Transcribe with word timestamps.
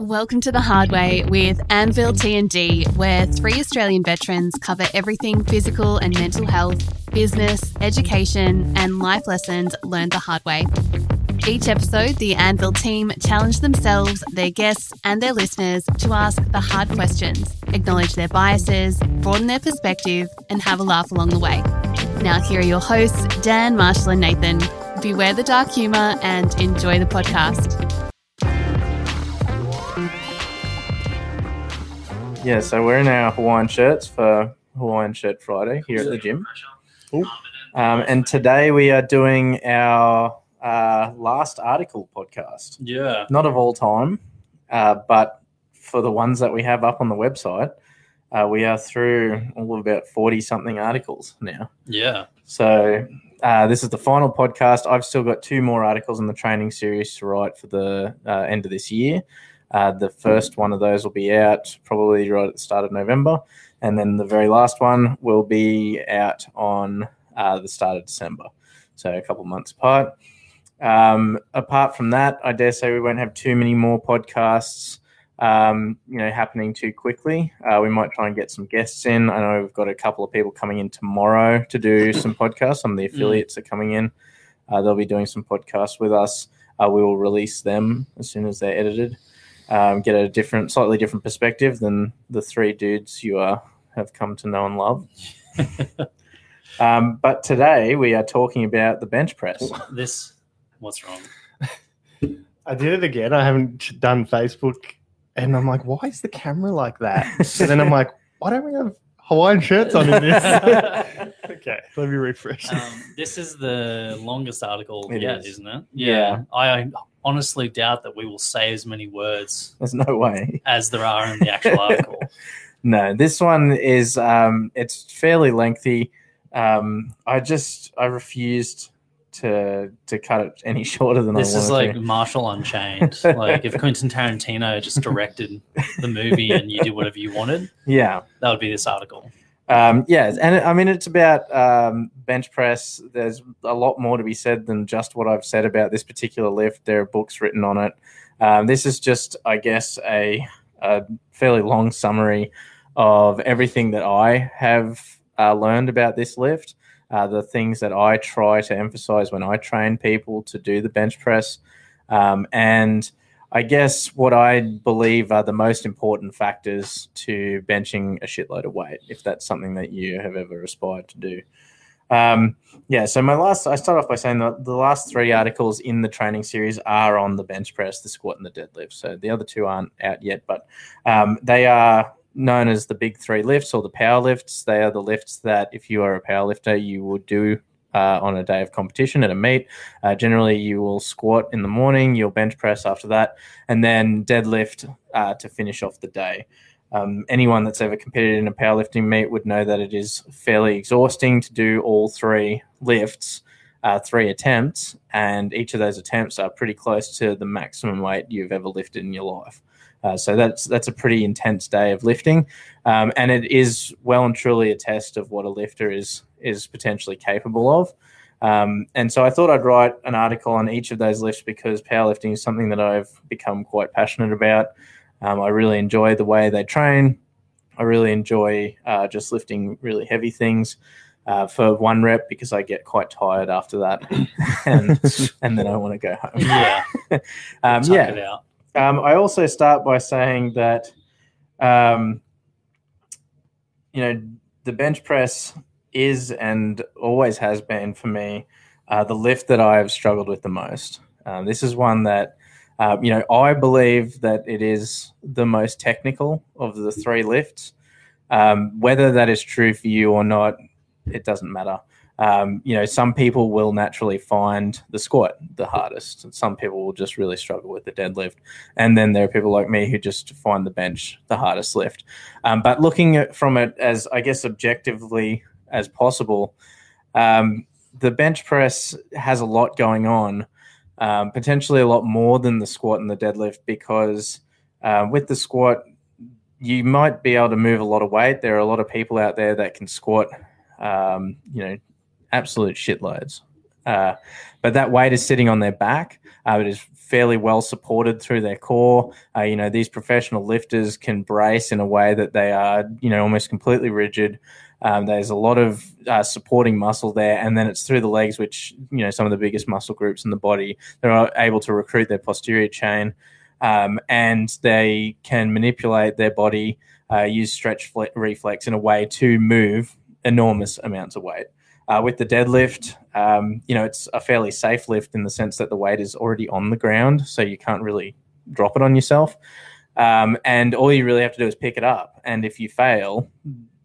Welcome 0.00 0.42
to 0.42 0.52
the 0.52 0.60
Hard 0.60 0.92
Way 0.92 1.24
with 1.24 1.58
Anvil 1.70 2.12
T&D, 2.12 2.84
where 2.96 3.24
three 3.24 3.58
Australian 3.58 4.02
veterans 4.02 4.54
cover 4.60 4.84
everything 4.92 5.42
physical 5.44 5.96
and 5.96 6.12
mental 6.12 6.46
health, 6.46 7.10
business, 7.12 7.72
education, 7.80 8.74
and 8.76 8.98
life 8.98 9.26
lessons 9.26 9.74
learned 9.82 10.12
the 10.12 10.18
hard 10.18 10.44
way. 10.44 10.66
Each 11.48 11.66
episode, 11.68 12.16
the 12.16 12.34
Anvil 12.34 12.72
team 12.72 13.10
challenge 13.20 13.60
themselves, 13.60 14.22
their 14.32 14.50
guests, 14.50 14.92
and 15.04 15.22
their 15.22 15.32
listeners 15.32 15.84
to 15.98 16.12
ask 16.12 16.42
the 16.52 16.60
hard 16.60 16.90
questions, 16.90 17.56
acknowledge 17.68 18.14
their 18.14 18.28
biases, 18.28 18.98
broaden 19.22 19.46
their 19.46 19.60
perspective, 19.60 20.28
and 20.50 20.60
have 20.60 20.78
a 20.78 20.84
laugh 20.84 21.10
along 21.10 21.30
the 21.30 21.38
way. 21.38 21.62
Now, 22.22 22.40
here 22.42 22.60
are 22.60 22.64
your 22.64 22.80
hosts, 22.80 23.24
Dan, 23.40 23.76
Marshall, 23.76 24.10
and 24.10 24.20
Nathan. 24.20 24.60
Beware 25.00 25.32
the 25.32 25.42
dark 25.42 25.70
humour 25.70 26.18
and 26.22 26.54
enjoy 26.60 26.98
the 26.98 27.06
podcast. 27.06 27.95
Yeah, 32.46 32.60
so 32.60 32.80
we're 32.84 32.98
in 32.98 33.08
our 33.08 33.32
Hawaiian 33.32 33.66
shirts 33.66 34.06
for 34.06 34.54
Hawaiian 34.78 35.14
Shirt 35.14 35.42
Friday 35.42 35.82
here 35.88 35.98
at 36.02 36.10
the 36.10 36.16
gym. 36.16 36.46
Um, 37.12 38.04
and 38.06 38.24
today 38.24 38.70
we 38.70 38.92
are 38.92 39.02
doing 39.02 39.58
our 39.64 40.38
uh, 40.62 41.10
last 41.16 41.58
article 41.58 42.08
podcast. 42.14 42.76
Yeah. 42.78 43.26
Not 43.30 43.46
of 43.46 43.56
all 43.56 43.74
time, 43.74 44.20
uh, 44.70 44.94
but 45.08 45.42
for 45.72 46.00
the 46.02 46.12
ones 46.12 46.38
that 46.38 46.52
we 46.52 46.62
have 46.62 46.84
up 46.84 47.00
on 47.00 47.08
the 47.08 47.16
website, 47.16 47.72
uh, 48.30 48.46
we 48.48 48.64
are 48.64 48.78
through 48.78 49.42
all 49.56 49.74
of 49.74 49.80
about 49.80 50.06
40 50.06 50.40
something 50.40 50.78
articles 50.78 51.34
now. 51.40 51.68
Yeah. 51.86 52.26
So 52.44 53.08
uh, 53.42 53.66
this 53.66 53.82
is 53.82 53.88
the 53.88 53.98
final 53.98 54.32
podcast. 54.32 54.88
I've 54.88 55.04
still 55.04 55.24
got 55.24 55.42
two 55.42 55.62
more 55.62 55.82
articles 55.82 56.20
in 56.20 56.26
the 56.26 56.32
training 56.32 56.70
series 56.70 57.12
to 57.16 57.26
write 57.26 57.58
for 57.58 57.66
the 57.66 58.14
uh, 58.24 58.42
end 58.42 58.64
of 58.66 58.70
this 58.70 58.92
year. 58.92 59.24
Uh, 59.76 59.90
the 59.90 60.08
first 60.08 60.56
one 60.56 60.72
of 60.72 60.80
those 60.80 61.04
will 61.04 61.10
be 61.10 61.30
out 61.30 61.76
probably 61.84 62.30
right 62.30 62.48
at 62.48 62.54
the 62.54 62.58
start 62.58 62.82
of 62.82 62.92
November, 62.92 63.38
and 63.82 63.98
then 63.98 64.16
the 64.16 64.24
very 64.24 64.48
last 64.48 64.80
one 64.80 65.18
will 65.20 65.42
be 65.42 66.02
out 66.08 66.46
on 66.54 67.06
uh, 67.36 67.58
the 67.58 67.68
start 67.68 67.98
of 67.98 68.06
December. 68.06 68.44
So 68.94 69.12
a 69.12 69.20
couple 69.20 69.44
months 69.44 69.72
apart. 69.72 70.14
Um, 70.80 71.38
apart 71.52 71.94
from 71.94 72.08
that, 72.12 72.38
I 72.42 72.52
dare 72.52 72.72
say 72.72 72.90
we 72.90 73.02
won't 73.02 73.18
have 73.18 73.34
too 73.34 73.54
many 73.54 73.74
more 73.74 74.02
podcasts. 74.02 75.00
Um, 75.40 75.98
you 76.08 76.16
know, 76.16 76.30
happening 76.30 76.72
too 76.72 76.94
quickly. 76.94 77.52
Uh, 77.70 77.80
we 77.82 77.90
might 77.90 78.12
try 78.12 78.28
and 78.28 78.34
get 78.34 78.50
some 78.50 78.64
guests 78.64 79.04
in. 79.04 79.28
I 79.28 79.40
know 79.40 79.60
we've 79.60 79.74
got 79.74 79.90
a 79.90 79.94
couple 79.94 80.24
of 80.24 80.32
people 80.32 80.52
coming 80.52 80.78
in 80.78 80.88
tomorrow 80.88 81.62
to 81.68 81.78
do 81.78 82.14
some 82.14 82.34
podcasts. 82.34 82.78
Some 82.78 82.92
of 82.92 82.96
the 82.96 83.04
affiliates 83.04 83.58
are 83.58 83.62
coming 83.62 83.92
in. 83.92 84.10
Uh, 84.70 84.80
they'll 84.80 84.94
be 84.94 85.04
doing 85.04 85.26
some 85.26 85.44
podcasts 85.44 86.00
with 86.00 86.14
us. 86.14 86.48
Uh, 86.78 86.88
we 86.88 87.02
will 87.02 87.18
release 87.18 87.60
them 87.60 88.06
as 88.18 88.30
soon 88.30 88.46
as 88.46 88.58
they're 88.58 88.78
edited. 88.78 89.18
Um, 89.68 90.00
get 90.00 90.14
a 90.14 90.28
different, 90.28 90.70
slightly 90.70 90.96
different 90.96 91.24
perspective 91.24 91.80
than 91.80 92.12
the 92.30 92.40
three 92.40 92.72
dudes 92.72 93.24
you 93.24 93.38
uh, 93.38 93.58
have 93.96 94.12
come 94.12 94.36
to 94.36 94.48
know 94.48 94.66
and 94.66 94.78
love. 94.78 95.08
um, 96.80 97.18
but 97.20 97.42
today 97.42 97.96
we 97.96 98.14
are 98.14 98.22
talking 98.22 98.64
about 98.64 99.00
the 99.00 99.06
bench 99.06 99.36
press. 99.36 99.68
This, 99.90 100.34
what's 100.78 101.02
wrong? 101.04 101.20
I 102.66 102.74
did 102.74 102.92
it 102.92 103.04
again. 103.04 103.32
I 103.32 103.44
haven't 103.44 104.00
done 104.00 104.26
Facebook, 104.26 104.94
and 105.36 105.56
I'm 105.56 105.66
like, 105.66 105.84
why 105.84 106.00
is 106.04 106.20
the 106.20 106.28
camera 106.28 106.72
like 106.72 106.98
that? 106.98 107.26
And 107.60 107.70
then 107.70 107.80
I'm 107.80 107.90
like, 107.90 108.10
why 108.38 108.50
don't 108.50 108.64
we 108.64 108.72
have 108.72 108.94
Hawaiian 109.18 109.60
shirts 109.60 109.94
on 109.94 110.12
in 110.12 110.22
this? 110.22 111.34
okay, 111.50 111.80
let 111.96 112.08
me 112.08 112.14
refresh. 112.16 112.70
Um, 112.72 113.02
this 113.16 113.38
is 113.38 113.56
the 113.56 114.16
longest 114.20 114.62
article 114.62 115.08
It 115.12 115.22
yet, 115.22 115.38
is. 115.40 115.46
isn't 115.46 115.66
it? 115.66 115.84
Yeah. 115.92 116.42
I 116.52 116.90
honestly 117.24 117.68
doubt 117.68 118.02
that 118.04 118.14
we 118.16 118.24
will 118.24 118.38
say 118.38 118.72
as 118.72 118.86
many 118.86 119.08
words 119.08 119.74
There's 119.78 119.94
no 119.94 120.16
way. 120.16 120.60
as 120.66 120.90
there 120.90 121.04
are 121.04 121.26
in 121.32 121.38
the 121.40 121.50
actual 121.52 121.78
article. 121.80 122.18
No, 122.82 123.14
this 123.14 123.40
one 123.40 123.72
is 123.72 124.16
um, 124.16 124.70
it's 124.74 125.10
fairly 125.12 125.50
lengthy. 125.50 126.12
Um, 126.52 127.14
I 127.26 127.40
just 127.40 127.92
I 127.98 128.04
refused 128.06 128.90
to 129.32 129.90
to 130.06 130.18
cut 130.18 130.40
it 130.40 130.62
any 130.64 130.84
shorter 130.84 131.22
than 131.22 131.34
This 131.34 131.54
I 131.54 131.58
is 131.58 131.68
like 131.70 131.92
to. 131.94 132.00
Marshall 132.00 132.48
Unchained. 132.50 133.18
like 133.24 133.64
if 133.64 133.76
Quentin 133.76 134.08
Tarantino 134.08 134.80
just 134.80 135.00
directed 135.02 135.60
the 135.98 136.08
movie 136.08 136.52
and 136.52 136.70
you 136.70 136.80
did 136.80 136.92
whatever 136.92 137.18
you 137.18 137.32
wanted, 137.34 137.70
Yeah, 137.86 138.20
that 138.40 138.50
would 138.50 138.60
be 138.60 138.70
this 138.70 138.86
article. 138.86 139.30
Um, 139.68 140.04
yeah, 140.06 140.34
and 140.40 140.56
I 140.56 140.72
mean 140.72 140.88
it's 140.88 141.06
about 141.06 141.52
um, 141.54 142.10
bench 142.26 142.50
press. 142.52 143.02
There's 143.12 143.42
a 143.64 143.74
lot 143.74 143.98
more 143.98 144.16
to 144.16 144.24
be 144.24 144.34
said 144.34 144.66
than 144.66 144.86
just 144.86 145.16
what 145.16 145.26
I've 145.26 145.44
said 145.44 145.64
about 145.64 145.90
this 145.90 146.04
particular 146.04 146.48
lift. 146.50 146.84
There 146.84 147.00
are 147.00 147.06
books 147.06 147.40
written 147.40 147.64
on 147.64 147.78
it. 147.78 147.92
Um, 148.40 148.66
this 148.66 148.86
is 148.86 149.00
just, 149.00 149.36
I 149.44 149.56
guess, 149.56 149.98
a, 150.04 150.46
a 150.82 151.02
fairly 151.32 151.62
long 151.62 151.90
summary 151.90 152.52
of 152.96 153.40
everything 153.40 153.90
that 153.92 154.02
I 154.02 154.50
have 154.54 155.00
uh, 155.38 155.54
learned 155.54 155.88
about 155.88 156.16
this 156.16 156.38
lift. 156.38 156.74
Uh, 157.10 157.26
the 157.26 157.42
things 157.42 157.78
that 157.80 157.92
I 157.92 158.16
try 158.16 158.60
to 158.62 158.76
emphasize 158.76 159.30
when 159.30 159.42
I 159.42 159.58
train 159.58 159.96
people 159.96 160.42
to 160.42 160.58
do 160.58 160.80
the 160.80 160.88
bench 160.88 161.20
press, 161.20 161.58
um, 162.08 162.48
and 162.52 163.08
I 163.52 163.62
guess 163.62 164.08
what 164.08 164.32
I 164.32 164.60
believe 164.60 165.30
are 165.30 165.42
the 165.42 165.52
most 165.52 165.86
important 165.86 166.34
factors 166.34 167.08
to 167.14 167.62
benching 167.68 168.22
a 168.22 168.26
shitload 168.26 168.64
of 168.64 168.74
weight, 168.74 169.00
if 169.08 169.22
that's 169.22 169.46
something 169.46 169.74
that 169.74 169.92
you 169.92 170.20
have 170.20 170.36
ever 170.36 170.62
aspired 170.62 171.08
to 171.08 171.18
do. 171.18 171.42
Um, 172.10 172.56
yeah, 172.88 173.04
so 173.06 173.22
my 173.22 173.34
last, 173.34 173.66
I 173.66 173.74
start 173.76 173.98
off 173.98 174.08
by 174.08 174.14
saying 174.14 174.38
that 174.40 174.64
the 174.64 174.74
last 174.74 175.10
three 175.10 175.32
articles 175.32 175.80
in 175.80 176.02
the 176.02 176.08
training 176.08 176.42
series 176.42 176.78
are 176.80 177.18
on 177.18 177.36
the 177.36 177.44
bench 177.44 177.74
press, 177.74 178.00
the 178.00 178.08
squat, 178.08 178.36
and 178.36 178.46
the 178.46 178.50
deadlift. 178.50 178.92
So 178.92 179.16
the 179.16 179.30
other 179.30 179.44
two 179.44 179.66
aren't 179.66 179.92
out 180.02 180.22
yet, 180.22 180.42
but 180.46 180.66
um, 181.04 181.38
they 181.42 181.66
are 181.66 182.12
known 182.34 182.68
as 182.68 182.86
the 182.86 182.94
big 182.94 183.18
three 183.18 183.42
lifts 183.42 183.74
or 183.74 183.82
the 183.82 183.88
power 183.88 184.20
lifts. 184.20 184.62
They 184.62 184.82
are 184.82 184.90
the 184.90 185.02
lifts 185.02 185.38
that, 185.38 185.70
if 185.72 185.88
you 185.88 186.02
are 186.02 186.14
a 186.14 186.20
power 186.20 186.46
lifter, 186.46 186.76
you 186.76 187.02
would 187.04 187.26
do 187.26 187.58
uh, 187.94 188.20
on 188.22 188.36
a 188.36 188.44
day 188.44 188.62
of 188.62 188.72
competition 188.72 189.24
at 189.24 189.30
a 189.30 189.34
meet. 189.34 189.66
Uh, 190.02 190.14
generally, 190.14 190.56
you 190.56 190.80
will 190.80 191.00
squat 191.00 191.46
in 191.52 191.62
the 191.62 191.68
morning, 191.68 192.14
you'll 192.14 192.30
bench 192.30 192.58
press 192.58 192.84
after 192.86 193.08
that, 193.08 193.36
and 193.68 193.82
then 193.82 194.24
deadlift 194.24 194.94
uh, 195.14 195.34
to 195.34 195.48
finish 195.48 195.82
off 195.82 196.00
the 196.00 196.08
day. 196.08 196.46
Um, 196.92 197.24
anyone 197.28 197.64
that's 197.64 197.80
ever 197.80 197.96
competed 197.96 198.38
in 198.38 198.48
a 198.48 198.52
powerlifting 198.52 199.04
meet 199.04 199.30
would 199.30 199.44
know 199.44 199.64
that 199.64 199.80
it 199.80 199.92
is 199.92 200.22
fairly 200.30 200.76
exhausting 200.76 201.40
to 201.40 201.52
do 201.52 201.80
all 201.80 202.08
three 202.08 202.62
lifts, 202.80 203.42
uh, 203.82 203.98
three 203.98 204.30
attempts, 204.30 204.96
and 205.12 205.52
each 205.52 205.74
of 205.74 205.80
those 205.80 205.98
attempts 205.98 206.38
are 206.38 206.50
pretty 206.50 206.74
close 206.74 207.16
to 207.18 207.34
the 207.34 207.44
maximum 207.44 208.00
weight 208.00 208.26
you've 208.28 208.52
ever 208.52 208.68
lifted 208.68 209.04
in 209.04 209.12
your 209.12 209.24
life. 209.24 209.62
Uh, 210.06 210.16
so 210.16 210.36
that's 210.36 210.66
that's 210.66 210.86
a 210.86 210.92
pretty 210.92 211.24
intense 211.24 211.66
day 211.66 211.90
of 211.90 212.04
lifting, 212.04 212.46
um, 212.84 213.12
and 213.16 213.32
it 213.32 213.50
is 213.50 213.92
well 214.04 214.24
and 214.24 214.36
truly 214.36 214.70
a 214.70 214.76
test 214.76 215.16
of 215.16 215.32
what 215.32 215.44
a 215.44 215.48
lifter 215.48 215.90
is 215.90 216.22
is 216.40 216.68
potentially 216.68 217.16
capable 217.16 217.68
of. 217.68 217.92
Um, 218.40 218.86
and 218.94 219.12
so 219.12 219.24
I 219.24 219.30
thought 219.30 219.50
I'd 219.50 219.64
write 219.64 219.94
an 220.04 220.14
article 220.14 220.52
on 220.52 220.68
each 220.68 220.92
of 220.92 220.98
those 220.98 221.22
lifts 221.22 221.42
because 221.42 221.82
powerlifting 221.82 222.32
is 222.32 222.40
something 222.40 222.68
that 222.68 222.78
I've 222.78 223.08
become 223.28 223.64
quite 223.64 223.92
passionate 223.92 224.32
about. 224.32 224.68
Um, 225.22 225.40
I 225.40 225.48
really 225.48 225.78
enjoy 225.78 226.14
the 226.14 226.24
way 226.24 226.50
they 226.50 226.62
train. 226.62 227.18
I 227.76 227.82
really 227.82 228.12
enjoy 228.12 228.76
uh, 228.86 229.08
just 229.08 229.32
lifting 229.32 229.76
really 229.80 230.04
heavy 230.04 230.30
things 230.30 230.76
uh, 231.26 231.48
for 231.48 231.74
one 231.74 232.04
rep 232.04 232.28
because 232.28 232.52
I 232.52 232.62
get 232.62 232.84
quite 232.84 233.10
tired 233.10 233.50
after 233.50 233.78
that, 233.78 234.02
and 234.66 235.00
and 235.42 235.58
then 235.58 235.66
I 235.66 235.76
want 235.76 235.94
to 235.94 235.98
go 235.98 236.14
home. 236.14 236.30
Yeah. 236.36 236.84
um, 237.64 237.82
yeah. 237.82 238.36
Um, 238.76 239.00
I 239.00 239.14
also 239.14 239.46
start 239.46 239.84
by 239.84 239.98
saying 239.98 240.52
that, 240.54 240.92
um, 241.60 242.20
you 243.92 244.02
know, 244.02 244.22
the 244.64 244.72
bench 244.72 245.02
press 245.02 245.54
is 245.92 246.30
and 246.30 246.82
always 247.00 247.38
has 247.38 247.62
been 247.62 247.94
for 247.94 248.08
me 248.08 248.46
uh, 248.88 249.02
the 249.04 249.14
lift 249.14 249.48
that 249.48 249.60
I 249.60 249.78
have 249.78 249.90
struggled 249.90 250.28
with 250.28 250.42
the 250.42 250.50
most. 250.50 251.00
Um, 251.24 251.46
this 251.46 251.62
is 251.62 251.74
one 251.74 252.02
that, 252.02 252.36
uh, 252.78 252.98
you 253.00 253.10
know, 253.10 253.24
I 253.30 253.54
believe 253.54 254.20
that 254.20 254.44
it 254.46 254.60
is 254.60 255.12
the 255.22 255.46
most 255.46 255.80
technical 255.80 256.44
of 256.56 256.76
the 256.76 256.92
three 256.92 257.22
lifts. 257.22 257.72
Um, 258.30 258.78
whether 258.78 259.10
that 259.12 259.28
is 259.28 259.42
true 259.42 259.72
for 259.72 259.88
you 259.88 260.12
or 260.12 260.22
not, 260.24 260.56
it 261.06 261.24
doesn't 261.24 261.50
matter. 261.50 261.80
Um, 262.18 262.62
you 262.64 262.74
know, 262.74 262.86
some 262.86 263.12
people 263.12 263.50
will 263.50 263.72
naturally 263.72 264.18
find 264.18 264.80
the 264.90 264.98
squat 264.98 265.36
the 265.56 265.66
hardest. 265.66 266.24
and 266.24 266.34
Some 266.34 266.56
people 266.56 266.84
will 266.84 266.92
just 266.92 267.18
really 267.18 267.36
struggle 267.36 267.70
with 267.70 267.84
the 267.84 267.92
deadlift. 267.92 268.36
And 268.76 268.96
then 268.96 269.12
there 269.12 269.24
are 269.24 269.28
people 269.28 269.52
like 269.52 269.68
me 269.68 269.90
who 269.90 269.98
just 269.98 270.34
find 270.34 270.66
the 270.66 270.70
bench 270.70 271.20
the 271.28 271.36
hardest 271.36 271.76
lift. 271.76 272.04
Um, 272.44 272.62
but 272.62 272.80
looking 272.80 273.16
at 273.16 273.36
from 273.36 273.56
it 273.56 273.76
as, 273.78 274.06
I 274.08 274.22
guess, 274.22 274.44
objectively 274.44 275.42
as 275.70 275.88
possible, 275.88 276.54
um, 277.14 277.66
the 277.98 278.10
bench 278.10 278.44
press 278.44 278.96
has 279.14 279.40
a 279.40 279.46
lot 279.46 279.76
going 279.76 280.06
on, 280.06 280.46
um, 280.98 281.30
potentially 281.32 281.80
a 281.80 281.86
lot 281.86 282.04
more 282.04 282.38
than 282.38 282.58
the 282.58 282.66
squat 282.66 283.00
and 283.00 283.10
the 283.10 283.16
deadlift, 283.16 283.58
because 283.66 284.40
uh, 284.82 285.06
with 285.10 285.26
the 285.26 285.36
squat, 285.36 285.84
you 286.58 286.82
might 286.84 287.22
be 287.22 287.36
able 287.36 287.50
to 287.50 287.56
move 287.56 287.80
a 287.80 287.84
lot 287.84 288.02
of 288.02 288.10
weight. 288.10 288.40
There 288.40 288.54
are 288.54 288.60
a 288.60 288.64
lot 288.64 288.80
of 288.80 288.88
people 288.88 289.18
out 289.18 289.36
there 289.36 289.54
that 289.54 289.74
can 289.74 289.86
squat, 289.86 290.28
um, 290.78 291.36
you 291.52 291.62
know, 291.62 291.76
absolute 292.36 292.76
shitloads. 292.76 293.40
Uh, 293.84 294.14
but 294.62 294.74
that 294.74 294.90
weight 294.90 295.12
is 295.12 295.24
sitting 295.24 295.48
on 295.48 295.60
their 295.60 295.72
back. 295.72 296.20
Uh, 296.44 296.58
it 296.60 296.66
is 296.66 296.80
fairly 296.94 297.36
well 297.36 297.62
supported 297.62 298.20
through 298.20 298.40
their 298.40 298.56
core. 298.56 299.12
Uh, 299.36 299.42
you 299.42 299.56
know, 299.56 299.70
these 299.70 299.88
professional 299.88 300.44
lifters 300.44 300.96
can 300.96 301.22
brace 301.22 301.72
in 301.72 301.80
a 301.80 301.86
way 301.86 302.14
that 302.14 302.32
they 302.32 302.52
are, 302.52 302.84
you 303.00 303.08
know, 303.08 303.22
almost 303.22 303.48
completely 303.48 303.90
rigid. 303.90 304.38
Um, 304.82 305.06
there's 305.06 305.30
a 305.30 305.34
lot 305.34 305.56
of 305.56 305.84
uh, 306.06 306.22
supporting 306.22 306.76
muscle 306.76 307.12
there, 307.12 307.38
and 307.38 307.56
then 307.56 307.66
it's 307.66 307.84
through 307.86 308.02
the 308.02 308.08
legs, 308.08 308.38
which 308.38 308.74
you 308.90 308.98
know 308.98 309.10
some 309.10 309.24
of 309.24 309.30
the 309.30 309.38
biggest 309.38 309.66
muscle 309.66 309.94
groups 309.94 310.24
in 310.24 310.30
the 310.30 310.36
body. 310.36 310.76
They're 311.00 311.30
able 311.36 311.60
to 311.60 311.72
recruit 311.72 312.08
their 312.08 312.18
posterior 312.18 312.68
chain, 312.68 313.14
um, 313.62 313.98
and 314.08 314.54
they 314.60 315.16
can 315.22 315.52
manipulate 315.52 316.18
their 316.18 316.30
body, 316.30 316.78
uh, 317.10 317.22
use 317.22 317.52
stretch 317.52 317.90
fle- 317.90 318.14
reflex 318.14 318.66
in 318.66 318.74
a 318.74 318.78
way 318.78 319.06
to 319.06 319.40
move 319.40 319.96
enormous 320.24 320.78
amounts 320.82 321.16
of 321.16 321.22
weight. 321.22 321.46
Uh, 321.88 322.00
with 322.02 322.16
the 322.16 322.26
deadlift, 322.26 322.94
um, 323.14 323.60
you 323.68 323.74
know, 323.74 323.84
it's 323.84 324.08
a 324.12 324.20
fairly 324.20 324.50
safe 324.50 324.88
lift 324.88 325.14
in 325.14 325.22
the 325.22 325.30
sense 325.30 325.56
that 325.56 325.70
the 325.70 325.76
weight 325.76 326.00
is 326.00 326.16
already 326.16 326.48
on 326.48 326.70
the 326.70 326.76
ground, 326.76 327.26
so 327.26 327.42
you 327.42 327.56
can't 327.56 327.82
really 327.82 328.16
drop 328.50 328.74
it 328.76 328.82
on 328.82 328.94
yourself. 328.94 329.36
Um, 329.96 330.36
and 330.44 330.74
all 330.74 330.92
you 330.92 331.04
really 331.04 331.22
have 331.22 331.32
to 331.32 331.38
do 331.38 331.46
is 331.46 331.54
pick 331.54 331.76
it 331.76 331.84
up. 331.84 332.20
And 332.24 332.44
if 332.44 332.60
you 332.60 332.68
fail, 332.68 333.30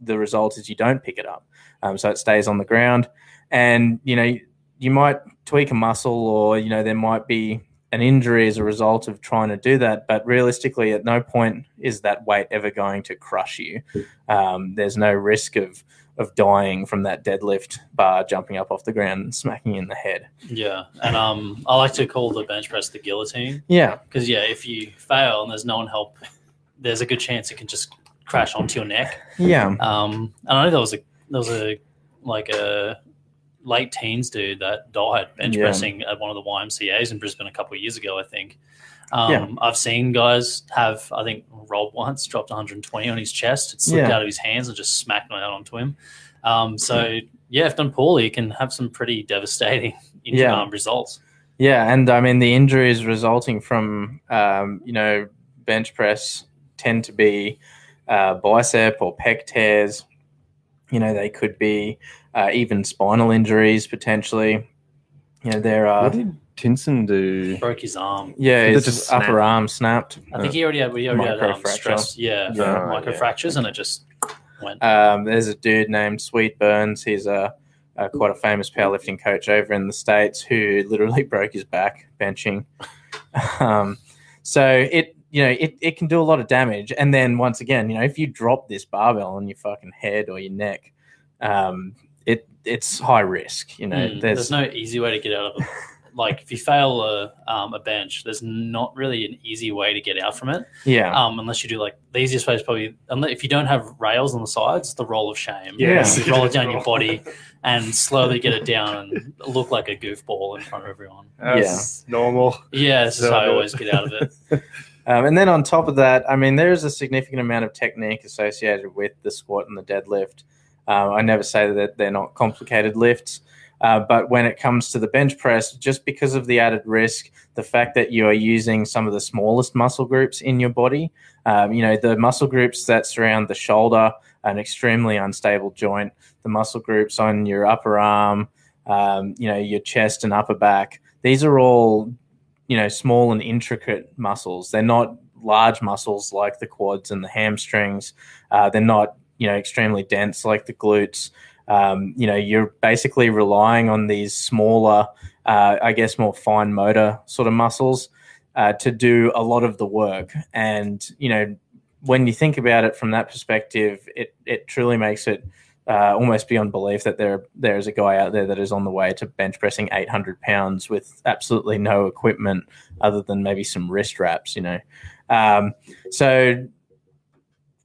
the 0.02 0.18
result 0.18 0.58
is 0.58 0.68
you 0.68 0.76
don't 0.76 1.02
pick 1.02 1.18
it 1.18 1.26
up. 1.26 1.46
Um, 1.84 1.98
so 1.98 2.10
it 2.10 2.18
stays 2.18 2.48
on 2.48 2.58
the 2.58 2.66
ground. 2.66 3.08
And, 3.50 4.00
you 4.04 4.16
know, 4.16 4.36
you 4.80 4.92
might 4.92 5.20
tweak 5.46 5.72
a 5.72 5.76
muscle 5.76 6.12
or, 6.12 6.58
you 6.58 6.70
know, 6.70 6.84
there 6.84 6.96
might 6.96 7.28
be 7.28 7.62
an 7.92 8.02
injury 8.02 8.48
as 8.48 8.58
a 8.58 8.64
result 8.64 9.08
of 9.08 9.22
trying 9.22 9.50
to 9.50 9.58
do 9.58 9.78
that. 9.78 10.08
But 10.08 10.26
realistically, 10.26 10.94
at 10.94 11.06
no 11.06 11.22
point 11.22 11.66
is 11.78 12.02
that 12.02 12.26
weight 12.26 12.48
ever 12.52 12.72
going 12.72 13.04
to 13.04 13.16
crush 13.16 13.60
you. 13.60 13.82
Um, 14.28 14.76
there's 14.76 14.98
no 14.98 15.14
risk 15.14 15.56
of, 15.56 15.84
of 16.22 16.34
dying 16.36 16.86
from 16.86 17.04
that 17.04 17.26
deadlift 17.26 17.80
bar 17.94 18.24
jumping 18.24 18.56
up 18.58 18.72
off 18.72 18.84
the 18.86 18.94
ground 18.94 19.22
and 19.24 19.36
smacking 19.36 19.76
in 19.76 19.88
the 19.88 19.96
head. 19.96 20.28
Yeah, 20.48 20.86
and 21.04 21.16
um, 21.18 21.64
I 21.68 21.76
like 21.76 21.94
to 21.94 22.06
call 22.08 22.32
the 22.32 22.44
bench 22.44 22.70
press 22.70 22.88
the 22.90 23.00
guillotine 23.00 23.64
Yeah. 23.68 23.98
because 24.08 24.30
yeah, 24.30 24.44
if 24.44 24.66
you 24.66 24.92
fail 24.98 25.42
and 25.44 25.52
there's 25.52 25.66
no 25.66 25.78
one 25.78 25.88
help, 25.88 26.18
there's 26.80 27.02
a 27.02 27.06
good 27.06 27.20
chance 27.20 27.52
it 27.52 27.58
can 27.58 27.68
just 27.68 27.94
crash 28.26 28.56
onto 28.56 28.80
your 28.80 28.88
neck. 28.88 29.20
Yeah. 29.38 29.76
Um, 29.82 30.34
and 30.48 30.58
I 30.58 30.64
know 30.66 30.70
there 30.72 30.80
was 30.80 30.94
a 30.94 30.98
there 31.30 31.40
was 31.40 31.50
a 31.50 31.80
like 32.24 32.50
a 32.50 33.00
late 33.64 33.92
teens 33.92 34.30
dude 34.30 34.60
that 34.60 34.92
died 34.92 35.28
bench 35.38 35.56
Yeah. 35.56 35.64
pressing 35.64 36.02
at 36.04 36.20
one 36.20 36.30
of 36.30 36.36
the 36.36 36.42
YMCA's 36.42 37.12
in 37.12 37.20
Brisbane 37.20 37.48
a 37.48 37.52
couple 37.52 37.76
of 37.76 37.82
years 37.82 37.98
ago, 37.98 38.18
I 38.18 38.24
think. 38.24 38.58
Um, 39.12 39.32
Yeah. 39.32 39.48
I've 39.60 39.78
seen 39.78 40.12
guys 40.12 40.64
have, 40.76 41.12
I 41.12 41.24
think 41.24 41.46
Rob 41.52 41.94
once 41.94 42.26
dropped 42.26 42.50
120 42.50 43.10
on 43.10 43.18
his 43.18 43.32
chest. 43.32 43.74
It 43.74 43.82
slipped 43.82 44.08
Yeah. 44.10 44.16
out 44.16 44.22
of 44.22 44.26
his 44.28 44.38
hands 44.38 44.68
and 44.68 44.76
just 44.78 44.98
smacked 45.00 45.32
right 45.32 45.44
onto 45.44 45.78
him. 45.78 45.96
Um, 46.44 46.78
so, 46.78 47.20
yeah, 47.50 47.66
if 47.68 47.76
done 47.76 47.92
poorly, 47.92 48.26
it 48.28 48.32
can 48.34 48.50
have 48.52 48.72
some 48.74 48.90
pretty 48.90 49.24
devastating 49.24 49.94
Yeah. 50.24 50.60
um, 50.60 50.70
results. 50.70 51.20
Yeah, 51.58 51.92
and 51.94 52.10
I 52.10 52.22
mean 52.22 52.40
the 52.40 52.56
injuries 52.56 53.06
resulting 53.06 53.62
from 53.62 54.20
um, 54.32 54.82
you 54.84 54.94
know 54.94 55.28
bench 55.66 55.94
press 55.94 56.46
tend 56.78 57.04
to 57.04 57.12
be 57.12 57.60
uh, 58.08 58.34
bicep 58.36 58.98
or 59.00 59.16
pec 59.18 59.46
tears. 59.46 60.06
You 60.90 61.00
know 61.00 61.14
they 61.14 61.30
could 61.30 61.60
be 61.60 62.00
uh, 62.34 62.50
even 62.52 62.84
spinal 62.84 63.30
injuries 63.30 63.86
potentially. 63.86 64.68
You 65.44 65.52
know 65.52 65.60
there 65.60 65.86
are 65.86 66.12
Tinson 66.62 67.08
do? 67.08 67.58
Broke 67.58 67.80
his 67.80 67.96
arm. 67.96 68.36
yeah 68.38 68.68
his 68.68 68.86
just 68.86 69.12
upper 69.12 69.42
arm 69.42 69.68
snapped. 69.68 70.20
I 70.32 70.40
think 70.42 70.54
he 70.54 70.64
already 70.64 70.78
had, 70.80 70.96
he 70.96 71.10
already 71.10 71.28
had 71.40 71.50
um, 71.50 71.62
stress, 71.66 72.16
yeah, 72.18 72.52
Yeah. 72.54 72.86
micro 72.88 73.14
Yeah. 73.14 73.58
and 73.58 73.66
it 73.66 73.72
just 73.72 74.06
went. 74.62 74.84
Um, 74.84 75.24
there's 75.24 75.48
a 75.48 75.56
dude 75.56 75.90
named 75.90 76.22
Swede 76.22 76.58
Burns. 76.60 77.04
He's 77.04 77.26
a, 77.26 77.56
a 77.96 78.10
quite 78.10 78.30
a 78.30 78.36
famous 78.36 78.70
powerlifting 78.70 79.20
coach 79.22 79.50
over 79.50 79.74
in 79.74 79.88
the 79.88 79.94
states 79.94 80.40
who 80.40 80.84
literally 80.88 81.24
broke 81.24 81.54
his 81.54 81.64
back 81.64 82.08
benching. 82.20 82.66
um, 83.60 83.98
so 84.44 84.88
it 84.92 85.16
you 85.32 85.44
know 85.44 85.50
it, 85.50 85.78
it 85.82 85.98
can 85.98 86.08
do 86.08 86.22
a 86.22 86.24
lot 86.24 86.40
of 86.40 86.48
damage. 86.48 86.94
And 86.96 87.12
then 87.12 87.40
once 87.40 87.60
again, 87.60 87.90
you 87.90 87.98
know, 87.98 88.04
if 88.04 88.20
you 88.20 88.28
drop 88.28 88.70
this 88.70 88.86
barbell 88.86 89.36
on 89.36 89.48
your 89.48 89.58
fucking 89.58 89.94
head 90.00 90.30
or 90.30 90.38
your 90.40 90.52
neck, 90.52 90.94
um, 91.42 91.96
it 92.28 92.48
it's 92.66 93.00
high 93.00 93.22
risk. 93.22 93.80
You 93.80 93.88
know, 93.88 93.96
Mm, 93.98 94.22
there's, 94.22 94.50
there's 94.50 94.52
no 94.52 94.64
easy 94.72 95.00
way 95.00 95.10
to 95.12 95.20
get 95.20 95.34
out 95.34 95.56
of 95.56 95.62
it. 95.62 95.68
Like 96.14 96.42
if 96.42 96.52
you 96.52 96.58
fail 96.58 97.02
a, 97.02 97.34
um, 97.48 97.74
a 97.74 97.80
bench, 97.80 98.24
there's 98.24 98.42
not 98.42 98.96
really 98.96 99.26
an 99.26 99.38
easy 99.44 99.72
way 99.72 99.94
to 99.94 100.02
get 100.02 100.22
out 100.22 100.38
from 100.38 100.50
it. 100.50 100.66
yeah. 100.86 101.14
Um, 101.14 101.40
unless 101.40 101.64
you 101.64 101.70
do 101.70 101.80
like 101.80 101.98
the 102.12 102.20
easiest 102.20 102.48
way 102.48 102.56
is 102.56 102.64
probably 102.64 102.96
unless, 103.10 103.32
if 103.32 103.44
you 103.44 103.50
don't 103.50 103.68
have 103.68 103.88
rails 104.00 104.36
on 104.36 104.42
the 104.42 104.48
sides, 104.48 104.94
the 104.96 105.06
roll 105.06 105.32
of 105.32 105.38
shame. 105.38 105.76
Yes. 105.78 106.26
You 106.26 106.34
roll 106.34 106.46
it 106.46 106.54
down 106.54 106.70
your 106.70 106.84
body 106.84 107.22
and 107.64 107.94
slowly 107.94 108.40
get 108.40 108.54
it 108.54 108.66
down 108.66 108.96
and 108.98 109.34
look 109.48 109.72
like 109.72 109.88
a 109.88 109.96
goofball 109.96 110.58
in 110.58 110.64
front 110.64 110.84
of 110.84 110.90
everyone. 110.90 111.28
That's 111.40 112.08
normal. 112.08 112.58
Yeah, 112.72 113.06
this 113.06 113.20
is 113.20 113.30
how 113.30 113.38
I 113.38 113.48
always 113.48 113.74
get 113.76 113.94
out 113.94 114.14
of 114.14 114.32
it. 114.52 114.64
Um, 115.08 115.26
and 115.26 115.36
then 115.36 115.50
on 115.50 115.64
top 115.64 115.88
of 115.88 115.96
that, 115.96 116.30
I 116.30 116.36
mean, 116.36 116.56
there 116.56 116.72
is 116.72 116.84
a 116.84 116.90
significant 116.90 117.42
amount 117.42 117.66
of 117.66 117.74
technique 117.74 118.24
associated 118.24 118.94
with 118.94 119.14
the 119.24 119.32
squat 119.32 119.66
and 119.68 119.76
the 119.76 119.82
deadlift. 119.82 120.44
Uh, 120.88 121.12
I 121.12 121.22
never 121.22 121.44
say 121.44 121.72
that 121.72 121.98
they're 121.98 122.12
not 122.12 122.36
complicated 122.36 122.96
lifts, 122.96 123.42
uh, 123.82 124.00
but 124.00 124.30
when 124.30 124.46
it 124.46 124.58
comes 124.58 124.92
to 124.92 125.00
the 125.00 125.08
bench 125.08 125.38
press, 125.38 125.74
just 125.74 126.06
because 126.06 126.36
of 126.36 126.46
the 126.46 126.60
added 126.60 126.82
risk, 126.86 127.32
the 127.56 127.64
fact 127.64 127.96
that 127.96 128.12
you 128.12 128.28
are 128.28 128.34
using 128.34 128.86
some 128.86 129.08
of 129.08 129.14
the 129.14 129.20
smallest 129.20 129.76
muscle 129.76 130.06
groups 130.06 130.42
in 130.42 130.60
your 130.60 130.70
body, 130.70 131.12
um, 131.46 131.74
you 131.74 131.82
know, 131.82 131.98
the 131.98 132.16
muscle 132.18 132.48
groups 132.48 132.86
that 132.86 133.06
surround 133.06 133.48
the 133.48 133.56
shoulder, 133.56 134.12
an 134.44 134.58
extremely 134.58 135.18
unstable 135.18 135.72
joint, 135.72 136.14
the 136.44 136.50
muscle 136.50 136.80
groups 136.80 137.20
on 137.20 137.46
your 137.46 137.66
upper 137.66 138.00
arm, 138.00 138.48
um, 138.88 139.36
you 139.38 139.48
know, 139.48 139.58
your 139.58 139.80
chest 139.80 140.24
and 140.24 140.34
upper 140.34 140.56
back, 140.56 141.02
these 141.24 141.44
are 141.44 141.60
all 141.60 142.14
you 142.68 142.78
know 142.78 142.88
small 142.88 143.32
and 143.32 143.42
intricate 143.42 144.14
muscles. 144.18 144.72
They're 144.72 144.82
not 144.82 145.18
large 145.42 145.82
muscles 145.82 146.32
like 146.32 146.60
the 146.60 146.68
quads 146.68 147.12
and 147.12 147.24
the 147.24 147.28
hamstrings. 147.28 148.14
Uh, 148.50 148.70
they're 148.70 148.82
not 148.82 149.16
you 149.38 149.48
know 149.48 149.56
extremely 149.56 150.04
dense 150.04 150.46
like 150.46 150.66
the 150.66 150.74
glutes 150.74 151.32
um, 151.68 152.14
you 152.18 152.28
know 152.28 152.36
you're 152.36 152.74
basically 152.82 153.30
relying 153.30 153.90
on 153.90 154.08
these 154.08 154.36
smaller 154.36 155.08
uh, 155.46 155.78
i 155.82 155.92
guess 155.92 156.18
more 156.18 156.34
fine 156.34 156.74
motor 156.74 157.20
sort 157.26 157.48
of 157.48 157.54
muscles 157.54 158.10
uh, 158.56 158.74
to 158.74 158.92
do 158.92 159.32
a 159.36 159.44
lot 159.44 159.64
of 159.64 159.78
the 159.78 159.86
work 159.86 160.34
and 160.54 161.12
you 161.18 161.30
know 161.30 161.56
when 162.02 162.28
you 162.28 162.34
think 162.34 162.58
about 162.58 162.84
it 162.84 162.96
from 162.96 163.12
that 163.12 163.30
perspective 163.30 164.08
it 164.16 164.34
it 164.46 164.68
truly 164.68 164.98
makes 164.98 165.28
it 165.28 165.46
uh, 165.88 166.14
almost 166.14 166.48
beyond 166.48 166.72
belief 166.72 167.04
that 167.04 167.18
there 167.18 167.44
there 167.56 167.78
is 167.78 167.88
a 167.88 167.92
guy 167.92 168.18
out 168.18 168.32
there 168.32 168.46
that 168.46 168.60
is 168.60 168.72
on 168.72 168.84
the 168.84 168.92
way 168.92 169.12
to 169.12 169.26
bench 169.26 169.60
pressing 169.60 169.90
800 169.92 170.40
pounds 170.42 170.90
with 170.90 171.22
absolutely 171.26 171.78
no 171.78 172.06
equipment 172.06 172.66
other 173.02 173.22
than 173.22 173.44
maybe 173.44 173.64
some 173.64 173.92
wrist 173.92 174.20
wraps, 174.20 174.56
you 174.56 174.62
know. 174.62 174.80
Um, 175.30 175.74
so 176.12 176.68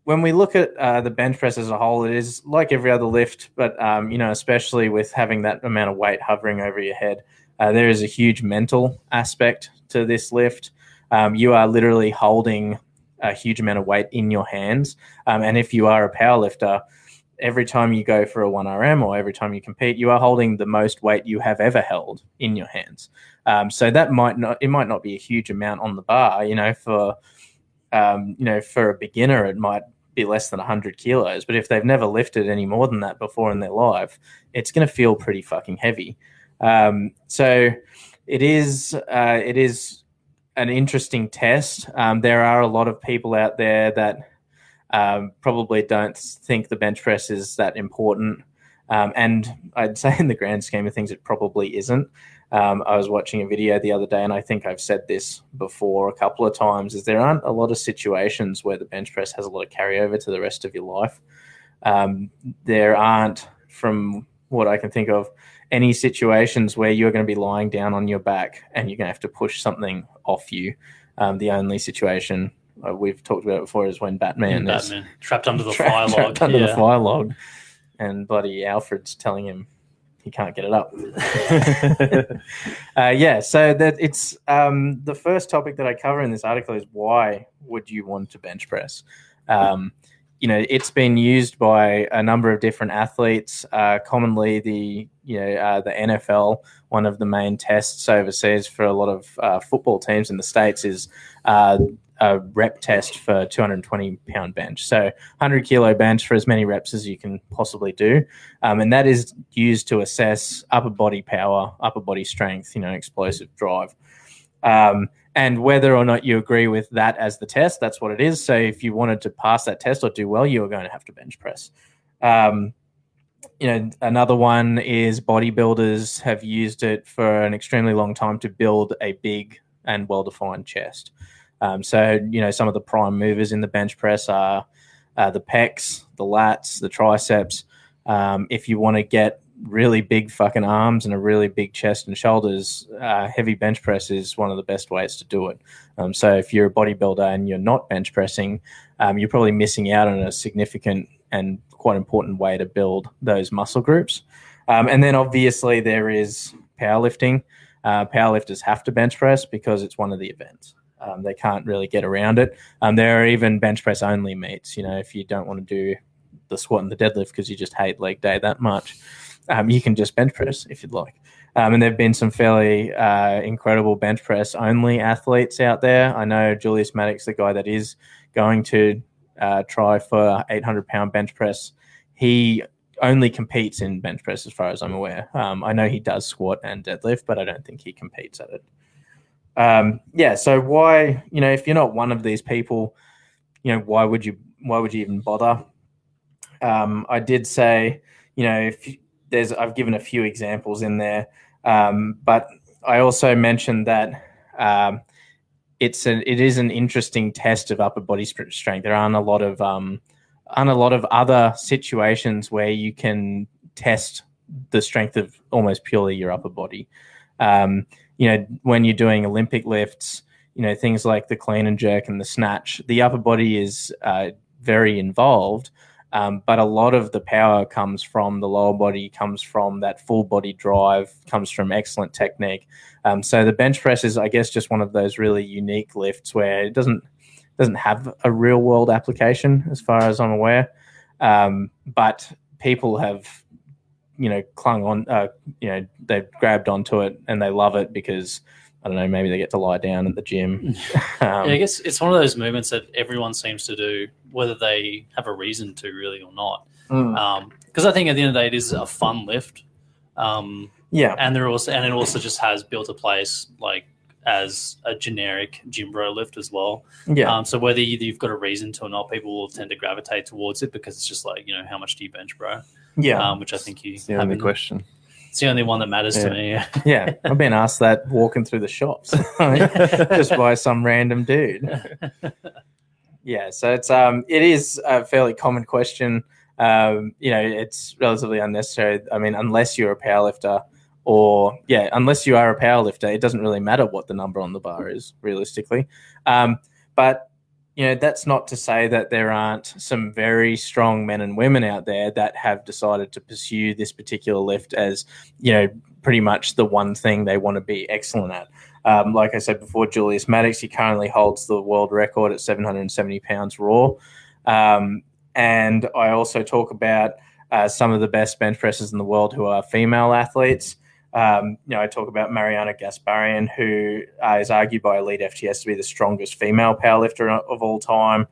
when 0.07 0.23
we 0.23 0.31
look 0.31 0.55
at 0.55 0.73
uh, 0.77 1.01
the 1.01 1.11
bench 1.11 1.37
press 1.37 1.59
as 1.59 1.69
a 1.69 1.77
whole, 1.77 2.05
it 2.05 2.15
is 2.15 2.41
like 2.47 2.71
every 2.71 2.93
other 2.93 3.07
lift, 3.07 3.51
but 3.57 3.81
um, 3.83 4.09
you 4.09 4.19
know, 4.19 4.31
especially 4.31 4.89
with 4.89 5.11
having 5.11 5.43
that 5.43 5.65
amount 5.65 5.91
of 5.91 5.97
weight 5.97 6.23
hovering 6.23 6.61
over 6.61 6.79
your 6.79 6.95
head, 6.95 7.25
uh, 7.59 7.73
there 7.73 7.89
is 7.89 8.05
a 8.05 8.07
huge 8.07 8.41
mental 8.41 9.03
aspect 9.11 9.71
to 9.89 10.07
this 10.07 10.31
lift. 10.31 10.71
Um, 11.11 11.35
you 11.35 11.55
are 11.55 11.67
literally 11.67 12.11
holding 12.11 12.79
a 13.19 13.33
huge 13.33 13.59
amount 13.59 13.81
of 13.81 13.89
weight 13.89 14.07
in 14.13 14.31
your 14.31 14.47
hands, 14.47 14.97
um, 15.27 15.43
and 15.43 15.59
if 15.59 15.75
you 15.75 15.89
are 15.89 16.05
a 16.05 16.09
power 16.11 16.39
lifter, 16.39 16.81
every 17.41 17.65
time 17.65 17.93
you 17.93 18.05
go 18.05 18.25
for 18.25 18.45
a 18.45 18.49
1RM 18.49 19.03
or 19.03 19.17
every 19.17 19.33
time 19.33 19.55
you 19.55 19.61
compete, 19.61 19.97
you 19.97 20.11
are 20.11 20.21
holding 20.21 20.57
the 20.57 20.67
most 20.67 21.03
weight 21.03 21.27
you 21.27 21.41
have 21.41 21.59
ever 21.59 21.81
held 21.81 22.23
in 22.39 22.55
your 22.55 22.69
hands. 22.69 23.11
Um, 23.45 23.73
so 23.73 23.91
that 23.91 24.13
might 24.13 24.39
not 24.39 24.59
it 24.61 24.69
might 24.69 24.87
not 24.87 25.03
be 25.03 25.17
a 25.17 25.19
huge 25.19 25.51
amount 25.51 25.81
on 25.81 25.97
the 25.97 26.03
bar. 26.03 26.45
You 26.45 26.55
know, 26.55 26.75
for 26.75 27.17
um, 27.93 28.37
you 28.39 28.45
know 28.45 28.61
for 28.61 28.91
a 28.91 28.95
beginner, 28.99 29.45
it 29.47 29.57
might 29.57 29.83
be 30.17 30.25
less 30.25 30.51
than 30.51 30.59
100 30.59 30.97
kilos. 30.97 31.45
But 31.45 31.55
if 31.55 31.69
they've 31.69 31.85
never 31.85 32.07
lifted 32.07 32.49
any 32.49 32.67
more 32.67 32.89
than 32.89 33.01
that 33.01 33.21
before 33.21 33.53
in 33.53 33.61
their 33.61 33.71
life, 33.71 34.19
it's 34.53 34.73
going 34.73 34.87
to 34.87 34.93
feel 34.93 35.15
pretty 35.15 35.43
fucking 35.43 35.77
heavy. 35.77 36.17
Um, 36.61 37.13
so 37.29 37.71
it 38.27 38.43
is 38.43 38.95
uh, 38.95 39.41
it 39.45 39.57
is 39.57 40.03
an 40.57 40.71
interesting 40.71 41.29
test. 41.29 41.89
Um, 41.95 42.23
there 42.23 42.43
are 42.45 42.61
a 42.61 42.67
lot 42.67 42.89
of 42.89 43.01
people 43.01 43.35
out 43.35 43.59
there 43.59 43.93
that 43.93 44.31
um, 44.91 45.33
probably 45.41 45.83
don't 45.83 46.17
think 46.17 46.69
the 46.69 46.77
bench 46.77 47.03
press 47.03 47.31
is 47.31 47.57
that 47.57 47.77
important. 47.77 48.43
Um, 48.89 49.13
and 49.15 49.55
I'd 49.75 49.99
say, 50.05 50.17
in 50.19 50.29
the 50.29 50.35
grand 50.35 50.65
scheme 50.65 50.87
of 50.87 50.95
things, 50.95 51.11
it 51.11 51.25
probably 51.25 51.77
isn't. 51.77 52.09
Um, 52.53 52.85
I 52.87 52.97
was 52.97 53.09
watching 53.09 53.43
a 53.43 53.47
video 53.47 53.79
the 53.81 53.93
other 53.93 54.07
day, 54.07 54.23
and 54.23 54.33
I 54.33 54.41
think 54.41 54.67
I've 54.67 54.81
said 54.81 55.09
this 55.09 55.43
before 55.57 56.09
a 56.09 56.13
couple 56.13 56.47
of 56.47 56.57
times: 56.57 56.95
is 56.95 57.05
there 57.05 57.21
aren't 57.21 57.45
a 57.45 57.51
lot 57.51 57.71
of 57.71 57.79
situations 57.79 58.65
where 58.65 58.77
the 58.77 58.85
bench 58.85 59.13
press 59.13 59.33
has 59.33 59.47
a 59.47 59.51
lot 59.51 59.63
of 59.63 59.71
carryover 59.71 60.23
to 60.23 60.31
the 60.31 60.41
rest 60.41 60.65
of 60.65 60.75
your 60.75 60.85
life. 60.85 61.21
Um, 61.83 62.31
there 62.65 62.97
aren't, 62.97 63.49
from 63.69 64.27
what 64.49 64.69
I 64.69 64.77
can 64.77 64.91
think 64.91 65.09
of, 65.09 65.29
any 65.73 65.93
situations 65.93 66.77
where 66.77 66.91
you're 66.91 67.11
going 67.11 67.25
to 67.25 67.27
be 67.27 67.35
lying 67.35 67.71
down 67.71 67.95
on 67.95 68.07
your 68.07 68.21
back 68.21 68.63
and 68.73 68.89
you're 68.89 68.97
going 68.97 69.07
to 69.07 69.13
have 69.13 69.21
to 69.21 69.29
push 69.29 69.61
something 69.61 70.07
off 70.25 70.53
you. 70.53 70.75
Um, 71.19 71.39
the 71.39 71.51
only 71.51 71.79
situation 71.79 72.53
uh, 72.87 72.95
we've 72.95 73.23
talked 73.23 73.45
about 73.45 73.63
before 73.63 73.87
is 73.87 74.01
when 74.01 74.19
Batman, 74.19 74.69
is 74.69 74.93
trapped 75.21 75.49
under 75.49 75.65
the 75.65 75.73
trapped- 75.73 75.91
fire 75.91 76.07
log. 76.07 76.15
trapped 76.15 76.43
under 76.43 76.59
yeah. 76.59 76.67
the 76.67 76.75
fire 76.75 76.99
log, 76.99 77.35
and 77.99 78.29
bloody 78.29 78.65
Alfred's 78.65 79.15
telling 79.15 79.47
him 79.47 79.67
he 80.27 80.31
can't 80.33 80.57
get 80.57 80.65
it 80.65 80.73
up. 80.73 80.93
uh, 82.97 83.11
yeah, 83.11 83.39
so 83.39 83.73
that 83.75 83.95
it's 84.01 84.37
um, 84.49 85.01
the 85.05 85.15
first 85.15 85.49
topic 85.49 85.77
that 85.77 85.87
I 85.87 85.95
cover 85.95 86.21
in 86.21 86.33
this 86.33 86.43
article 86.43 86.75
is 86.75 86.83
why 86.91 87.47
would 87.61 87.89
you 87.89 88.05
want 88.05 88.31
to 88.31 88.41
bench 88.41 88.69
press? 88.69 89.05
Um, 89.47 89.93
you 90.41 90.49
know, 90.49 90.65
it's 90.69 90.91
been 90.91 91.17
used 91.17 91.61
by 91.61 92.09
a 92.11 92.25
number 92.25 92.53
of 92.53 92.59
different 92.59 92.91
athletes. 92.91 93.65
Uh, 93.71 94.01
commonly, 94.05 94.59
the 94.59 95.07
you 95.23 95.39
know 95.39 95.53
uh, 95.53 95.81
the 95.83 95.93
NFL, 95.93 96.57
one 96.89 97.07
of 97.07 97.21
the 97.21 97.25
main 97.25 97.57
tests 97.57 98.09
overseas 98.09 98.67
for 98.67 98.85
a 98.85 98.93
lot 98.93 99.09
of 99.09 99.39
uh, 99.39 99.61
football 99.61 100.01
teams 100.01 100.29
in 100.29 100.39
the 100.39 100.43
states 100.43 100.85
is 100.85 101.07
uh, 101.45 101.79
a 102.21 102.39
rep 102.39 102.81
test 102.81 103.19
for 103.19 103.47
220 103.47 104.19
pound 104.29 104.55
bench. 104.55 104.87
So 104.87 105.05
100 105.05 105.65
kilo 105.65 105.95
bench 105.95 106.27
for 106.27 106.35
as 106.35 106.47
many 106.47 106.65
reps 106.65 106.95
as 106.95 107.07
you 107.07 107.19
can 107.19 107.41
possibly 107.51 107.93
do. 107.93 108.25
Um, 108.63 108.81
and 108.81 108.93
that 108.93 109.07
is 109.07 109.35
used 109.53 109.89
to 109.89 110.01
assess 110.01 110.65
upper 110.71 110.91
body 110.91 111.23
power, 111.23 111.75
upper 111.81 112.01
body 112.01 112.25
strength, 112.25 112.75
you 112.75 112.81
know, 112.81 112.93
explosive 112.93 113.55
drive. 113.57 113.95
Um, 114.63 115.09
and 115.35 115.63
whether 115.63 115.95
or 115.95 116.05
not 116.05 116.25
you 116.25 116.39
agree 116.39 116.67
with 116.67 116.89
that 116.91 117.19
as 117.19 117.39
the 117.39 117.47
test, 117.47 117.79
that's 117.79 118.01
what 118.01 118.11
it 118.11 118.21
is. 118.21 118.43
So 118.43 118.55
if 118.57 118.83
you 118.83 118.95
wanted 118.95 119.21
to 119.23 119.31
pass 119.31 119.65
that 119.65 119.81
test 119.81 120.03
or 120.03 120.11
do 120.11 120.29
well, 120.29 120.47
you 120.47 120.65
are 120.65 120.69
going 120.69 120.85
to 120.85 120.91
have 120.91 121.05
to 121.05 121.13
bench 121.13 121.39
press. 121.39 121.71
Um, 122.23 122.73
you 123.61 123.67
know, 123.67 123.91
another 124.01 124.35
one 124.35 124.79
is 124.79 125.21
bodybuilders 125.21 126.21
have 126.23 126.43
used 126.43 126.83
it 126.83 127.07
for 127.07 127.43
an 127.43 127.55
extremely 127.55 127.93
long 127.93 128.15
time 128.15 128.39
to 128.41 128.49
build 128.49 128.95
a 129.03 129.13
big 129.13 129.59
and 129.85 130.09
well 130.09 130.25
defined 130.25 130.67
chest. 130.67 131.13
Um, 131.61 131.83
so, 131.83 132.19
you 132.31 132.41
know, 132.41 132.51
some 132.51 132.69
of 132.69 132.75
the 132.75 132.81
prime 132.81 133.19
movers 133.19 133.53
in 133.53 133.61
the 133.61 133.67
bench 133.67 133.97
press 133.97 134.29
are 134.29 134.67
uh, 135.17 135.31
the 135.31 135.41
pecs, 135.41 136.05
the 136.17 136.25
lats, 136.25 136.81
the 136.81 136.89
triceps. 136.89 137.65
Um, 138.05 138.47
if 138.51 138.69
you 138.69 138.79
want 138.79 138.97
to 138.97 139.03
get 139.03 139.41
really 139.63 140.03
big 140.03 140.31
fucking 140.31 140.65
arms 140.65 141.07
and 141.07 141.15
a 141.15 141.19
really 141.19 141.49
big 141.49 141.73
chest 141.73 142.07
and 142.07 142.17
shoulders, 142.17 142.87
uh, 143.01 143.29
heavy 143.29 143.55
bench 143.55 143.83
press 143.83 144.11
is 144.11 144.37
one 144.37 144.51
of 144.51 144.57
the 144.57 144.63
best 144.63 144.91
ways 144.91 145.17
to 145.17 145.25
do 145.25 145.49
it. 145.49 145.59
Um, 145.99 146.13
so, 146.13 146.37
if 146.37 146.53
you're 146.53 146.67
a 146.67 146.71
bodybuilder 146.71 147.35
and 147.35 147.49
you're 147.49 147.59
not 147.59 147.89
bench 147.89 148.13
pressing, 148.13 148.61
um, 149.01 149.19
you're 149.19 149.29
probably 149.29 149.53
missing 149.53 149.91
out 149.93 150.09
on 150.09 150.19
a 150.19 150.33
significant 150.33 151.09
and 151.33 151.59
quite 151.71 151.97
important 151.97 152.39
way 152.39 152.59
to 152.59 152.67
build 152.67 153.09
those 153.23 153.51
muscle 153.51 153.81
groups. 153.81 154.23
Um, 154.69 154.89
and 154.89 155.03
then, 155.03 155.15
obviously, 155.15 155.81
there 155.81 156.11
is 156.11 156.55
powerlifting. 156.81 157.43
Uh, 157.85 158.05
powerlifters 158.05 158.61
have 158.61 158.83
to 158.85 158.93
bench 158.93 159.17
press 159.17 159.47
because 159.47 159.83
it's 159.83 159.97
one 159.97 160.13
of 160.13 160.19
the 160.19 160.29
events. 160.29 160.75
Um, 161.01 161.23
they 161.23 161.35
can't 161.35 161.67
really 161.67 161.87
get 161.87 162.05
around 162.05 162.39
it. 162.39 162.57
Um, 162.83 162.97
there 162.97 163.23
are 163.23 163.27
even 163.27 163.59
bench 163.59 163.83
press 163.83 164.03
only 164.03 164.35
meets. 164.35 164.77
You 164.77 164.83
know, 164.83 164.99
if 164.99 165.15
you 165.15 165.25
don't 165.25 165.47
want 165.47 165.67
to 165.67 165.75
do 165.75 165.97
the 166.49 166.59
squat 166.59 166.83
and 166.83 166.91
the 166.91 166.97
deadlift 166.97 167.29
because 167.29 167.51
you 167.51 167.57
just 167.57 167.75
hate 167.75 168.01
leg 168.01 168.21
day 168.21 168.39
that 168.39 168.61
much, 168.61 168.97
um, 169.49 169.71
you 169.71 169.81
can 169.81 169.95
just 169.95 170.15
bench 170.17 170.35
press 170.35 170.67
if 170.71 170.83
you'd 170.83 170.93
like. 170.93 171.21
Um, 171.55 171.73
and 171.73 171.83
there 171.83 171.91
have 171.91 171.99
been 171.99 172.15
some 172.15 172.31
fairly 172.31 172.93
uh, 172.93 173.41
incredible 173.41 173.97
bench 173.97 174.23
press 174.23 174.55
only 174.55 175.01
athletes 175.01 175.59
out 175.59 175.81
there. 175.81 176.15
I 176.15 176.25
know 176.25 176.55
Julius 176.55 176.95
Maddox, 176.95 177.25
the 177.25 177.33
guy 177.33 177.53
that 177.55 177.67
is 177.67 177.97
going 178.35 178.63
to 178.65 179.03
uh, 179.41 179.63
try 179.69 179.99
for 179.99 180.45
800 180.51 180.87
pound 180.87 181.13
bench 181.13 181.35
press, 181.35 181.73
he 182.15 182.63
only 183.03 183.31
competes 183.31 183.81
in 183.81 184.01
bench 184.01 184.23
press 184.23 184.47
as 184.47 184.53
far 184.53 184.69
as 184.69 184.83
I'm 184.83 184.93
aware. 184.93 185.29
Um, 185.35 185.65
I 185.65 185.73
know 185.73 185.89
he 185.89 186.01
does 186.01 186.27
squat 186.27 186.59
and 186.63 186.85
deadlift, 186.85 187.23
but 187.27 187.39
I 187.39 187.45
don't 187.45 187.65
think 187.65 187.81
he 187.83 187.93
competes 187.93 188.41
at 188.41 188.51
it 188.51 188.65
um, 189.57 190.01
yeah, 190.13 190.35
so 190.35 190.61
why, 190.61 191.23
you 191.31 191.41
know, 191.41 191.51
if 191.51 191.67
you're 191.67 191.75
not 191.75 191.95
one 191.95 192.13
of 192.13 192.23
these 192.23 192.43
people, 192.43 192.95
you 193.63 193.73
know, 193.73 193.81
why 193.81 194.05
would 194.05 194.25
you, 194.25 194.37
why 194.63 194.79
would 194.79 194.93
you 194.93 195.01
even 195.01 195.21
bother? 195.21 195.65
Um, 196.63 197.07
I 197.09 197.21
did 197.21 197.47
say, 197.47 198.03
you 198.35 198.45
know, 198.45 198.61
if 198.61 198.97
there's, 199.31 199.53
I've 199.53 199.75
given 199.75 199.95
a 199.95 200.01
few 200.01 200.25
examples 200.25 200.83
in 200.83 200.99
there, 200.99 201.29
um, 201.65 202.19
but 202.25 202.49
I 202.87 202.99
also 203.01 203.35
mentioned 203.35 203.87
that 203.87 204.23
um, 204.59 205.01
it's 205.81 206.07
an, 206.07 206.23
it 206.27 206.41
is 206.41 206.59
an 206.59 206.71
interesting 206.71 207.33
test 207.33 207.71
of 207.71 207.81
upper 207.81 208.01
body 208.01 208.25
strength. 208.25 208.85
There 208.85 208.95
aren't 208.95 209.17
a 209.17 209.21
lot 209.21 209.43
of, 209.43 209.61
um, 209.61 210.01
aren't 210.49 210.71
a 210.71 210.75
lot 210.75 210.93
of 210.93 211.05
other 211.07 211.53
situations 211.57 212.51
where 212.51 212.71
you 212.71 212.93
can 212.93 213.47
test 213.75 214.23
the 214.71 214.81
strength 214.81 215.17
of 215.17 215.39
almost 215.51 215.85
purely 215.85 216.15
your 216.15 216.31
upper 216.31 216.49
body. 216.49 216.89
Um, 217.41 217.87
you 218.19 218.29
know, 218.29 218.47
when 218.63 218.85
you're 218.85 218.95
doing 218.95 219.27
Olympic 219.27 219.67
lifts, 219.67 220.23
you 220.55 220.63
know, 220.63 220.75
things 220.75 221.05
like 221.05 221.29
the 221.29 221.37
clean 221.37 221.67
and 221.67 221.79
jerk 221.79 222.09
and 222.09 222.21
the 222.21 222.25
snatch, 222.25 222.81
the 222.87 223.03
upper 223.03 223.19
body 223.19 223.61
is 223.61 223.95
uh, 224.03 224.31
very 224.63 224.99
involved. 224.99 225.71
Um, 226.13 226.43
but 226.47 226.59
a 226.59 226.65
lot 226.65 226.95
of 226.95 227.13
the 227.13 227.21
power 227.21 227.67
comes 227.67 228.03
from 228.03 228.41
the 228.41 228.49
lower 228.49 228.73
body, 228.73 229.11
comes 229.11 229.43
from 229.43 229.81
that 229.81 230.07
full 230.07 230.25
body 230.25 230.53
drive, 230.53 231.13
comes 231.27 231.51
from 231.51 231.73
excellent 231.73 232.15
technique. 232.15 232.67
Um, 233.05 233.23
so 233.23 233.45
the 233.45 233.53
bench 233.53 233.83
press 233.83 234.03
is, 234.03 234.17
I 234.17 234.29
guess, 234.29 234.49
just 234.49 234.71
one 234.71 234.81
of 234.81 234.93
those 234.93 235.19
really 235.19 235.45
unique 235.45 235.95
lifts 235.95 236.35
where 236.35 236.65
it 236.65 236.73
doesn't 236.73 237.03
doesn't 237.59 237.75
have 237.75 238.15
a 238.23 238.31
real 238.31 238.59
world 238.59 238.91
application, 238.91 239.65
as 239.71 239.81
far 239.81 240.03
as 240.03 240.21
I'm 240.21 240.31
aware. 240.31 240.71
Um, 241.21 241.71
but 241.87 242.31
people 242.59 242.99
have 242.99 243.45
you 244.19 244.29
know 244.29 244.43
clung 244.55 244.85
on 244.85 245.07
uh, 245.09 245.29
you 245.61 245.69
know 245.69 245.87
they've 246.07 246.31
grabbed 246.41 246.69
onto 246.69 247.01
it 247.01 247.21
and 247.29 247.41
they 247.41 247.51
love 247.51 247.77
it 247.77 247.93
because 247.93 248.41
I 248.85 248.89
don't 248.89 248.97
know 248.97 249.09
maybe 249.09 249.29
they 249.29 249.39
get 249.39 249.51
to 249.51 249.59
lie 249.59 249.79
down 249.79 250.07
at 250.07 250.15
the 250.15 250.23
gym. 250.23 250.75
um, 250.95 251.03
yeah, 251.21 251.45
I 251.45 251.57
guess 251.57 251.81
it's 251.81 252.01
one 252.01 252.13
of 252.13 252.19
those 252.19 252.37
movements 252.37 252.71
that 252.71 252.89
everyone 252.95 253.35
seems 253.35 253.67
to 253.67 253.77
do 253.77 254.09
whether 254.31 254.55
they 254.55 255.07
have 255.17 255.27
a 255.27 255.33
reason 255.33 255.75
to 255.75 255.93
really 255.93 256.23
or 256.23 256.33
not. 256.33 256.67
Because 256.89 257.05
mm. 257.05 257.17
um, 257.17 257.53
I 257.75 257.93
think 257.93 258.09
at 258.09 258.15
the 258.15 258.23
end 258.23 258.29
of 258.29 258.35
the 258.35 258.41
day 258.41 258.47
it 258.47 258.55
is 258.55 258.73
a 258.73 258.87
fun 258.87 259.27
lift. 259.27 259.65
Um, 260.17 260.71
yeah, 260.91 261.15
and 261.19 261.35
there 261.35 261.49
also 261.49 261.73
and 261.73 261.85
it 261.85 261.93
also 261.93 262.19
just 262.19 262.39
has 262.39 262.63
built 262.63 262.89
a 262.89 262.95
place 262.95 263.49
like 263.59 263.85
as 264.27 264.77
a 264.85 264.95
generic 264.95 265.63
gym 265.69 265.93
bro 265.93 266.11
lift 266.11 266.37
as 266.37 266.51
well. 266.51 266.85
Yeah. 267.07 267.35
Um, 267.35 267.45
so 267.45 267.59
whether 267.59 267.81
you've 267.81 268.19
got 268.19 268.31
a 268.31 268.37
reason 268.37 268.73
to 268.73 268.83
or 268.83 268.89
not, 268.89 269.11
people 269.11 269.35
will 269.41 269.49
tend 269.49 269.71
to 269.71 269.77
gravitate 269.77 270.27
towards 270.27 270.63
it 270.63 270.73
because 270.73 270.97
it's 270.97 271.07
just 271.07 271.25
like 271.25 271.47
you 271.47 271.57
know 271.57 271.65
how 271.69 271.79
much 271.79 271.97
do 271.97 272.05
you 272.05 272.11
bench, 272.11 272.37
bro? 272.37 272.61
Yeah, 272.97 273.31
um, 273.31 273.41
which 273.41 273.53
I 273.53 273.59
think 273.59 273.85
you. 273.85 273.95
It's 273.95 274.07
the 274.07 274.17
only 274.17 274.37
question. 274.37 274.85
It's 275.29 275.41
the 275.41 275.49
only 275.49 275.63
one 275.63 275.81
that 275.81 275.89
matters 275.89 276.17
yeah. 276.17 276.25
to 276.25 276.31
me. 276.31 276.59
yeah, 276.87 277.15
I've 277.25 277.37
been 277.37 277.53
asked 277.53 277.79
that 277.81 278.09
walking 278.09 278.45
through 278.45 278.61
the 278.61 278.69
shops 278.69 279.11
just 279.39 280.31
by 280.31 280.55
some 280.55 280.85
random 280.85 281.25
dude. 281.25 281.69
Yeah, 283.27 283.51
so 283.51 283.73
it's 283.73 283.91
um 283.91 284.25
it 284.29 284.43
is 284.43 284.81
a 284.87 285.05
fairly 285.05 285.35
common 285.35 285.65
question. 285.65 286.23
Um, 286.61 287.13
you 287.19 287.33
know, 287.33 287.41
it's 287.41 287.97
relatively 287.99 288.39
unnecessary. 288.39 289.01
I 289.11 289.19
mean, 289.19 289.35
unless 289.35 289.77
you're 289.77 289.91
a 289.91 289.97
powerlifter, 289.97 290.63
or 291.05 291.59
yeah, 291.67 291.89
unless 291.93 292.25
you 292.25 292.37
are 292.37 292.57
a 292.57 292.61
powerlifter, 292.61 293.13
it 293.13 293.21
doesn't 293.21 293.41
really 293.41 293.59
matter 293.59 293.85
what 293.85 294.07
the 294.07 294.15
number 294.15 294.41
on 294.41 294.53
the 294.53 294.61
bar 294.61 294.89
is 294.89 295.13
realistically. 295.23 295.89
Um, 296.25 296.61
but 296.95 297.29
you 297.77 297.85
know, 297.85 297.95
that's 297.95 298.27
not 298.27 298.49
to 298.49 298.57
say 298.57 298.89
that 298.89 299.11
there 299.11 299.31
aren't 299.31 299.67
some 299.77 300.11
very 300.11 300.57
strong 300.57 301.05
men 301.05 301.21
and 301.21 301.37
women 301.37 301.63
out 301.63 301.85
there 301.85 302.11
that 302.13 302.35
have 302.35 302.65
decided 302.65 303.13
to 303.13 303.21
pursue 303.21 303.75
this 303.75 303.93
particular 303.93 304.41
lift 304.41 304.73
as, 304.73 305.05
you 305.39 305.53
know, 305.53 305.69
pretty 306.01 306.21
much 306.21 306.57
the 306.57 306.65
one 306.65 306.95
thing 306.95 307.25
they 307.25 307.37
want 307.37 307.57
to 307.57 307.61
be 307.61 307.89
excellent 307.91 308.33
at. 308.33 308.49
Um, 308.87 309.13
like 309.13 309.35
I 309.35 309.39
said 309.39 309.61
before, 309.61 309.87
Julius 309.87 310.27
Maddox, 310.27 310.59
he 310.59 310.69
currently 310.69 311.09
holds 311.09 311.47
the 311.47 311.61
world 311.61 311.93
record 311.93 312.33
at 312.33 312.41
770 312.41 313.21
pounds 313.21 313.59
raw. 313.59 313.91
Um, 314.47 315.03
and 315.35 315.87
I 315.95 316.11
also 316.11 316.43
talk 316.43 316.71
about 316.71 317.13
uh, 317.51 317.69
some 317.69 317.93
of 317.93 318.01
the 318.01 318.09
best 318.09 318.39
bench 318.39 318.59
pressers 318.59 318.93
in 318.93 318.99
the 318.99 319.05
world 319.05 319.35
who 319.35 319.45
are 319.45 319.63
female 319.63 320.15
athletes. 320.15 320.77
Um, 321.17 321.57
you 321.67 321.75
know, 321.75 321.81
I 321.81 321.87
talk 321.87 322.09
about 322.09 322.31
Marianna 322.31 322.75
Gasparyan, 322.75 323.49
who 323.57 324.03
uh, 324.23 324.39
is 324.39 324.51
argued 324.51 324.83
by 324.83 324.99
Elite 324.99 325.23
FTS 325.23 325.63
to 325.63 325.67
be 325.67 325.75
the 325.75 325.83
strongest 325.83 326.35
female 326.35 326.77
powerlifter 326.77 327.41
of 327.49 327.63
all 327.63 327.81
time. 327.81 328.29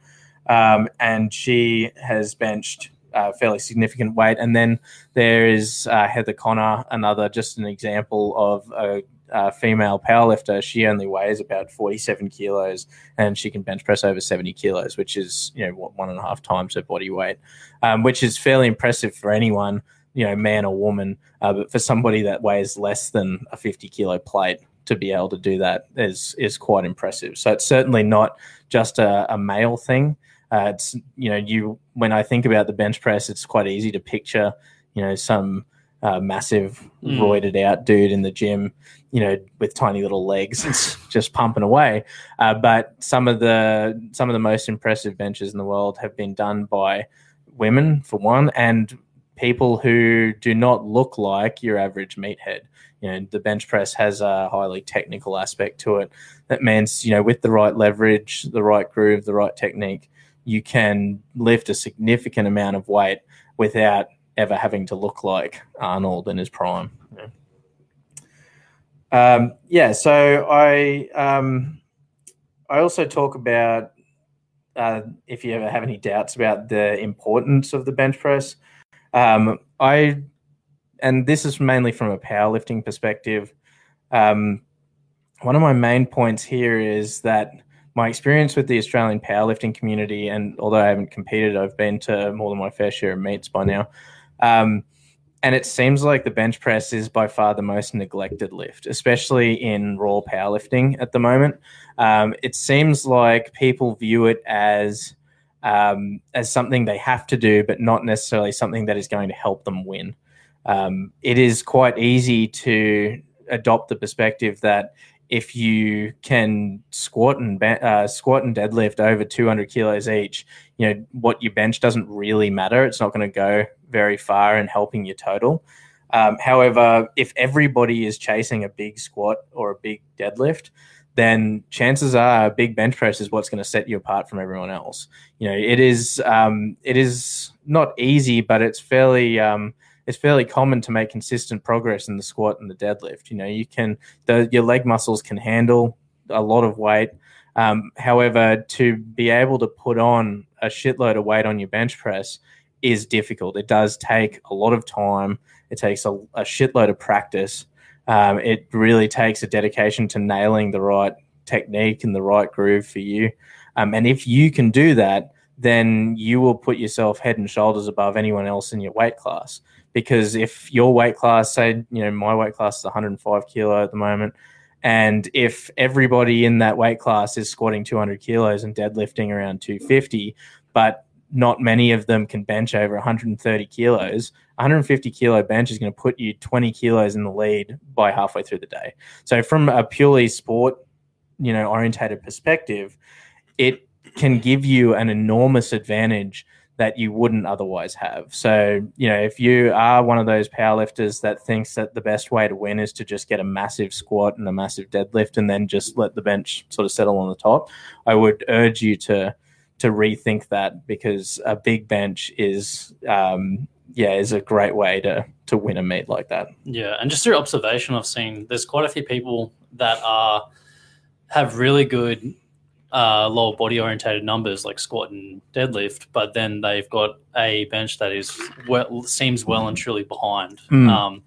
Um, 0.51 0.91
and 1.01 1.33
she 1.33 1.93
has 1.97 2.35
benched 2.35 2.91
uh, 3.15 3.33
fairly 3.33 3.59
significant 3.59 4.15
weight. 4.15 4.37
And 4.39 4.55
then 4.55 4.79
there 5.15 5.49
is 5.49 5.89
uh, 5.91 6.07
Heather 6.07 6.35
Connor, 6.35 6.85
another 6.91 7.31
just 7.31 7.57
an 7.57 7.65
example 7.65 8.35
of 8.37 8.71
a, 8.77 9.03
a, 9.31 9.51
female 9.51 9.99
powerlifter. 9.99 10.63
She 10.63 10.87
only 10.87 11.07
weighs 11.07 11.41
about 11.41 11.71
47 11.71 12.29
kilos 12.29 12.87
and 13.17 13.39
she 13.39 13.51
can 13.51 13.63
bench 13.63 13.83
press 13.83 14.05
over 14.05 14.21
70 14.21 14.53
kilos, 14.53 14.99
which 14.99 15.17
is, 15.17 15.53
you 15.55 15.67
know, 15.67 15.73
what, 15.73 15.97
one 15.97 16.11
and 16.11 16.19
a 16.19 16.23
half 16.23 16.43
times 16.43 16.75
her 16.75 16.83
body 16.83 17.09
weight, 17.09 17.39
um, 17.83 18.03
which 18.03 18.23
is 18.23 18.37
fairly 18.37 18.67
impressive 18.67 19.15
for 19.15 19.31
anyone 19.31 19.81
you 20.15 20.25
know, 20.25 20.35
man 20.35 20.65
or 20.65 20.77
woman. 20.77 21.19
Uh, 21.43 21.53
but 21.53 21.71
for 21.71 21.79
somebody 21.79 22.23
that 22.23 22.43
weighs 22.43 22.77
less 22.77 23.11
than 23.11 23.41
a 23.53 23.57
50 23.57 23.89
kilo 23.89 24.19
plate 24.19 24.61
to 24.87 24.97
be 24.97 25.13
able 25.13 25.29
to 25.29 25.39
do 25.39 25.59
that 25.59 25.89
is 25.97 26.35
is 26.39 26.57
quite 26.59 26.85
impressive. 26.85 27.37
So 27.37 27.53
it's 27.53 27.67
certainly 27.67 28.03
not 28.03 28.39
just 28.69 28.99
a, 28.99 29.33
a 29.33 29.39
male 29.39 29.77
thing. 29.77 30.17
Uh, 30.53 30.73
it's 30.75 30.95
you 31.17 31.31
know, 31.31 31.37
you 31.37 31.79
when 31.95 32.13
I 32.13 32.23
think 32.23 32.47
about 32.47 32.67
the 32.67 32.73
bench 32.73 33.01
press, 33.01 33.29
it's 33.29 33.47
quite 33.47 33.67
easy 33.67 33.91
to 33.93 34.01
picture, 34.01 34.53
you 34.95 35.03
know, 35.03 35.15
some 35.15 35.65
uh, 36.03 36.21
massive 36.21 36.89
mm. 37.03 37.19
roided 37.19 37.61
out 37.61 37.87
dude 37.87 38.13
in 38.13 38.23
the 38.23 38.31
gym, 38.31 38.73
you 39.11 39.21
know, 39.21 39.39
with 39.59 39.75
tiny 39.75 40.03
little 40.03 40.27
legs, 40.27 40.99
just 41.09 41.33
pumping 41.33 41.63
away. 41.63 42.05
Uh, 42.39 42.55
but 42.55 42.95
some 43.01 43.27
of 43.27 43.41
the 43.41 44.09
some 44.13 44.29
of 44.29 44.35
the 44.35 44.39
most 44.39 44.69
impressive 44.69 45.17
benches 45.17 45.53
in 45.53 45.59
the 45.59 45.65
world 45.65 45.99
have 45.99 46.17
been 46.17 46.35
done 46.35 46.67
by 46.67 47.07
women, 47.57 48.03
for 48.03 48.19
one, 48.19 48.51
and 48.55 48.99
people 49.37 49.79
who 49.79 50.33
do 50.41 50.55
not 50.55 50.85
look 50.85 51.19
like 51.19 51.63
your 51.63 51.79
average 51.79 52.17
meathead. 52.17 52.61
You 53.01 53.11
know, 53.11 53.27
the 53.31 53.41
bench 53.41 53.69
press 53.69 53.93
has 53.95 54.21
a 54.21 54.49
highly 54.49 54.81
technical 54.81 55.37
aspect 55.37 55.81
to 55.81 55.97
it. 55.97 56.13
That 56.49 56.63
means, 56.63 57.05
you 57.05 57.11
know, 57.11 57.23
with 57.23 57.43
the 57.43 57.51
right 57.51 57.77
leverage, 57.77 58.45
the 58.45 58.63
right 58.63 58.91
groove, 58.91 59.25
the 59.25 59.35
right 59.35 59.55
technique, 59.55 60.11
you 60.45 60.63
can 60.63 61.23
lift 61.35 61.69
a 61.69 61.75
significant 61.75 62.49
amount 62.49 62.77
of 62.77 62.89
weight 62.89 63.19
without 63.57 64.07
ever 64.37 64.57
having 64.57 64.87
to 64.87 64.95
look 64.95 65.25
like 65.25 65.61
Arnold 65.81 66.29
in 66.29 66.39
his 66.39 66.49
prime. 66.49 66.91
Yeah. 67.17 67.27
Um, 69.13 69.55
yeah 69.69 69.93
so 69.93 70.47
I 70.51 71.09
um, 71.15 71.81
I 72.69 72.79
also 72.81 73.05
talk 73.05 73.35
about 73.35 73.93
uh, 74.77 75.03
if 75.27 75.45
you 75.45 75.53
ever 75.53 75.71
have 75.71 75.83
any 75.83 75.97
doubts 75.97 76.35
about 76.35 76.69
the 76.69 76.99
importance 76.99 77.73
of 77.73 77.85
the 77.85 77.93
bench 77.93 78.19
press. 78.19 78.57
Um, 79.15 79.59
I 79.81 80.23
and 81.01 81.27
this 81.27 81.45
is 81.45 81.61
mainly 81.61 81.93
from 81.93 82.11
a 82.11 82.19
powerlifting 82.19 82.85
perspective. 82.85 83.55
Um, 84.11 84.63
one 85.43 85.57
of 85.57 85.63
my 85.63 85.73
main 85.73 86.07
points 86.07 86.43
here 86.43 86.79
is 86.79 87.21
that 87.23 87.53
my 87.95 88.09
experience 88.09 88.57
with 88.57 88.67
the 88.67 88.79
Australian 88.79 89.21
powerlifting 89.21 89.75
community, 89.75 90.29
and 90.29 90.59
although 90.59 90.81
I 90.81 90.89
haven't 90.89 91.11
competed, 91.11 91.57
I've 91.57 91.77
been 91.77 91.99
to 92.01 92.33
more 92.33 92.51
than 92.51 92.59
my 92.59 92.71
fair 92.71 92.91
share 92.91 93.13
of 93.13 93.21
meets 93.21 93.49
by 93.49 93.65
now. 93.65 93.89
Um, 94.41 94.83
and 95.45 95.55
it 95.55 95.67
seems 95.67 96.03
like 96.03 96.25
the 96.25 96.31
bench 96.31 96.59
press 96.59 96.93
is 96.93 97.09
by 97.09 97.29
far 97.29 97.55
the 97.55 97.63
most 97.63 97.95
neglected 97.95 98.53
lift, 98.53 98.87
especially 98.87 99.53
in 99.53 99.99
raw 99.99 100.23
powerlifting 100.27 100.97
at 101.01 101.13
the 101.13 101.19
moment. 101.19 101.57
Um, 101.99 102.35
it 102.43 102.55
seems 102.55 103.05
like 103.05 103.53
people 103.53 103.95
view 103.95 104.25
it 104.25 104.43
as 104.47 105.15
um, 105.65 106.21
as 106.35 106.53
something 106.53 106.85
they 106.85 106.99
have 106.99 107.27
to 107.27 107.37
do, 107.37 107.65
but 107.65 107.81
not 107.81 108.05
necessarily 108.05 108.53
something 108.53 108.85
that 108.87 108.97
is 108.97 109.09
going 109.09 109.29
to 109.29 109.35
help 109.35 109.65
them 109.65 109.85
win. 109.85 110.15
Um, 110.67 111.13
it 111.23 111.39
is 111.39 111.63
quite 111.63 111.99
easy 111.99 112.47
to 112.47 113.21
adopt 113.49 113.89
the 113.89 113.97
perspective 113.97 114.61
that 114.61 114.95
if 115.31 115.57
you 115.57 116.13
can 116.23 116.83
squat 116.91 117.39
and 117.39 117.63
uh, 117.63 118.07
squat 118.07 118.45
and 118.45 118.55
deadlift 118.55 119.01
over 119.01 119.25
200 119.25 119.71
kilos 119.71 120.07
each, 120.07 120.47
you 120.77 120.87
know 120.87 121.05
what 121.13 121.43
you 121.43 121.51
bench 121.51 121.81
doesn't 121.81 122.09
really 122.09 122.51
matter. 122.51 122.85
It's 122.85 123.01
not 123.01 123.13
going 123.13 123.29
to 123.29 123.35
go 123.35 123.65
very 123.89 124.19
far 124.19 124.59
in 124.59 124.67
helping 124.67 125.07
your 125.07 125.17
total. 125.17 125.65
Um, 126.13 126.37
however, 126.41 127.09
if 127.17 127.33
everybody 127.37 128.07
is 128.07 128.19
chasing 128.19 128.65
a 128.65 128.69
big 128.69 128.99
squat 128.99 129.39
or 129.51 129.71
a 129.71 129.77
big 129.77 130.03
deadlift, 130.19 130.71
then 131.17 131.63
chances 131.71 132.15
are 132.15 132.47
a 132.47 132.51
big 132.51 132.75
bench 132.75 132.97
press 132.97 133.21
is 133.21 133.31
what's 133.31 133.49
going 133.49 133.63
to 133.63 133.69
set 133.69 133.89
you 133.89 133.97
apart 133.97 134.29
from 134.29 134.41
everyone 134.41 134.71
else. 134.71 135.07
You 135.39 135.49
know, 135.49 135.57
it 135.57 135.79
is 135.79 136.21
um, 136.25 136.77
it 136.83 136.97
is 136.97 137.53
not 137.67 137.93
easy, 137.99 138.41
but 138.41 138.63
it's 138.63 138.81
fairly 138.81 139.39
um, 139.39 139.75
it's 140.07 140.19
fairly 140.19 140.45
common 140.45 140.81
to 140.83 140.91
make 140.91 141.11
consistent 141.11 141.63
progress 141.63 142.09
in 142.09 142.17
the 142.17 142.23
squat 142.23 142.59
and 142.61 142.71
the 142.71 142.75
deadlift. 142.75 143.31
You 143.31 143.37
know, 143.37 143.47
you 143.47 143.67
can 143.67 143.97
the, 144.27 144.49
your 144.51 144.63
leg 144.63 144.85
muscles 144.85 145.23
can 145.23 145.37
handle 145.37 145.97
a 146.31 146.43
lot 146.43 146.65
of 146.65 146.79
weight. 146.79 147.11
Um, 147.57 147.93
however, 147.97 148.65
to 148.69 148.97
be 148.97 149.31
able 149.31 149.59
to 149.61 149.69
put 149.69 149.99
on 149.99 150.47
a 150.61 150.67
shitload 150.67 151.17
of 151.17 151.25
weight 151.25 151.47
on 151.47 151.59
your 151.59 151.69
bench 151.69 151.97
press 151.97 152.41
is 152.83 153.07
difficult. 153.07 153.57
It 153.57 153.69
does 153.69 153.97
take 153.97 154.41
a 154.51 154.55
lot 154.55 154.73
of 154.73 154.85
time. 154.85 155.39
It 155.71 155.79
takes 155.79 156.05
a, 156.05 156.13
a 156.35 156.43
shitload 156.43 156.91
of 156.91 156.99
practice. 156.99 157.67
Um, 158.07 158.39
it 158.39 158.69
really 158.73 159.09
takes 159.09 159.43
a 159.43 159.47
dedication 159.47 160.09
to 160.09 160.19
nailing 160.19 160.71
the 160.71 160.81
right 160.81 161.15
technique 161.47 162.05
and 162.05 162.15
the 162.15 162.23
right 162.23 162.51
groove 162.51 162.87
for 162.87 162.99
you. 162.99 163.31
Um, 163.77 163.95
and 163.95 164.07
if 164.07 164.27
you 164.27 164.51
can 164.51 164.71
do 164.71 164.95
that, 164.95 165.33
then 165.57 166.15
you 166.17 166.41
will 166.41 166.55
put 166.55 166.77
yourself 166.77 167.19
head 167.19 167.39
and 167.39 167.49
shoulders 167.49 167.87
above 167.87 168.17
anyone 168.17 168.47
else 168.47 168.73
in 168.73 168.81
your 168.81 168.93
weight 168.93 169.17
class. 169.17 169.61
Because 169.93 170.35
if 170.35 170.73
your 170.73 170.93
weight 170.93 171.17
class, 171.17 171.55
say, 171.55 171.85
you 171.91 172.05
know, 172.05 172.11
my 172.11 172.35
weight 172.35 172.55
class 172.55 172.79
is 172.79 172.85
105 172.85 173.47
kilo 173.47 173.83
at 173.83 173.91
the 173.91 173.97
moment, 173.97 174.35
and 174.83 175.31
if 175.33 175.71
everybody 175.79 176.45
in 176.45 176.59
that 176.59 176.77
weight 176.77 176.99
class 176.99 177.39
is 177.39 177.49
squatting 177.49 177.85
200 177.85 178.21
kilos 178.21 178.65
and 178.65 178.75
deadlifting 178.75 179.31
around 179.31 179.63
250, 179.63 180.37
but 180.75 181.07
not 181.35 181.61
many 181.61 181.91
of 181.91 182.07
them 182.07 182.27
can 182.27 182.45
bench 182.45 182.75
over 182.75 182.95
130 182.95 183.67
kilos. 183.67 184.33
150 184.55 185.11
kilo 185.11 185.43
bench 185.43 185.71
is 185.71 185.79
going 185.79 185.93
to 185.93 186.01
put 186.01 186.19
you 186.19 186.33
20 186.35 186.73
kilos 186.73 187.17
in 187.17 187.25
the 187.25 187.31
lead 187.31 187.77
by 187.95 188.13
halfway 188.13 188.43
through 188.43 188.59
the 188.59 188.67
day. 188.67 188.95
So 189.25 189.43
from 189.43 189.69
a 189.69 189.83
purely 189.83 190.29
sport, 190.29 190.77
you 191.41 191.53
know, 191.53 191.67
orientated 191.67 192.23
perspective, 192.23 192.97
it 193.59 193.89
can 194.15 194.39
give 194.39 194.65
you 194.65 194.95
an 194.95 195.11
enormous 195.11 195.73
advantage 195.73 196.47
that 196.77 196.99
you 196.99 197.13
wouldn't 197.13 197.47
otherwise 197.47 197.95
have. 197.95 198.35
So, 198.35 198.81
you 198.97 199.09
know, 199.09 199.21
if 199.21 199.39
you 199.39 199.73
are 199.73 200.03
one 200.03 200.19
of 200.19 200.27
those 200.27 200.49
powerlifters 200.49 201.21
that 201.23 201.41
thinks 201.41 201.75
that 201.75 201.95
the 201.95 202.01
best 202.01 202.31
way 202.31 202.49
to 202.49 202.55
win 202.55 202.79
is 202.81 202.93
to 202.95 203.05
just 203.05 203.29
get 203.29 203.41
a 203.41 203.45
massive 203.45 203.93
squat 203.93 204.39
and 204.39 204.49
a 204.49 204.53
massive 204.53 204.91
deadlift 204.91 205.37
and 205.37 205.49
then 205.49 205.69
just 205.69 205.97
let 205.97 206.15
the 206.15 206.23
bench 206.23 206.67
sort 206.71 206.85
of 206.85 206.93
settle 206.93 207.19
on 207.19 207.29
the 207.29 207.37
top, 207.37 207.71
I 208.07 208.15
would 208.15 208.45
urge 208.49 208.83
you 208.83 208.97
to 208.99 209.35
to 209.79 209.91
rethink 209.91 210.49
that 210.49 210.87
because 210.87 211.41
a 211.45 211.57
big 211.57 211.89
bench 211.89 212.33
is 212.39 212.95
um, 213.09 213.67
yeah 213.95 214.15
is 214.15 214.33
a 214.33 214.41
great 214.41 214.75
way 214.75 215.01
to 215.01 215.25
to 215.47 215.57
win 215.57 215.77
a 215.77 215.83
meet 215.83 216.09
like 216.09 216.29
that. 216.29 216.49
Yeah, 216.65 216.97
and 217.01 217.11
just 217.11 217.25
through 217.25 217.37
observation, 217.37 217.95
I've 217.95 218.07
seen 218.07 218.47
there's 218.49 218.65
quite 218.65 218.85
a 218.85 218.89
few 218.89 219.03
people 219.03 219.53
that 219.75 220.01
are 220.03 220.49
have 221.29 221.59
really 221.59 221.85
good 221.85 222.35
uh, 222.93 223.29
lower 223.29 223.57
body 223.57 223.81
orientated 223.81 224.23
numbers 224.23 224.65
like 224.65 224.79
squat 224.79 225.11
and 225.11 225.43
deadlift, 225.53 226.07
but 226.13 226.33
then 226.33 226.61
they've 226.61 226.89
got 226.91 227.19
a 227.37 227.65
bench 227.67 227.99
that 227.99 228.13
is 228.13 228.41
well 228.69 229.03
seems 229.03 229.45
well 229.45 229.69
and 229.69 229.77
truly 229.77 230.05
behind. 230.05 230.61
Mm. 230.71 230.89
Um, 230.89 231.23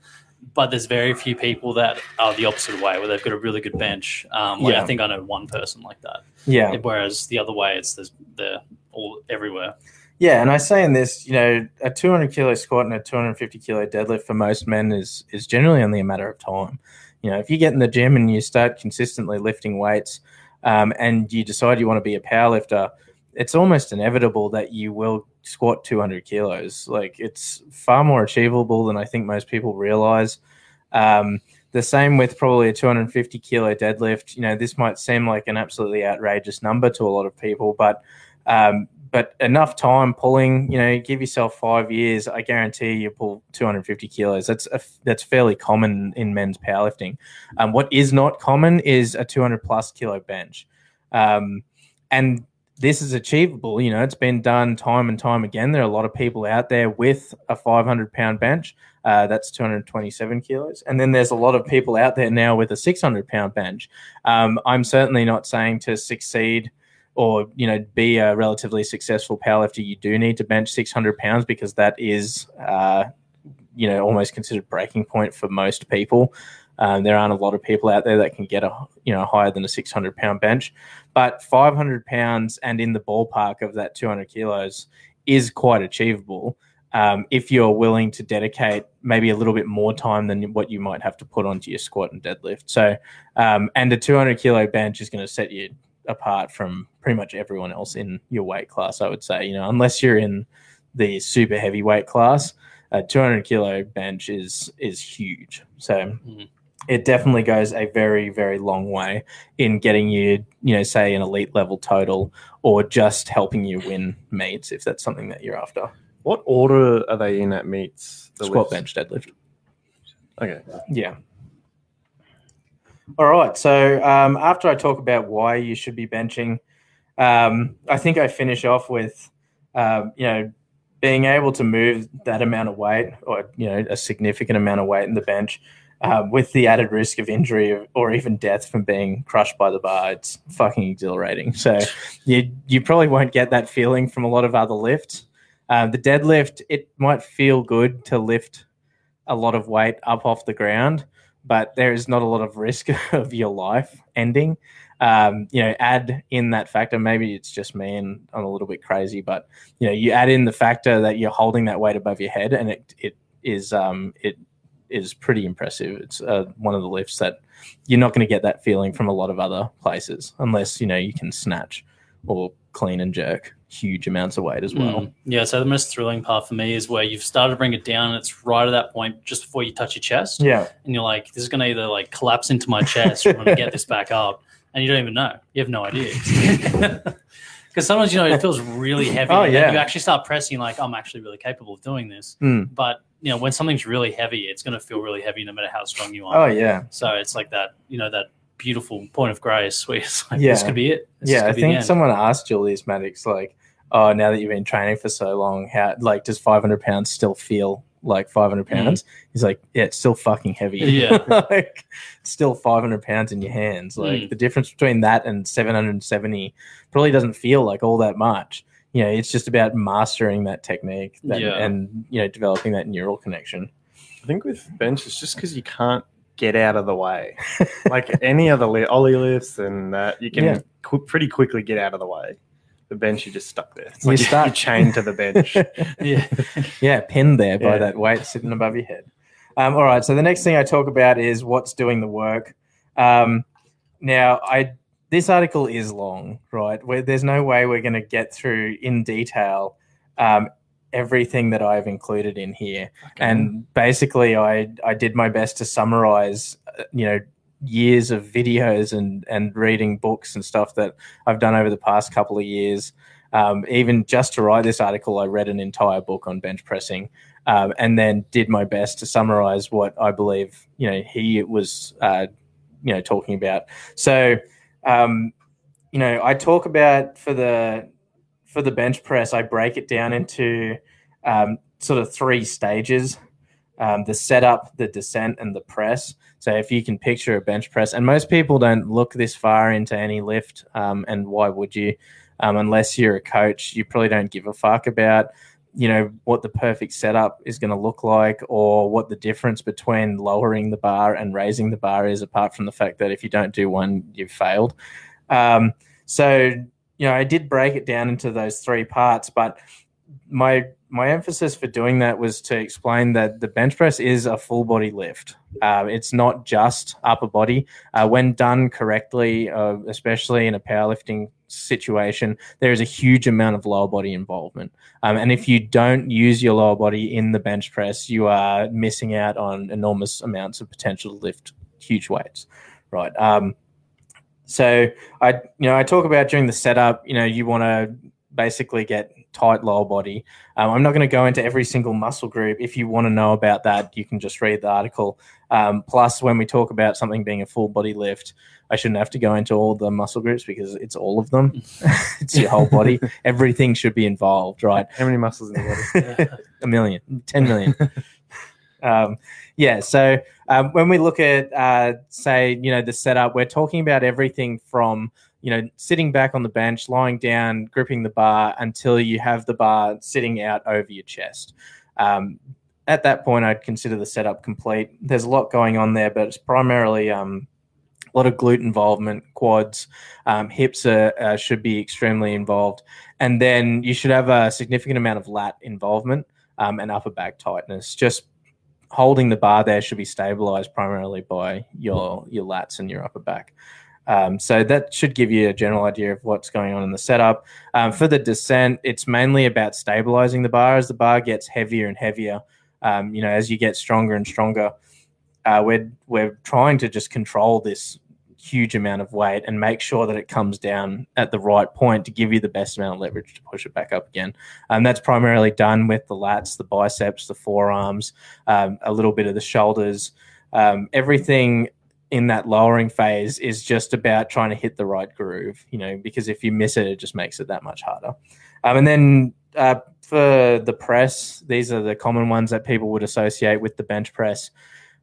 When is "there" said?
55.71-55.81, 56.69-56.89, 62.15-62.29, 77.03-77.17, 78.05-78.17, 151.75-151.93, 233.75-233.87, 237.39-237.57, 322.59-322.71, 375.93-376.09, 389.63-389.81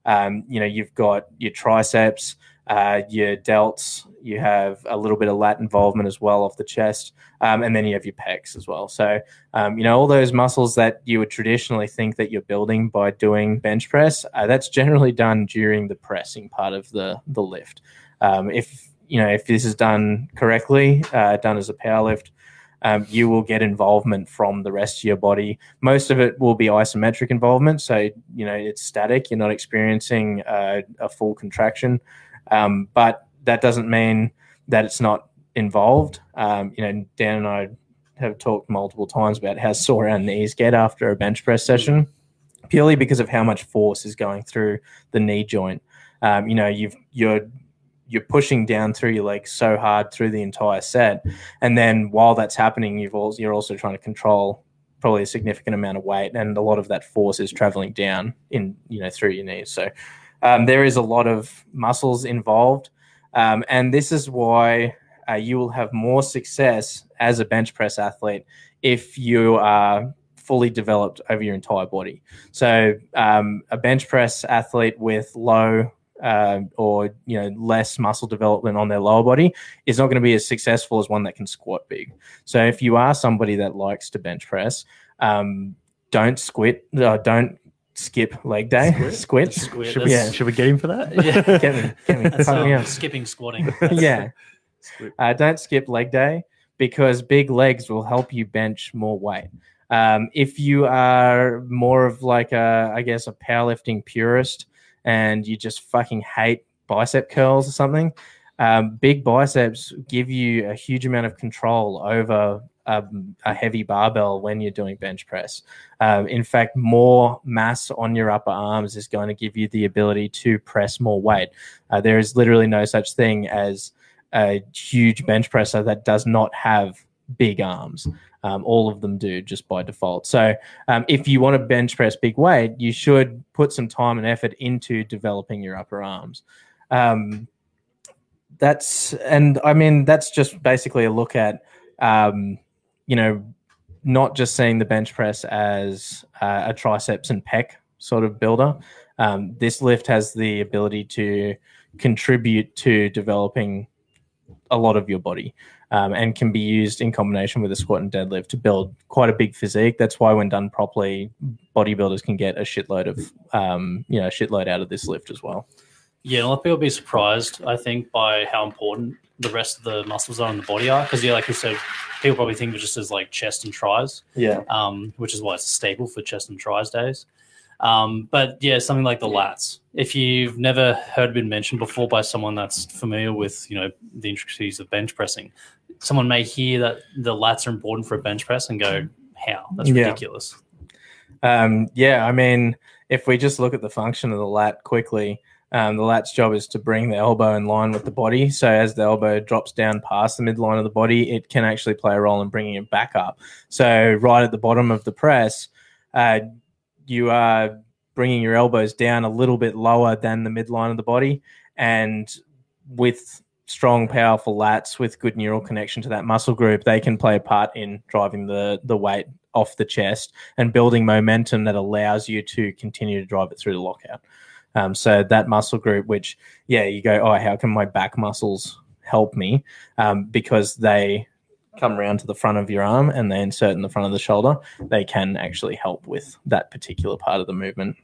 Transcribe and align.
Um, 0.07 0.45
you 0.49 0.61
know, 0.61 0.67
you've 0.67 0.95
got 0.95 1.27
your 1.39 1.51
triceps, 1.51 2.37
uh, 2.67 3.03
your 3.09 3.37
delts, 3.37 4.07
you 4.23 4.41
have 4.41 4.85
a 4.89 4.97
little 4.97 5.19
bit 5.19 5.29
of 5.29 5.37
lat 5.37 5.61
involvement 5.61 6.07
as 6.07 6.21
well 6.21 6.43
off 6.43 6.57
the 6.57 6.65
chest, 6.65 7.13
um, 7.43 7.63
and 7.63 7.77
then 7.77 7.85
you 7.85 7.95
have 7.95 8.07
your 8.07 8.15
pecs 8.15 8.57
as 8.57 8.67
well. 8.67 8.89
So, 8.89 9.21
um, 9.53 9.77
you 9.77 9.85
know, 9.85 9.99
all 9.99 10.07
those 10.07 10.33
muscles 10.33 10.75
that 10.77 11.03
you 11.05 11.19
would 11.19 11.31
traditionally 11.31 11.87
think 11.87 12.17
that 12.17 12.31
you're 12.31 12.43
building 12.43 12.89
by 12.89 13.11
doing 13.11 13.59
bench 13.59 13.91
press, 13.91 14.25
uh, 14.33 14.47
that's 14.47 14.69
generally 14.71 15.13
done 15.13 15.45
during 15.47 15.89
the 15.89 15.95
pressing 15.95 16.49
part 16.49 16.73
of 16.73 16.91
the 16.91 17.21
the 17.27 17.43
lift. 17.43 17.83
Um, 18.21 18.51
if 18.51 18.89
you 19.09 19.21
know 19.21 19.29
if 19.29 19.47
this 19.47 19.65
is 19.65 19.75
done 19.75 20.29
correctly, 20.35 21.05
uh, 21.13 21.37
done 21.37 21.59
as 21.59 21.69
a 21.69 21.75
power 21.75 22.03
lift, 22.03 22.33
um, 22.81 23.07
you 23.09 23.29
will 23.29 23.43
get 23.43 23.63
involvement 23.63 24.29
from 24.29 24.63
the 24.63 24.73
rest 24.73 25.01
of 25.01 25.05
your 25.05 25.17
body. 25.17 25.59
Most 25.81 26.11
of 26.11 26.21
it 26.21 26.39
will 26.39 26.55
be 26.55 26.67
isometric 26.67 27.31
involvement, 27.31 27.81
so 27.83 28.09
you 28.35 28.47
know 28.47 28.55
it's 28.55 28.83
static. 28.83 29.31
You're 29.31 29.39
not 29.39 29.51
experiencing 29.51 30.43
uh, 30.43 30.83
a 31.01 31.09
full 31.09 31.35
contraction, 31.35 32.01
um, 32.51 32.89
but 32.95 33.27
that 33.45 33.61
doesn't 33.61 33.89
mean 33.89 34.31
that 34.69 34.85
it's 34.85 35.01
not 35.01 35.29
involved. 35.55 36.21
Um, 36.35 36.73
you 36.77 36.85
know, 36.85 37.05
Dan 37.17 37.39
and 37.39 37.47
I 37.47 37.69
have 38.17 38.39
talked 38.39 38.71
multiple 38.71 39.07
times 39.07 39.39
about 39.39 39.59
how 39.59 39.73
sore 39.73 40.09
our 40.09 40.19
knees 40.19 40.55
get 40.55 40.75
after 40.75 41.11
a 41.11 41.17
bench 41.17 41.45
press 41.45 41.65
session, 41.65 42.07
purely 42.69 42.97
because 42.97 43.21
of 43.21 43.29
how 43.29 43.45
much 43.45 43.65
force 43.65 44.07
is 44.07 44.15
going 44.15 44.45
through 44.45 44.79
the 45.11 45.21
knee 45.21 45.45
joint. 45.45 45.83
Um, 46.23 46.49
you 46.49 46.55
know, 46.55 46.69
you've 46.69 46.97
you're 47.13 47.41
you're 48.07 48.23
pushing 48.23 48.67
down 48.67 48.93
through 48.93 49.11
your 49.11 49.25
legs 49.25 49.51
so 49.51 49.77
hard 49.77 50.13
through 50.13 50.31
the 50.31 50.43
entire 50.43 50.81
set, 50.81 51.25
and 51.61 51.77
then 51.77 52.11
while 52.11 52.35
that's 52.35 52.55
happening, 52.55 52.99
you've 52.99 53.15
also, 53.15 53.41
you're 53.41 53.55
also 53.55 53.77
trying 53.77 53.95
to 53.95 54.03
control 54.03 54.65
probably 55.01 55.23
a 55.23 55.27
significant 55.27 55.75
amount 55.75 55.99
of 55.99 56.05
weight, 56.05 56.33
and 56.35 56.57
a 56.57 56.63
lot 56.63 56.79
of 56.79 56.89
that 56.89 57.05
force 57.05 57.41
is 57.41 57.53
traveling 57.53 57.93
down 57.93 58.33
in 58.51 58.77
you 58.89 59.01
know 59.01 59.11
through 59.11 59.31
your 59.31 59.45
knees. 59.45 59.71
So 59.71 59.91
um, 60.45 60.67
there 60.67 60.85
is 60.85 60.97
a 60.97 61.03
lot 61.03 61.27
of 61.27 61.65
muscles 61.73 62.25
involved. 62.25 62.91
Um, 63.33 63.65
and 63.69 63.93
this 63.93 64.13
is 64.13 64.31
why 64.31 64.95
uh, 65.29 65.35
you 65.35 65.59
will 65.59 65.71
have 65.71 65.93
more 65.93 66.23
success 66.23 67.05
as 67.19 67.41
a 67.41 67.45
bench 67.45 67.75
press 67.75 67.99
athlete 67.99 68.45
if 68.83 69.19
you 69.19 69.57
are 69.57 70.15
fully 70.37 70.69
developed 70.69 71.23
over 71.31 71.43
your 71.43 71.55
entire 71.55 71.87
body. 71.87 72.23
So, 72.53 72.95
um, 73.15 73.63
a 73.71 73.79
bench 73.79 74.07
press 74.07 74.45
athlete 74.45 74.99
with 74.99 75.33
low 75.35 75.91
uh, 76.23 76.61
or 76.77 77.15
you 77.27 77.41
know 77.41 77.51
less 77.59 77.99
muscle 77.99 78.29
development 78.29 78.77
on 78.77 78.89
their 78.89 79.01
lower 79.01 79.25
body 79.25 79.53
is 79.87 79.99
not 79.99 80.07
going 80.07 80.17
to 80.17 80.21
be 80.21 80.35
as 80.35 80.47
successful 80.47 81.01
as 81.01 81.09
one 81.09 81.25
that 81.25 81.35
can 81.35 81.47
squat 81.47 81.89
big. 81.89 82.13
So, 82.45 82.63
if 82.63 82.83
you 82.83 82.97
are 82.97 83.15
somebody 83.15 83.57
that 83.57 83.75
likes 83.75 84.11
to 84.11 84.19
bench 84.19 84.47
press, 84.47 84.85
um, 85.21 85.75
don't 86.11 86.39
squat, 86.39 86.77
uh, 86.97 87.17
don't 87.17 87.59
skip 87.95 88.45
leg 88.45 88.69
day. 88.69 89.11
Squid. 89.11 89.53
Squid, 89.55 89.93
Should 89.93 90.05
we, 90.05 90.11
Yeah. 90.11 90.31
should 90.31 90.47
we 90.47 90.53
get 90.53 90.69
him 90.69 90.79
for 90.79 90.89
that? 90.89 91.15
Yeah. 91.25 91.59
Get 91.59 91.75
me, 91.75 91.93
get 92.07 92.19
me. 92.23 92.29
That's 92.29 92.49
me 92.49 92.73
um, 92.75 92.81
up. 92.81 92.87
skipping 92.87 93.25
squatting. 93.27 93.73
yeah. 93.93 94.31
Uh, 95.19 95.33
don't 95.33 95.59
skip 95.59 95.89
leg 95.89 96.11
day 96.11 96.43
because 96.77 97.23
big 97.23 97.51
legs 97.51 97.89
will 97.89 98.03
help 98.03 98.33
you 98.33 98.45
bench 98.45 98.93
more 98.95 99.19
weight. 99.19 99.49
Um, 99.91 100.29
if 100.35 100.59
you 100.59 100.87
are 100.87 101.63
more 101.69 102.05
of 102.07 102.23
like 102.23 102.53
a, 102.53 102.93
I 102.95 103.03
guess, 103.03 103.27
a 103.27 103.33
powerlifting 103.33 104.05
purist 104.05 104.67
and 105.05 105.47
you 105.47 105.57
just 105.57 105.83
fucking 105.83 106.23
hate 106.23 106.65
bicep 106.87 107.31
curls 107.31 107.69
or 107.69 107.73
something, 107.73 108.13
um, 108.59 108.97
big 108.97 109.25
biceps 109.25 109.93
give 110.09 110.31
you 110.31 110.69
a 110.69 110.75
huge 110.75 111.07
amount 111.07 111.27
of 111.27 111.37
control 111.37 112.03
over 112.05 112.63
um, 112.87 113.35
a 113.45 113.55
heavy 113.55 113.83
barbell 113.83 114.41
when 114.41 114.61
you're 114.61 114.71
doing 114.71 114.97
bench 114.97 115.27
press. 115.27 115.63
Um, 116.01 116.29
in 116.29 116.43
fact, 116.43 116.77
more 116.77 117.41
mass 117.45 117.91
on 117.91 118.15
your 118.15 118.31
upper 118.31 118.51
arms 118.51 118.97
is 118.97 119.09
going 119.09 119.29
to 119.29 119.35
give 119.35 119.57
you 119.57 119.69
the 119.69 119.85
ability 119.85 120.29
to 120.31 120.59
press 120.59 121.01
more 121.01 121.21
weight. 121.21 121.51
Uh, 121.91 122.01
there 122.01 122.19
is 122.19 122.37
literally 122.37 122.67
no 122.67 122.85
such 122.85 123.13
thing 123.15 123.49
as 123.49 123.93
a 124.35 124.63
huge 124.75 125.25
bench 125.27 125.51
presser 125.51 125.83
that 125.83 126.05
does 126.05 126.27
not 126.27 126.55
have 126.55 127.05
big 127.39 127.61
arms. 127.61 128.09
Um, 128.43 128.63
all 128.65 128.91
of 128.91 129.01
them 129.01 129.17
do 129.17 129.41
just 129.41 129.67
by 129.69 129.83
default. 129.83 130.27
So, 130.27 130.55
um, 130.89 131.07
if 131.09 131.27
you 131.27 131.41
want 131.41 131.55
to 131.55 131.59
bench 131.59 131.97
press 131.97 132.15
big 132.15 132.37
weight, 132.37 132.75
you 132.79 132.93
should 132.93 133.43
put 133.55 133.73
some 133.73 133.89
time 133.89 134.19
and 134.19 134.27
effort 134.27 134.53
into 134.59 135.03
developing 135.03 135.63
your 135.63 135.79
upper 135.79 136.03
arms. 136.03 136.43
Um, 136.91 137.49
that's 138.59 139.15
and 139.15 139.59
I 139.65 139.73
mean 139.73 140.05
that's 140.05 140.31
just 140.31 140.63
basically 140.63 141.05
a 141.05 141.11
look 141.11 141.35
at 141.35 141.63
um, 142.01 142.59
you 143.07 143.17
know 143.17 143.45
not 144.05 144.37
just 144.37 144.55
seeing 144.55 144.79
the 144.79 144.85
bench 144.85 145.15
press 145.15 145.45
as 145.45 146.25
uh, 146.41 146.65
a 146.67 146.75
triceps 146.75 147.31
and 147.31 147.45
pec 147.45 147.71
sort 147.99 148.25
of 148.25 148.39
builder. 148.39 148.77
Um, 149.19 149.57
this 149.59 149.81
lift 149.81 150.07
has 150.09 150.35
the 150.35 150.61
ability 150.61 151.05
to 151.05 151.55
contribute 151.99 152.75
to 152.77 153.09
developing 153.11 153.87
a 154.71 154.77
lot 154.77 154.97
of 154.97 155.09
your 155.09 155.21
body 155.21 155.55
um, 155.91 156.13
and 156.13 156.35
can 156.35 156.53
be 156.53 156.59
used 156.59 157.01
in 157.01 157.13
combination 157.13 157.63
with 157.63 157.71
a 157.73 157.77
squat 157.77 158.03
and 158.03 158.11
deadlift 158.11 158.49
to 158.49 158.57
build 158.57 158.95
quite 159.09 159.31
a 159.31 159.33
big 159.33 159.55
physique. 159.55 159.97
That's 159.99 160.19
why, 160.19 160.33
when 160.33 160.49
done 160.49 160.69
properly, 160.69 161.31
bodybuilders 161.75 162.23
can 162.23 162.37
get 162.37 162.59
a 162.59 162.63
shitload 162.63 163.07
of 163.07 163.33
um, 163.53 164.05
you 164.09 164.21
know 164.21 164.29
shitload 164.29 164.69
out 164.69 164.81
of 164.81 164.89
this 164.89 165.07
lift 165.07 165.31
as 165.31 165.43
well. 165.43 165.69
Yeah, 166.25 166.43
a 166.43 166.47
lot 166.47 166.59
of 166.59 166.63
people 166.65 166.79
be 166.79 166.89
surprised, 166.89 167.63
I 167.65 167.77
think, 167.77 168.11
by 168.11 168.47
how 168.47 168.65
important 168.65 169.17
the 169.41 169.51
rest 169.51 169.77
of 169.77 169.85
the 169.85 170.05
muscles 170.05 170.41
are 170.41 170.51
in 170.51 170.57
the 170.57 170.63
body 170.63 170.89
are. 170.89 171.03
Because, 171.03 171.23
yeah, 171.23 171.35
like 171.35 171.47
you 171.49 171.55
said, 171.55 171.77
people 172.23 172.37
probably 172.37 172.55
think 172.55 172.71
of 172.71 172.77
it 172.77 172.79
just 172.79 172.97
as 172.97 173.11
like 173.11 173.31
chest 173.31 173.65
and 173.65 173.73
tries, 173.73 174.23
Yeah, 174.35 174.63
um, 174.71 175.13
which 175.19 175.35
is 175.35 175.43
why 175.43 175.55
it's 175.55 175.67
a 175.67 175.69
staple 175.69 176.07
for 176.07 176.23
chest 176.23 176.49
and 176.49 176.59
tries 176.59 176.89
days. 176.89 177.27
Um, 177.81 178.27
but 178.31 178.57
yeah, 178.63 178.79
something 178.79 179.05
like 179.05 179.21
the 179.21 179.29
lats. 179.29 179.81
If 179.93 180.15
you've 180.15 180.57
never 180.57 180.95
heard 180.95 181.31
it 181.31 181.35
been 181.35 181.49
mentioned 181.49 181.79
before 181.79 182.09
by 182.09 182.23
someone 182.23 182.55
that's 182.55 182.87
familiar 182.87 183.35
with, 183.35 183.71
you 183.71 183.79
know, 183.79 183.91
the 184.15 184.31
intricacies 184.31 184.81
of 184.81 184.89
bench 184.89 185.15
pressing, 185.15 185.53
someone 185.99 186.27
may 186.27 186.43
hear 186.43 186.81
that 186.81 186.99
the 187.19 187.35
lats 187.35 187.67
are 187.67 187.71
important 187.71 188.09
for 188.09 188.15
a 188.15 188.23
bench 188.23 188.47
press 188.47 188.71
and 188.71 188.81
go, 188.81 189.07
"How? 189.35 189.67
That's 189.77 189.91
Yeah. 189.91 190.05
ridiculous." 190.07 190.57
Um, 191.43 191.89
yeah, 191.93 192.25
I 192.25 192.33
mean, 192.33 192.77
if 193.11 193.27
we 193.27 193.37
just 193.37 193.59
look 193.59 193.75
at 193.75 193.83
the 193.83 193.91
function 193.91 194.33
of 194.33 194.39
the 194.39 194.47
lat 194.47 194.83
quickly, 194.85 195.43
um, 195.75 195.97
the 195.97 196.05
lat's 196.05 196.33
job 196.33 196.55
is 196.55 196.69
to 196.69 196.79
bring 196.79 197.11
the 197.11 197.17
elbow 197.17 197.57
in 197.57 197.67
line 197.67 197.91
with 197.91 198.05
the 198.05 198.13
body. 198.13 198.49
So 198.49 198.69
as 198.69 198.95
the 198.95 199.03
elbow 199.03 199.41
drops 199.41 199.73
down 199.73 200.01
past 200.09 200.37
the 200.37 200.45
midline 200.45 200.79
of 200.79 200.85
the 200.85 200.91
body, 200.91 201.33
it 201.33 201.49
can 201.49 201.65
actually 201.65 201.95
play 201.95 202.15
a 202.15 202.21
role 202.21 202.41
in 202.43 202.49
bringing 202.49 202.77
it 202.77 202.89
back 202.91 203.17
up. 203.17 203.41
So 203.71 204.15
right 204.21 204.45
at 204.45 204.53
the 204.53 204.59
bottom 204.59 204.93
of 204.93 205.03
the 205.03 205.11
press, 205.11 205.67
uh, 206.15 206.41
you 207.07 207.29
are 207.31 207.81
bringing 208.15 208.41
your 208.41 208.55
elbows 208.55 208.93
down 208.93 209.25
a 209.25 209.29
little 209.29 209.59
bit 209.59 209.75
lower 209.75 210.15
than 210.15 210.45
the 210.45 210.51
midline 210.51 210.93
of 210.93 210.97
the 210.97 211.03
body, 211.03 211.43
and 211.77 212.33
with 212.89 213.43
strong, 213.67 214.07
powerful 214.07 214.57
lats 214.57 215.01
with 215.01 215.19
good 215.19 215.37
neural 215.37 215.61
connection 215.61 216.01
to 216.03 216.09
that 216.11 216.25
muscle 216.25 216.55
group, 216.55 216.85
they 216.85 217.01
can 217.01 217.19
play 217.19 217.35
a 217.35 217.41
part 217.41 217.71
in 217.75 218.01
driving 218.07 218.47
the 218.47 218.81
the 218.85 218.97
weight 218.97 219.27
off 219.55 219.77
the 219.77 219.85
chest 219.85 220.33
and 220.57 220.73
building 220.73 221.05
momentum 221.05 221.65
that 221.65 221.75
allows 221.75 222.29
you 222.29 222.43
to 222.43 222.73
continue 222.75 223.19
to 223.19 223.27
drive 223.27 223.51
it 223.51 223.59
through 223.59 223.73
the 223.73 223.81
lockout. 223.81 224.21
Um, 224.75 224.95
so 224.95 225.23
that 225.23 225.49
muscle 225.49 225.79
group, 225.79 226.07
which 226.07 226.37
yeah, 226.67 226.85
you 226.85 227.03
go, 227.03 227.21
oh, 227.21 227.39
how 227.39 227.57
can 227.57 227.71
my 227.71 227.85
back 227.85 228.19
muscles 228.19 228.81
help 229.03 229.35
me? 229.35 229.65
Um, 229.99 230.25
because 230.25 230.77
they 230.77 231.29
come 231.79 231.93
around 231.93 232.21
to 232.21 232.27
the 232.27 232.35
front 232.35 232.59
of 232.59 232.71
your 232.71 232.83
arm 232.83 233.11
and 233.11 233.31
they 233.31 233.41
insert 233.41 233.73
in 233.73 233.83
the 233.83 233.89
front 233.89 234.07
of 234.07 234.13
the 234.13 234.19
shoulder. 234.19 234.57
They 234.81 235.05
can 235.05 235.37
actually 235.37 235.77
help 235.77 236.07
with 236.07 236.37
that 236.47 236.71
particular 236.71 237.17
part 237.17 237.41
of 237.41 237.47
the 237.47 237.53
movement. 237.53 237.97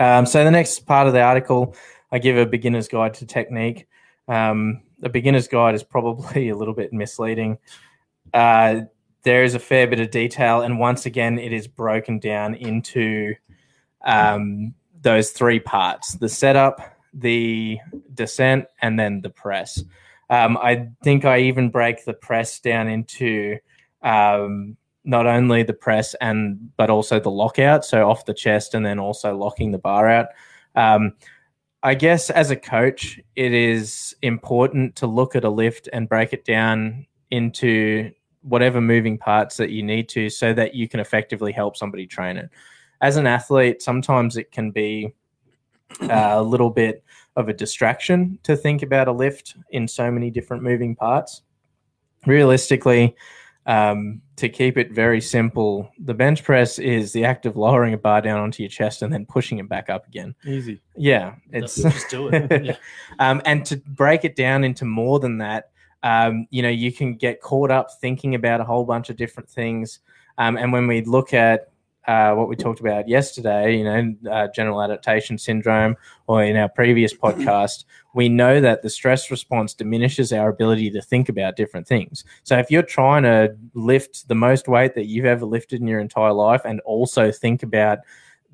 Um, 0.00 0.26
so 0.26 0.44
the 0.44 0.50
next 0.50 0.86
part 0.86 1.06
of 1.06 1.12
the 1.12 1.20
article, 1.20 1.76
I 2.10 2.18
give 2.18 2.36
a 2.36 2.46
beginner's 2.46 2.88
guide 2.88 3.14
to 3.14 3.26
technique. 3.26 3.86
Um, 4.28 4.82
the 4.98 5.08
beginner's 5.08 5.48
guide 5.48 5.74
is 5.74 5.82
probably 5.82 6.48
a 6.50 6.56
little 6.56 6.74
bit 6.74 6.92
misleading. 6.92 7.58
Uh, 8.32 8.82
there 9.24 9.44
is 9.44 9.54
a 9.54 9.60
fair 9.60 9.86
bit 9.86 10.00
of 10.00 10.10
detail, 10.10 10.62
and 10.62 10.80
once 10.80 11.06
again, 11.06 11.38
it 11.38 11.52
is 11.52 11.68
broken 11.68 12.18
down 12.18 12.54
into 12.54 13.34
um, 14.04 14.74
those 15.02 15.30
three 15.30 15.60
parts: 15.60 16.14
the 16.14 16.28
setup, 16.28 16.80
the 17.12 17.78
descent, 18.14 18.66
and 18.80 18.98
then 18.98 19.20
the 19.20 19.30
press. 19.30 19.82
Um, 20.30 20.56
I 20.56 20.88
think 21.04 21.24
I 21.24 21.40
even 21.40 21.68
break 21.68 22.04
the 22.04 22.14
press 22.14 22.58
down 22.58 22.88
into 22.88 23.58
um, 24.02 24.76
not 25.04 25.26
only 25.26 25.62
the 25.62 25.74
press 25.74 26.14
and 26.20 26.70
but 26.76 26.88
also 26.88 27.20
the 27.20 27.30
lockout, 27.30 27.84
so 27.84 28.08
off 28.08 28.24
the 28.24 28.34
chest, 28.34 28.74
and 28.74 28.84
then 28.84 28.98
also 28.98 29.36
locking 29.36 29.72
the 29.72 29.78
bar 29.78 30.08
out. 30.08 30.28
Um, 30.74 31.12
I 31.82 31.94
guess 31.94 32.30
as 32.30 32.50
a 32.50 32.56
coach, 32.56 33.20
it 33.34 33.52
is 33.52 34.14
important 34.22 34.94
to 34.96 35.06
look 35.06 35.34
at 35.34 35.44
a 35.44 35.50
lift 35.50 35.88
and 35.92 36.08
break 36.08 36.32
it 36.32 36.44
down 36.44 37.06
into 37.30 38.12
whatever 38.42 38.80
moving 38.80 39.18
parts 39.18 39.56
that 39.56 39.70
you 39.70 39.82
need 39.82 40.08
to 40.10 40.28
so 40.28 40.52
that 40.52 40.74
you 40.74 40.88
can 40.88 41.00
effectively 41.00 41.52
help 41.52 41.76
somebody 41.76 42.06
train 42.06 42.36
it. 42.36 42.50
As 43.02 43.16
an 43.16 43.26
athlete, 43.26 43.82
sometimes 43.82 44.36
it 44.36 44.50
can 44.50 44.70
be 44.70 45.12
uh, 46.00 46.34
a 46.36 46.42
little 46.42 46.70
bit 46.70 47.04
of 47.36 47.48
a 47.48 47.52
distraction 47.52 48.38
to 48.44 48.56
think 48.56 48.82
about 48.82 49.08
a 49.08 49.12
lift 49.12 49.56
in 49.70 49.88
so 49.88 50.10
many 50.10 50.30
different 50.30 50.62
moving 50.62 50.94
parts. 50.94 51.42
Realistically, 52.26 53.16
um, 53.66 54.20
to 54.36 54.48
keep 54.48 54.76
it 54.76 54.92
very 54.92 55.20
simple, 55.20 55.90
the 55.98 56.14
bench 56.14 56.44
press 56.44 56.78
is 56.78 57.12
the 57.12 57.24
act 57.24 57.46
of 57.46 57.56
lowering 57.56 57.94
a 57.94 57.98
bar 57.98 58.20
down 58.20 58.38
onto 58.38 58.62
your 58.62 58.70
chest 58.70 59.02
and 59.02 59.12
then 59.12 59.26
pushing 59.26 59.58
it 59.58 59.68
back 59.68 59.90
up 59.90 60.06
again. 60.06 60.34
Easy. 60.44 60.80
Yeah, 60.96 61.34
it's 61.50 61.76
just 61.82 62.08
do 62.10 62.28
it. 62.28 62.64
Yeah. 62.64 62.76
um, 63.18 63.42
and 63.44 63.64
to 63.66 63.76
break 63.76 64.24
it 64.24 64.36
down 64.36 64.64
into 64.64 64.84
more 64.84 65.20
than 65.20 65.38
that, 65.38 65.70
um, 66.02 66.46
you 66.50 66.62
know, 66.62 66.68
you 66.68 66.92
can 66.92 67.14
get 67.14 67.40
caught 67.40 67.70
up 67.70 67.88
thinking 68.00 68.34
about 68.34 68.60
a 68.60 68.64
whole 68.64 68.84
bunch 68.84 69.10
of 69.10 69.16
different 69.16 69.48
things. 69.48 70.00
Um, 70.38 70.56
and 70.56 70.72
when 70.72 70.86
we 70.86 71.02
look 71.02 71.32
at 71.34 71.71
uh, 72.08 72.34
what 72.34 72.48
we 72.48 72.56
talked 72.56 72.80
about 72.80 73.08
yesterday, 73.08 73.76
you 73.76 73.84
know, 73.84 74.14
uh, 74.30 74.48
general 74.54 74.82
adaptation 74.82 75.38
syndrome, 75.38 75.96
or 76.26 76.42
in 76.42 76.56
our 76.56 76.68
previous 76.68 77.14
podcast, 77.14 77.84
we 78.14 78.28
know 78.28 78.60
that 78.60 78.82
the 78.82 78.90
stress 78.90 79.30
response 79.30 79.72
diminishes 79.72 80.32
our 80.32 80.48
ability 80.48 80.90
to 80.90 81.00
think 81.00 81.28
about 81.28 81.56
different 81.56 81.86
things. 81.86 82.24
So 82.42 82.58
if 82.58 82.70
you're 82.70 82.82
trying 82.82 83.22
to 83.22 83.56
lift 83.74 84.28
the 84.28 84.34
most 84.34 84.68
weight 84.68 84.94
that 84.94 85.06
you've 85.06 85.24
ever 85.24 85.46
lifted 85.46 85.80
in 85.80 85.86
your 85.86 86.00
entire 86.00 86.32
life 86.32 86.62
and 86.64 86.80
also 86.80 87.30
think 87.30 87.62
about 87.62 87.98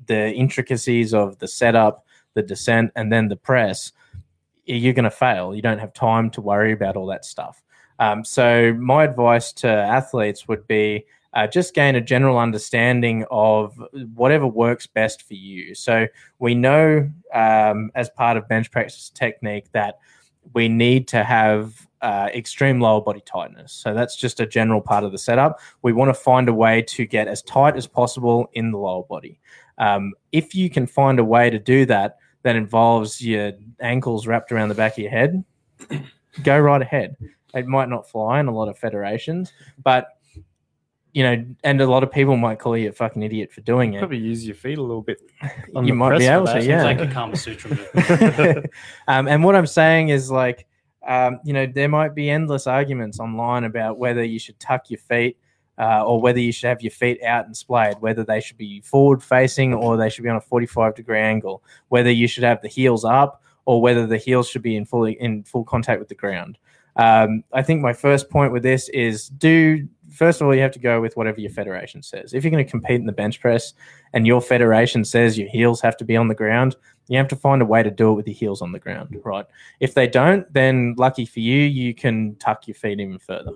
the 0.05 0.31
intricacies 0.31 1.13
of 1.13 1.39
the 1.39 1.47
setup, 1.47 2.05
the 2.35 2.43
descent, 2.43 2.91
and 2.95 3.11
then 3.11 3.27
the 3.27 3.35
press, 3.35 3.91
you're 4.65 4.93
going 4.93 5.03
to 5.03 5.11
fail. 5.11 5.55
You 5.55 5.61
don't 5.61 5.79
have 5.79 5.93
time 5.93 6.29
to 6.31 6.41
worry 6.41 6.71
about 6.71 6.95
all 6.95 7.07
that 7.07 7.25
stuff. 7.25 7.63
Um, 7.97 8.23
so 8.23 8.73
my 8.73 9.03
advice 9.03 9.51
to 9.53 9.67
athletes 9.67 10.47
would 10.47 10.67
be 10.67 11.05
uh, 11.33 11.47
just 11.47 11.73
gain 11.73 11.95
a 11.95 12.01
general 12.01 12.37
understanding 12.37 13.25
of 13.29 13.81
whatever 14.15 14.47
works 14.47 14.87
best 14.87 15.23
for 15.23 15.35
you. 15.35 15.75
So 15.75 16.07
we 16.39 16.55
know 16.55 17.09
um, 17.33 17.91
as 17.95 18.09
part 18.09 18.37
of 18.37 18.47
bench 18.47 18.71
practice 18.71 19.09
technique 19.09 19.71
that 19.73 19.99
we 20.53 20.67
need 20.67 21.07
to 21.09 21.23
have 21.23 21.87
uh, 22.01 22.29
extreme 22.33 22.79
lower 22.79 23.01
body 23.01 23.21
tightness. 23.25 23.73
So 23.73 23.93
that's 23.93 24.15
just 24.15 24.39
a 24.39 24.47
general 24.47 24.81
part 24.81 25.03
of 25.03 25.11
the 25.11 25.17
setup. 25.17 25.59
We 25.81 25.93
want 25.93 26.09
to 26.09 26.13
find 26.13 26.49
a 26.49 26.53
way 26.53 26.81
to 26.83 27.05
get 27.05 27.27
as 27.27 27.41
tight 27.43 27.75
as 27.75 27.85
possible 27.85 28.49
in 28.53 28.71
the 28.71 28.77
lower 28.77 29.03
body. 29.03 29.39
Um, 29.77 30.13
if 30.31 30.55
you 30.55 30.69
can 30.69 30.87
find 30.87 31.19
a 31.19 31.23
way 31.23 31.49
to 31.49 31.59
do 31.59 31.85
that 31.85 32.17
that 32.43 32.55
involves 32.55 33.21
your 33.21 33.51
ankles 33.81 34.27
wrapped 34.27 34.51
around 34.51 34.69
the 34.69 34.75
back 34.75 34.93
of 34.93 34.99
your 34.99 35.11
head, 35.11 35.43
go 36.43 36.57
right 36.57 36.81
ahead. 36.81 37.15
It 37.53 37.67
might 37.67 37.89
not 37.89 38.09
fly 38.09 38.39
in 38.39 38.47
a 38.47 38.53
lot 38.53 38.69
of 38.69 38.77
federations, 38.77 39.51
but 39.83 40.18
you 41.13 41.23
know, 41.23 41.43
and 41.63 41.81
a 41.81 41.87
lot 41.87 42.03
of 42.03 42.11
people 42.11 42.37
might 42.37 42.59
call 42.59 42.77
you 42.77 42.89
a 42.89 42.91
fucking 42.91 43.23
idiot 43.23 43.51
for 43.51 43.61
doing 43.61 43.93
it. 43.93 43.99
Probably 43.99 44.17
use 44.19 44.45
your 44.45 44.55
feet 44.55 44.77
a 44.77 44.81
little 44.81 45.01
bit. 45.01 45.21
on 45.75 45.85
You 45.85 45.93
the 45.93 45.95
might 45.95 46.09
be 46.19 46.25
press 46.25 46.27
for 46.27 46.33
able 46.33 46.45
to, 46.47 46.53
that. 46.53 46.63
yeah. 46.63 46.87
It's 46.89 46.99
like 46.99 47.09
a 47.09 47.13
Kama 47.13 47.35
Sutra 47.35 47.69
move. 48.55 48.65
um, 49.07 49.27
and 49.27 49.43
what 49.43 49.55
I'm 49.55 49.67
saying 49.67 50.09
is 50.09 50.29
like, 50.29 50.67
um, 51.07 51.39
you 51.43 51.53
know, 51.53 51.65
there 51.65 51.89
might 51.89 52.13
be 52.13 52.29
endless 52.29 52.67
arguments 52.67 53.19
online 53.19 53.63
about 53.63 53.97
whether 53.97 54.23
you 54.23 54.37
should 54.37 54.59
tuck 54.59 54.89
your 54.89 54.99
feet 54.99 55.37
uh, 55.79 56.03
or 56.05 56.21
whether 56.21 56.39
you 56.39 56.51
should 56.51 56.67
have 56.67 56.81
your 56.81 56.91
feet 56.91 57.23
out 57.23 57.45
and 57.45 57.55
splayed, 57.55 57.95
whether 58.01 58.23
they 58.23 58.41
should 58.41 58.57
be 58.57 58.81
forward 58.81 59.23
facing 59.23 59.73
or 59.73 59.97
they 59.97 60.09
should 60.09 60.23
be 60.23 60.29
on 60.29 60.35
a 60.35 60.41
45 60.41 60.93
degree 60.95 61.19
angle, 61.19 61.63
whether 61.87 62.11
you 62.11 62.27
should 62.27 62.43
have 62.43 62.61
the 62.61 62.67
heels 62.67 63.05
up 63.05 63.41
or 63.65 63.81
whether 63.81 64.05
the 64.05 64.17
heels 64.17 64.47
should 64.47 64.61
be 64.61 64.75
in 64.75 64.85
fully 64.85 65.13
in 65.13 65.43
full 65.43 65.63
contact 65.63 65.99
with 65.99 66.09
the 66.09 66.15
ground. 66.15 66.57
Um, 66.95 67.43
I 67.53 67.61
think 67.61 67.81
my 67.81 67.93
first 67.93 68.29
point 68.29 68.51
with 68.51 68.61
this 68.63 68.89
is 68.89 69.29
do 69.29 69.87
first 70.11 70.41
of 70.41 70.47
all 70.47 70.55
you 70.55 70.61
have 70.61 70.71
to 70.71 70.79
go 70.79 71.01
with 71.01 71.15
whatever 71.15 71.39
your 71.39 71.51
federation 71.51 72.01
says. 72.01 72.33
If 72.33 72.43
you're 72.43 72.51
going 72.51 72.63
to 72.63 72.69
compete 72.69 72.99
in 72.99 73.05
the 73.05 73.11
bench 73.11 73.39
press 73.39 73.73
and 74.13 74.25
your 74.25 74.41
federation 74.41 75.05
says 75.05 75.37
your 75.37 75.49
heels 75.49 75.81
have 75.81 75.97
to 75.97 76.05
be 76.05 76.17
on 76.17 76.27
the 76.27 76.35
ground, 76.35 76.75
you 77.07 77.17
have 77.17 77.27
to 77.29 77.35
find 77.35 77.61
a 77.61 77.65
way 77.65 77.83
to 77.83 77.91
do 77.91 78.11
it 78.11 78.15
with 78.15 78.27
your 78.27 78.35
heels 78.35 78.61
on 78.61 78.71
the 78.71 78.79
ground, 78.79 79.19
right? 79.23 79.45
If 79.79 79.93
they 79.93 80.07
don't, 80.07 80.51
then 80.53 80.95
lucky 80.97 81.25
for 81.25 81.39
you, 81.39 81.61
you 81.61 81.93
can 81.93 82.35
tuck 82.35 82.67
your 82.67 82.75
feet 82.75 82.99
even 82.99 83.19
further. 83.19 83.53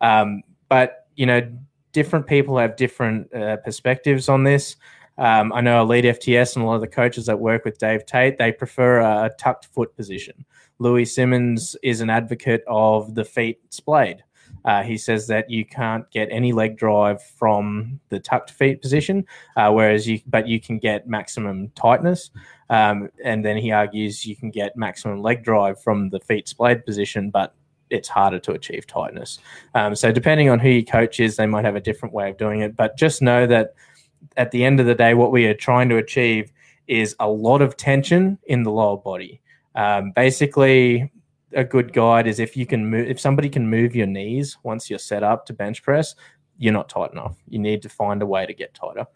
Um, 0.00 0.42
but 0.68 1.06
you 1.16 1.26
know, 1.26 1.50
different 1.92 2.26
people 2.26 2.58
have 2.58 2.76
different 2.76 3.32
uh, 3.34 3.56
perspectives 3.58 4.28
on 4.28 4.44
this. 4.44 4.76
Um, 5.16 5.52
I 5.52 5.60
know 5.60 5.80
Elite 5.82 6.04
FTS 6.04 6.56
and 6.56 6.64
a 6.64 6.66
lot 6.66 6.74
of 6.74 6.80
the 6.80 6.88
coaches 6.88 7.26
that 7.26 7.38
work 7.38 7.64
with 7.64 7.78
Dave 7.78 8.04
Tate, 8.04 8.36
they 8.36 8.50
prefer 8.50 9.00
a 9.00 9.30
tucked 9.38 9.66
foot 9.66 9.94
position. 9.96 10.44
Louie 10.80 11.04
Simmons 11.04 11.76
is 11.82 12.00
an 12.00 12.10
advocate 12.10 12.64
of 12.66 13.14
the 13.14 13.24
feet 13.24 13.60
splayed. 13.70 14.24
Uh, 14.64 14.82
he 14.82 14.96
says 14.96 15.26
that 15.26 15.50
you 15.50 15.64
can't 15.64 16.10
get 16.10 16.28
any 16.30 16.52
leg 16.52 16.76
drive 16.76 17.22
from 17.22 18.00
the 18.08 18.18
tucked 18.18 18.50
feet 18.50 18.80
position, 18.80 19.26
uh, 19.56 19.70
whereas 19.70 20.08
you, 20.08 20.20
but 20.26 20.48
you 20.48 20.60
can 20.60 20.78
get 20.78 21.06
maximum 21.06 21.68
tightness. 21.74 22.30
Um, 22.70 23.10
and 23.22 23.44
then 23.44 23.56
he 23.56 23.72
argues 23.72 24.24
you 24.24 24.36
can 24.36 24.50
get 24.50 24.76
maximum 24.76 25.20
leg 25.20 25.44
drive 25.44 25.80
from 25.82 26.10
the 26.10 26.20
feet 26.20 26.48
splayed 26.48 26.84
position, 26.86 27.30
but 27.30 27.54
it's 27.90 28.08
harder 28.08 28.38
to 28.40 28.52
achieve 28.52 28.86
tightness. 28.86 29.38
Um, 29.74 29.94
so 29.94 30.10
depending 30.10 30.48
on 30.48 30.58
who 30.58 30.70
your 30.70 30.82
coach 30.82 31.20
is, 31.20 31.36
they 31.36 31.46
might 31.46 31.64
have 31.64 31.76
a 31.76 31.80
different 31.80 32.14
way 32.14 32.30
of 32.30 32.38
doing 32.38 32.60
it. 32.60 32.76
But 32.76 32.96
just 32.96 33.22
know 33.22 33.46
that 33.46 33.74
at 34.36 34.50
the 34.50 34.64
end 34.64 34.80
of 34.80 34.86
the 34.86 34.94
day, 34.94 35.14
what 35.14 35.32
we 35.32 35.46
are 35.46 35.54
trying 35.54 35.88
to 35.90 35.96
achieve 35.96 36.50
is 36.86 37.14
a 37.20 37.28
lot 37.28 37.62
of 37.62 37.76
tension 37.76 38.38
in 38.44 38.62
the 38.62 38.70
lower 38.70 38.96
body. 38.96 39.40
Um, 39.74 40.12
basically, 40.12 41.10
a 41.54 41.64
good 41.64 41.92
guide 41.92 42.26
is 42.26 42.38
if 42.38 42.56
you 42.56 42.66
can 42.66 42.88
move, 42.88 43.08
if 43.08 43.20
somebody 43.20 43.48
can 43.48 43.68
move 43.68 43.94
your 43.94 44.06
knees 44.06 44.56
once 44.62 44.90
you're 44.90 44.98
set 44.98 45.22
up 45.22 45.46
to 45.46 45.52
bench 45.52 45.82
press, 45.82 46.14
you're 46.58 46.72
not 46.72 46.88
tight 46.88 47.12
enough. 47.12 47.36
You 47.48 47.58
need 47.58 47.82
to 47.82 47.88
find 47.88 48.22
a 48.22 48.26
way 48.26 48.46
to 48.46 48.54
get 48.54 48.74
tighter. 48.74 49.06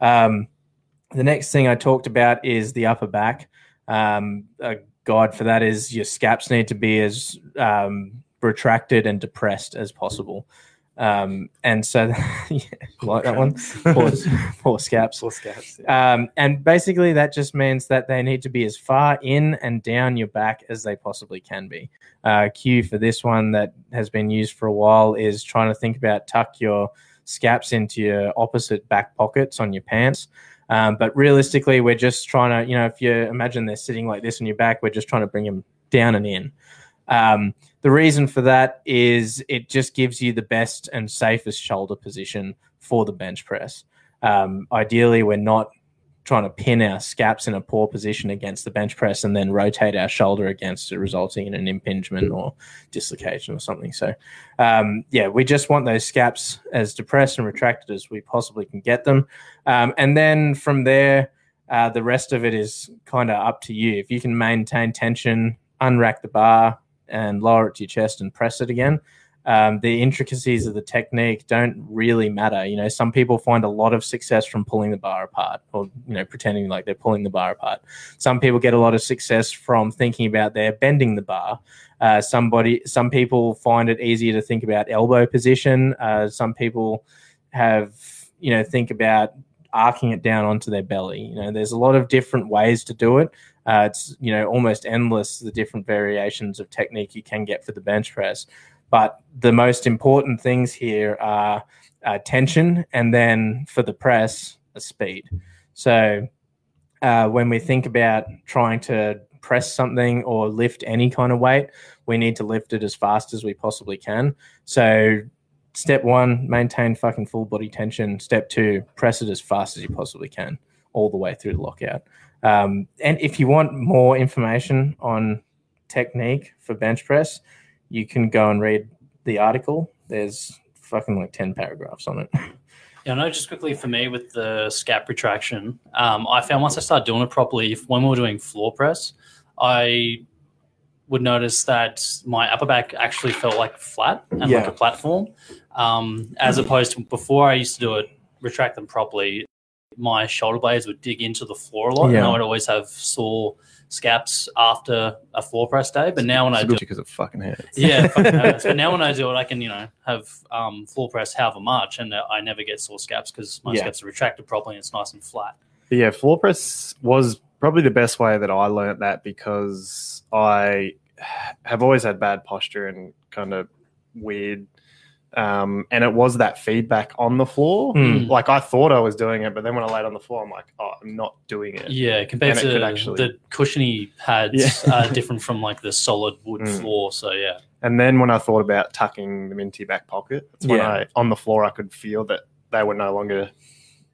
Um, 0.00 0.48
the 1.12 1.24
next 1.24 1.52
thing 1.52 1.68
I 1.68 1.74
talked 1.74 2.06
about 2.06 2.44
is 2.44 2.72
the 2.72 2.86
upper 2.86 3.06
back. 3.06 3.48
Um, 3.88 4.44
a 4.60 4.76
guide 5.04 5.34
for 5.34 5.44
that 5.44 5.62
is 5.62 5.94
your 5.94 6.04
scaps 6.04 6.50
need 6.50 6.68
to 6.68 6.74
be 6.74 7.00
as 7.00 7.38
um, 7.56 8.22
retracted 8.40 9.06
and 9.06 9.20
depressed 9.20 9.74
as 9.74 9.92
possible. 9.92 10.48
Um, 10.96 11.50
and 11.64 11.84
so, 11.84 12.12
yeah, 12.50 12.60
like 13.02 13.24
that 13.24 13.36
one, 13.36 13.54
poor, 13.82 14.12
poor 14.62 14.78
scaps. 14.78 15.18
Full 15.18 15.30
scouts. 15.30 15.80
yeah. 15.82 16.14
Um, 16.14 16.28
and 16.36 16.62
basically, 16.62 17.12
that 17.12 17.32
just 17.32 17.54
means 17.54 17.86
that 17.88 18.06
they 18.06 18.22
need 18.22 18.42
to 18.42 18.48
be 18.48 18.64
as 18.64 18.76
far 18.76 19.18
in 19.22 19.54
and 19.54 19.82
down 19.82 20.16
your 20.16 20.28
back 20.28 20.64
as 20.68 20.82
they 20.82 20.96
possibly 20.96 21.40
can 21.40 21.68
be. 21.68 21.90
Uh, 22.22 22.48
cue 22.54 22.82
for 22.82 22.98
this 22.98 23.24
one 23.24 23.50
that 23.52 23.74
has 23.92 24.08
been 24.08 24.30
used 24.30 24.54
for 24.54 24.66
a 24.66 24.72
while 24.72 25.14
is 25.14 25.42
trying 25.42 25.68
to 25.68 25.74
think 25.74 25.96
about 25.96 26.26
tuck 26.26 26.60
your 26.60 26.90
scaps 27.24 27.72
into 27.72 28.02
your 28.02 28.32
opposite 28.36 28.88
back 28.88 29.16
pockets 29.16 29.60
on 29.60 29.72
your 29.72 29.82
pants. 29.82 30.28
Um, 30.70 30.96
but 30.96 31.14
realistically, 31.16 31.80
we're 31.80 31.94
just 31.94 32.28
trying 32.28 32.50
to, 32.50 32.70
you 32.70 32.76
know, 32.76 32.86
if 32.86 33.00
you 33.00 33.12
imagine 33.12 33.66
they're 33.66 33.76
sitting 33.76 34.06
like 34.06 34.22
this 34.22 34.40
on 34.40 34.46
your 34.46 34.56
back, 34.56 34.82
we're 34.82 34.90
just 34.90 35.08
trying 35.08 35.22
to 35.22 35.26
bring 35.26 35.44
them 35.44 35.64
down 35.90 36.14
and 36.14 36.26
in. 36.26 36.52
Um, 37.08 37.54
the 37.84 37.90
reason 37.90 38.26
for 38.26 38.40
that 38.40 38.80
is 38.86 39.44
it 39.46 39.68
just 39.68 39.94
gives 39.94 40.22
you 40.22 40.32
the 40.32 40.40
best 40.40 40.88
and 40.94 41.08
safest 41.08 41.60
shoulder 41.60 41.94
position 41.94 42.54
for 42.78 43.04
the 43.04 43.12
bench 43.12 43.44
press. 43.44 43.84
Um, 44.22 44.66
ideally, 44.72 45.22
we're 45.22 45.36
not 45.36 45.70
trying 46.24 46.44
to 46.44 46.48
pin 46.48 46.80
our 46.80 46.98
scaps 46.98 47.46
in 47.46 47.52
a 47.52 47.60
poor 47.60 47.86
position 47.86 48.30
against 48.30 48.64
the 48.64 48.70
bench 48.70 48.96
press 48.96 49.22
and 49.22 49.36
then 49.36 49.52
rotate 49.52 49.94
our 49.94 50.08
shoulder 50.08 50.46
against 50.46 50.92
it, 50.92 50.98
resulting 50.98 51.46
in 51.46 51.52
an 51.52 51.68
impingement 51.68 52.32
or 52.32 52.54
dislocation 52.90 53.54
or 53.54 53.58
something. 53.58 53.92
So, 53.92 54.14
um, 54.58 55.04
yeah, 55.10 55.28
we 55.28 55.44
just 55.44 55.68
want 55.68 55.84
those 55.84 56.06
scaps 56.06 56.60
as 56.72 56.94
depressed 56.94 57.36
and 57.36 57.46
retracted 57.46 57.94
as 57.94 58.08
we 58.08 58.22
possibly 58.22 58.64
can 58.64 58.80
get 58.80 59.04
them. 59.04 59.26
Um, 59.66 59.92
and 59.98 60.16
then 60.16 60.54
from 60.54 60.84
there, 60.84 61.32
uh, 61.68 61.90
the 61.90 62.02
rest 62.02 62.32
of 62.32 62.46
it 62.46 62.54
is 62.54 62.88
kind 63.04 63.30
of 63.30 63.46
up 63.46 63.60
to 63.62 63.74
you. 63.74 63.92
If 63.98 64.10
you 64.10 64.22
can 64.22 64.38
maintain 64.38 64.94
tension, 64.94 65.58
unrack 65.82 66.22
the 66.22 66.28
bar, 66.28 66.78
and 67.08 67.42
lower 67.42 67.68
it 67.68 67.76
to 67.76 67.84
your 67.84 67.88
chest 67.88 68.20
and 68.20 68.32
press 68.32 68.60
it 68.60 68.70
again. 68.70 69.00
Um, 69.46 69.80
the 69.80 70.00
intricacies 70.00 70.66
of 70.66 70.72
the 70.72 70.80
technique 70.80 71.46
don't 71.46 71.86
really 71.90 72.30
matter. 72.30 72.64
You 72.64 72.76
know, 72.76 72.88
some 72.88 73.12
people 73.12 73.36
find 73.36 73.62
a 73.62 73.68
lot 73.68 73.92
of 73.92 74.02
success 74.02 74.46
from 74.46 74.64
pulling 74.64 74.90
the 74.90 74.96
bar 74.96 75.24
apart 75.24 75.60
or, 75.72 75.84
you 76.06 76.14
know, 76.14 76.24
pretending 76.24 76.68
like 76.68 76.86
they're 76.86 76.94
pulling 76.94 77.24
the 77.24 77.30
bar 77.30 77.50
apart. 77.50 77.82
Some 78.16 78.40
people 78.40 78.58
get 78.58 78.72
a 78.72 78.78
lot 78.78 78.94
of 78.94 79.02
success 79.02 79.50
from 79.50 79.90
thinking 79.90 80.26
about 80.26 80.54
they're 80.54 80.72
bending 80.72 81.14
the 81.14 81.22
bar. 81.22 81.60
Uh, 82.00 82.22
somebody, 82.22 82.80
some 82.86 83.10
people 83.10 83.54
find 83.56 83.90
it 83.90 84.00
easier 84.00 84.32
to 84.32 84.40
think 84.40 84.62
about 84.64 84.90
elbow 84.90 85.26
position. 85.26 85.94
Uh, 86.00 86.26
some 86.28 86.54
people 86.54 87.04
have, 87.50 87.92
you 88.40 88.50
know, 88.50 88.64
think 88.64 88.90
about 88.90 89.34
arcing 89.74 90.12
it 90.12 90.22
down 90.22 90.46
onto 90.46 90.70
their 90.70 90.82
belly. 90.82 91.20
You 91.20 91.34
know, 91.34 91.52
there's 91.52 91.72
a 91.72 91.78
lot 91.78 91.96
of 91.96 92.08
different 92.08 92.48
ways 92.48 92.82
to 92.84 92.94
do 92.94 93.18
it. 93.18 93.28
Uh, 93.66 93.88
it's 93.90 94.16
you 94.20 94.32
know 94.32 94.46
almost 94.46 94.86
endless 94.86 95.38
the 95.38 95.50
different 95.50 95.86
variations 95.86 96.60
of 96.60 96.68
technique 96.70 97.14
you 97.14 97.22
can 97.22 97.44
get 97.44 97.64
for 97.64 97.72
the 97.72 97.80
bench 97.80 98.12
press. 98.12 98.46
But 98.90 99.20
the 99.40 99.52
most 99.52 99.86
important 99.86 100.40
things 100.40 100.72
here 100.72 101.16
are 101.20 101.64
uh, 102.04 102.18
tension, 102.24 102.84
and 102.92 103.12
then 103.12 103.64
for 103.68 103.82
the 103.82 103.94
press, 103.94 104.58
a 104.74 104.80
speed. 104.80 105.28
So 105.72 106.28
uh, 107.02 107.28
when 107.28 107.48
we 107.48 107.58
think 107.58 107.86
about 107.86 108.24
trying 108.46 108.80
to 108.80 109.20
press 109.44 109.74
something 109.74 110.24
or 110.24 110.48
lift 110.48 110.82
any 110.86 111.10
kind 111.10 111.30
of 111.30 111.38
weight, 111.38 111.68
we 112.06 112.16
need 112.16 112.34
to 112.36 112.44
lift 112.44 112.72
it 112.72 112.82
as 112.82 112.94
fast 112.94 113.34
as 113.34 113.44
we 113.44 113.52
possibly 113.52 113.98
can. 113.98 114.34
So, 114.64 115.20
step 115.74 116.02
one, 116.02 116.48
maintain 116.48 116.94
fucking 116.94 117.26
full 117.26 117.44
body 117.44 117.68
tension. 117.68 118.18
Step 118.20 118.48
two, 118.48 118.82
press 118.96 119.20
it 119.20 119.28
as 119.28 119.42
fast 119.42 119.76
as 119.76 119.82
you 119.82 119.90
possibly 119.90 120.30
can, 120.30 120.58
all 120.94 121.10
the 121.10 121.18
way 121.18 121.34
through 121.34 121.54
the 121.54 121.60
lockout. 121.60 122.04
Um, 122.44 122.86
and 123.00 123.18
if 123.20 123.40
you 123.40 123.48
want 123.48 123.72
more 123.72 124.16
information 124.16 124.94
on 125.00 125.42
technique 125.88 126.52
for 126.60 126.74
bench 126.74 127.04
press, 127.04 127.40
you 127.88 128.06
can 128.06 128.28
go 128.28 128.50
and 128.50 128.60
read 128.60 128.88
the 129.24 129.38
article. 129.38 129.90
There's 130.08 130.60
fucking 130.82 131.18
like 131.18 131.32
10 131.32 131.54
paragraphs 131.54 132.06
on 132.06 132.20
it. 132.20 132.30
Yeah, 133.06 133.12
I 133.12 133.14
know. 133.16 133.30
Just 133.30 133.48
quickly 133.48 133.74
for 133.74 133.88
me 133.88 134.08
with 134.08 134.32
the 134.32 134.66
scap 134.68 135.08
retraction, 135.08 135.78
um, 135.94 136.26
I 136.28 136.40
found 136.42 136.62
once 136.62 136.76
I 136.76 136.80
started 136.80 137.06
doing 137.06 137.22
it 137.22 137.30
properly, 137.30 137.72
if 137.72 137.88
when 137.88 138.02
we 138.02 138.08
were 138.08 138.16
doing 138.16 138.38
floor 138.38 138.72
press, 138.72 139.14
I 139.58 140.18
would 141.08 141.22
notice 141.22 141.64
that 141.64 142.04
my 142.24 142.50
upper 142.52 142.64
back 142.66 142.94
actually 142.94 143.32
felt 143.32 143.56
like 143.56 143.76
flat 143.78 144.24
and 144.30 144.50
Yeah. 144.50 144.58
like 144.60 144.68
a 144.68 144.72
platform, 144.72 145.28
um, 145.76 146.34
as 146.38 146.56
opposed 146.58 146.92
to 146.92 147.00
before 147.02 147.48
I 147.48 147.54
used 147.54 147.74
to 147.74 147.80
do 147.80 147.94
it, 147.96 148.06
retract 148.40 148.74
them 148.74 148.86
properly. 148.86 149.44
My 149.96 150.26
shoulder 150.26 150.58
blades 150.58 150.86
would 150.86 151.00
dig 151.00 151.22
into 151.22 151.44
the 151.44 151.54
floor 151.54 151.90
a 151.90 151.94
lot, 151.94 152.10
and 152.10 152.18
I 152.18 152.30
would 152.30 152.40
always 152.40 152.66
have 152.66 152.88
sore 152.88 153.54
scaps 153.88 154.48
after 154.56 155.16
a 155.34 155.42
floor 155.42 155.68
press 155.68 155.90
day. 155.90 156.10
But 156.14 156.24
now 156.24 156.44
when 156.46 156.54
I 156.54 156.64
do 156.64 156.76
because 156.78 156.98
it 156.98 157.06
fucking 157.06 157.40
hurts. 157.40 157.78
yeah, 157.78 158.08
fucking 158.08 158.34
hurts. 158.40 158.64
but 158.64 158.76
now 158.76 158.90
when 158.90 159.02
I 159.02 159.12
do 159.12 159.30
it, 159.30 159.34
I 159.34 159.44
can 159.44 159.60
you 159.60 159.68
know 159.68 159.88
have 160.06 160.28
um, 160.50 160.86
floor 160.86 161.08
press 161.08 161.32
however 161.34 161.60
much, 161.60 161.98
and 161.98 162.12
I 162.14 162.40
never 162.40 162.62
get 162.64 162.80
sore 162.80 162.98
scaps 162.98 163.30
because 163.30 163.60
my 163.64 163.72
Yeah. 163.72 163.80
scaps 163.82 164.02
are 164.02 164.06
retracted 164.06 164.46
properly 164.46 164.76
and 164.76 164.80
it's 164.80 164.92
nice 164.92 165.12
and 165.12 165.22
flat. 165.22 165.54
But 165.88 165.98
yeah, 165.98 166.10
floor 166.10 166.38
press 166.40 166.94
was 167.02 167.40
probably 167.60 167.82
the 167.82 167.90
best 167.90 168.18
way 168.18 168.36
that 168.36 168.50
I 168.50 168.66
learnt 168.66 168.98
that 169.00 169.22
because 169.22 170.22
I 170.32 170.94
have 171.62 171.82
always 171.82 172.02
had 172.02 172.18
bad 172.18 172.44
posture 172.44 172.88
and 172.88 173.12
kind 173.30 173.54
of 173.54 173.68
weird. 174.14 174.66
Um, 175.36 175.86
and 175.90 176.04
it 176.04 176.12
was 176.12 176.38
that 176.38 176.58
feedback 176.58 177.12
on 177.18 177.38
the 177.38 177.46
floor. 177.46 177.92
Mm. 177.94 178.28
Like 178.28 178.48
I 178.48 178.60
thought 178.60 178.92
I 178.92 179.00
was 179.00 179.16
doing 179.16 179.42
it, 179.42 179.54
but 179.54 179.64
then 179.64 179.74
when 179.74 179.84
I 179.84 179.92
laid 179.92 180.04
on 180.04 180.12
the 180.14 180.20
floor, 180.20 180.44
I'm 180.44 180.50
like, 180.50 180.66
oh, 180.78 180.92
I'm 181.02 181.16
not 181.16 181.34
doing 181.48 181.74
it. 181.74 181.90
Yeah, 181.90 182.24
compared 182.24 182.50
And 182.56 182.60
it 182.60 182.62
to 182.62 182.72
could 182.74 182.82
actually- 182.82 183.16
the 183.16 183.38
cushiony 183.50 184.12
pads, 184.18 184.84
Yeah. 184.86 184.94
uh, 184.94 185.06
different 185.12 185.42
from 185.42 185.60
like 185.60 185.80
the 185.80 185.92
solid 185.92 186.34
wood 186.44 186.62
Mm. 186.62 186.80
floor. 186.80 187.12
So 187.12 187.32
yeah, 187.32 187.58
And 187.82 187.98
then 187.98 188.18
when 188.20 188.30
I 188.30 188.38
thought 188.38 188.60
about 188.60 188.92
tucking 188.92 189.48
them 189.48 189.60
into 189.60 189.80
your 189.80 189.88
back 189.88 190.06
pocket, 190.06 190.48
that's 190.52 190.66
when 190.66 190.78
Yeah. 190.78 190.88
I 190.88 191.06
on 191.16 191.28
the 191.30 191.36
floor 191.36 191.64
I 191.64 191.70
could 191.70 191.92
feel 191.92 192.24
that 192.26 192.40
they 192.70 192.82
were 192.82 192.94
no 192.94 193.12
longer 193.14 193.50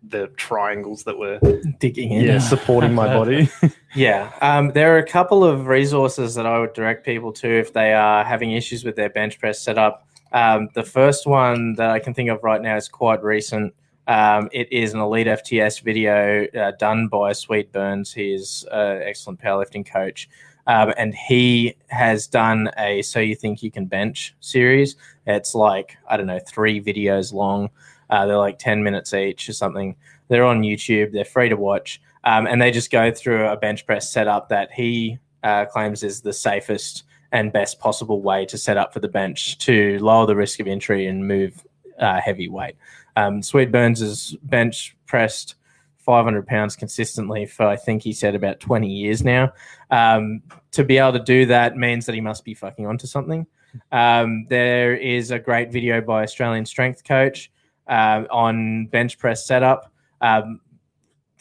the 0.02 0.28
triangles 0.38 1.04
that 1.04 1.18
were 1.18 1.38
Digging 1.78 2.12
in. 2.12 2.24
yeah, 2.24 2.38
supporting 2.38 2.94
my 2.94 3.06
body. 3.06 3.48
Yeah, 3.94 4.30
um, 4.40 4.70
there 4.70 4.94
are 4.94 4.98
a 4.98 5.04
couple 5.06 5.42
of 5.42 5.66
resources 5.66 6.36
that 6.36 6.46
I 6.46 6.60
would 6.60 6.74
direct 6.74 7.04
people 7.04 7.32
to 7.32 7.48
if 7.48 7.72
they 7.72 7.92
are 7.92 8.22
having 8.22 8.52
issues 8.52 8.84
with 8.84 8.94
their 8.94 9.10
bench 9.10 9.40
press 9.40 9.60
setup. 9.60 10.06
Um, 10.32 10.68
the 10.74 10.82
first 10.82 11.26
one 11.26 11.74
that 11.74 11.90
I 11.90 11.98
can 11.98 12.14
think 12.14 12.30
of 12.30 12.42
right 12.42 12.60
now 12.60 12.76
is 12.76 12.88
quite 12.88 13.22
recent. 13.22 13.74
Um, 14.06 14.48
it 14.52 14.72
is 14.72 14.94
an 14.94 15.00
Elite 15.00 15.26
FTS 15.26 15.82
video 15.82 16.46
uh, 16.58 16.72
done 16.78 17.08
by 17.08 17.32
Swede 17.32 17.70
Burns. 17.72 18.12
He 18.12 18.32
is 18.32 18.66
an 18.72 19.02
excellent 19.02 19.40
powerlifting 19.40 19.90
coach. 19.90 20.28
Um, 20.66 20.92
and 20.96 21.14
he 21.14 21.74
has 21.88 22.26
done 22.26 22.70
a 22.78 23.02
So 23.02 23.18
You 23.18 23.34
Think 23.34 23.62
You 23.62 23.70
Can 23.70 23.86
Bench 23.86 24.34
series. 24.40 24.96
It's 25.26 25.54
like, 25.54 25.96
I 26.08 26.16
don't 26.16 26.26
know, 26.26 26.40
three 26.46 26.80
videos 26.80 27.32
long. 27.32 27.70
Uh, 28.08 28.26
they're 28.26 28.36
like 28.36 28.58
10 28.58 28.82
minutes 28.82 29.14
each 29.14 29.48
or 29.48 29.52
something. 29.52 29.96
They're 30.28 30.44
on 30.44 30.62
YouTube, 30.62 31.12
they're 31.12 31.24
free 31.24 31.48
to 31.48 31.56
watch. 31.56 32.00
Um, 32.24 32.46
and 32.46 32.60
they 32.60 32.70
just 32.70 32.90
go 32.90 33.10
through 33.10 33.46
a 33.46 33.56
bench 33.56 33.86
press 33.86 34.12
setup 34.12 34.48
that 34.50 34.70
he 34.72 35.18
uh, 35.42 35.64
claims 35.64 36.02
is 36.02 36.20
the 36.20 36.32
safest 36.32 37.04
and 37.32 37.52
best 37.52 37.78
possible 37.78 38.22
way 38.22 38.44
to 38.46 38.58
set 38.58 38.76
up 38.76 38.92
for 38.92 39.00
the 39.00 39.08
bench 39.08 39.58
to 39.58 39.98
lower 39.98 40.26
the 40.26 40.36
risk 40.36 40.60
of 40.60 40.66
injury 40.66 41.06
and 41.06 41.26
move 41.26 41.64
uh, 41.98 42.20
heavy 42.20 42.48
weight. 42.48 42.76
Um, 43.16 43.40
Burns 43.70 44.00
has 44.00 44.36
bench 44.42 44.96
pressed 45.06 45.54
500 45.98 46.46
pounds 46.46 46.76
consistently 46.76 47.46
for, 47.46 47.66
I 47.66 47.76
think 47.76 48.02
he 48.02 48.12
said, 48.12 48.34
about 48.34 48.60
20 48.60 48.88
years 48.88 49.22
now. 49.22 49.52
Um, 49.90 50.42
to 50.72 50.84
be 50.84 50.98
able 50.98 51.12
to 51.12 51.24
do 51.24 51.46
that 51.46 51.76
means 51.76 52.06
that 52.06 52.14
he 52.14 52.20
must 52.20 52.44
be 52.44 52.54
fucking 52.54 52.86
onto 52.86 53.06
something. 53.06 53.46
Um, 53.92 54.46
there 54.48 54.96
is 54.96 55.30
a 55.30 55.38
great 55.38 55.70
video 55.70 56.00
by 56.00 56.22
Australian 56.22 56.66
strength 56.66 57.04
coach 57.04 57.50
um, 57.86 58.26
on 58.30 58.86
bench 58.86 59.18
press 59.18 59.46
setup. 59.46 59.92
Um, 60.20 60.60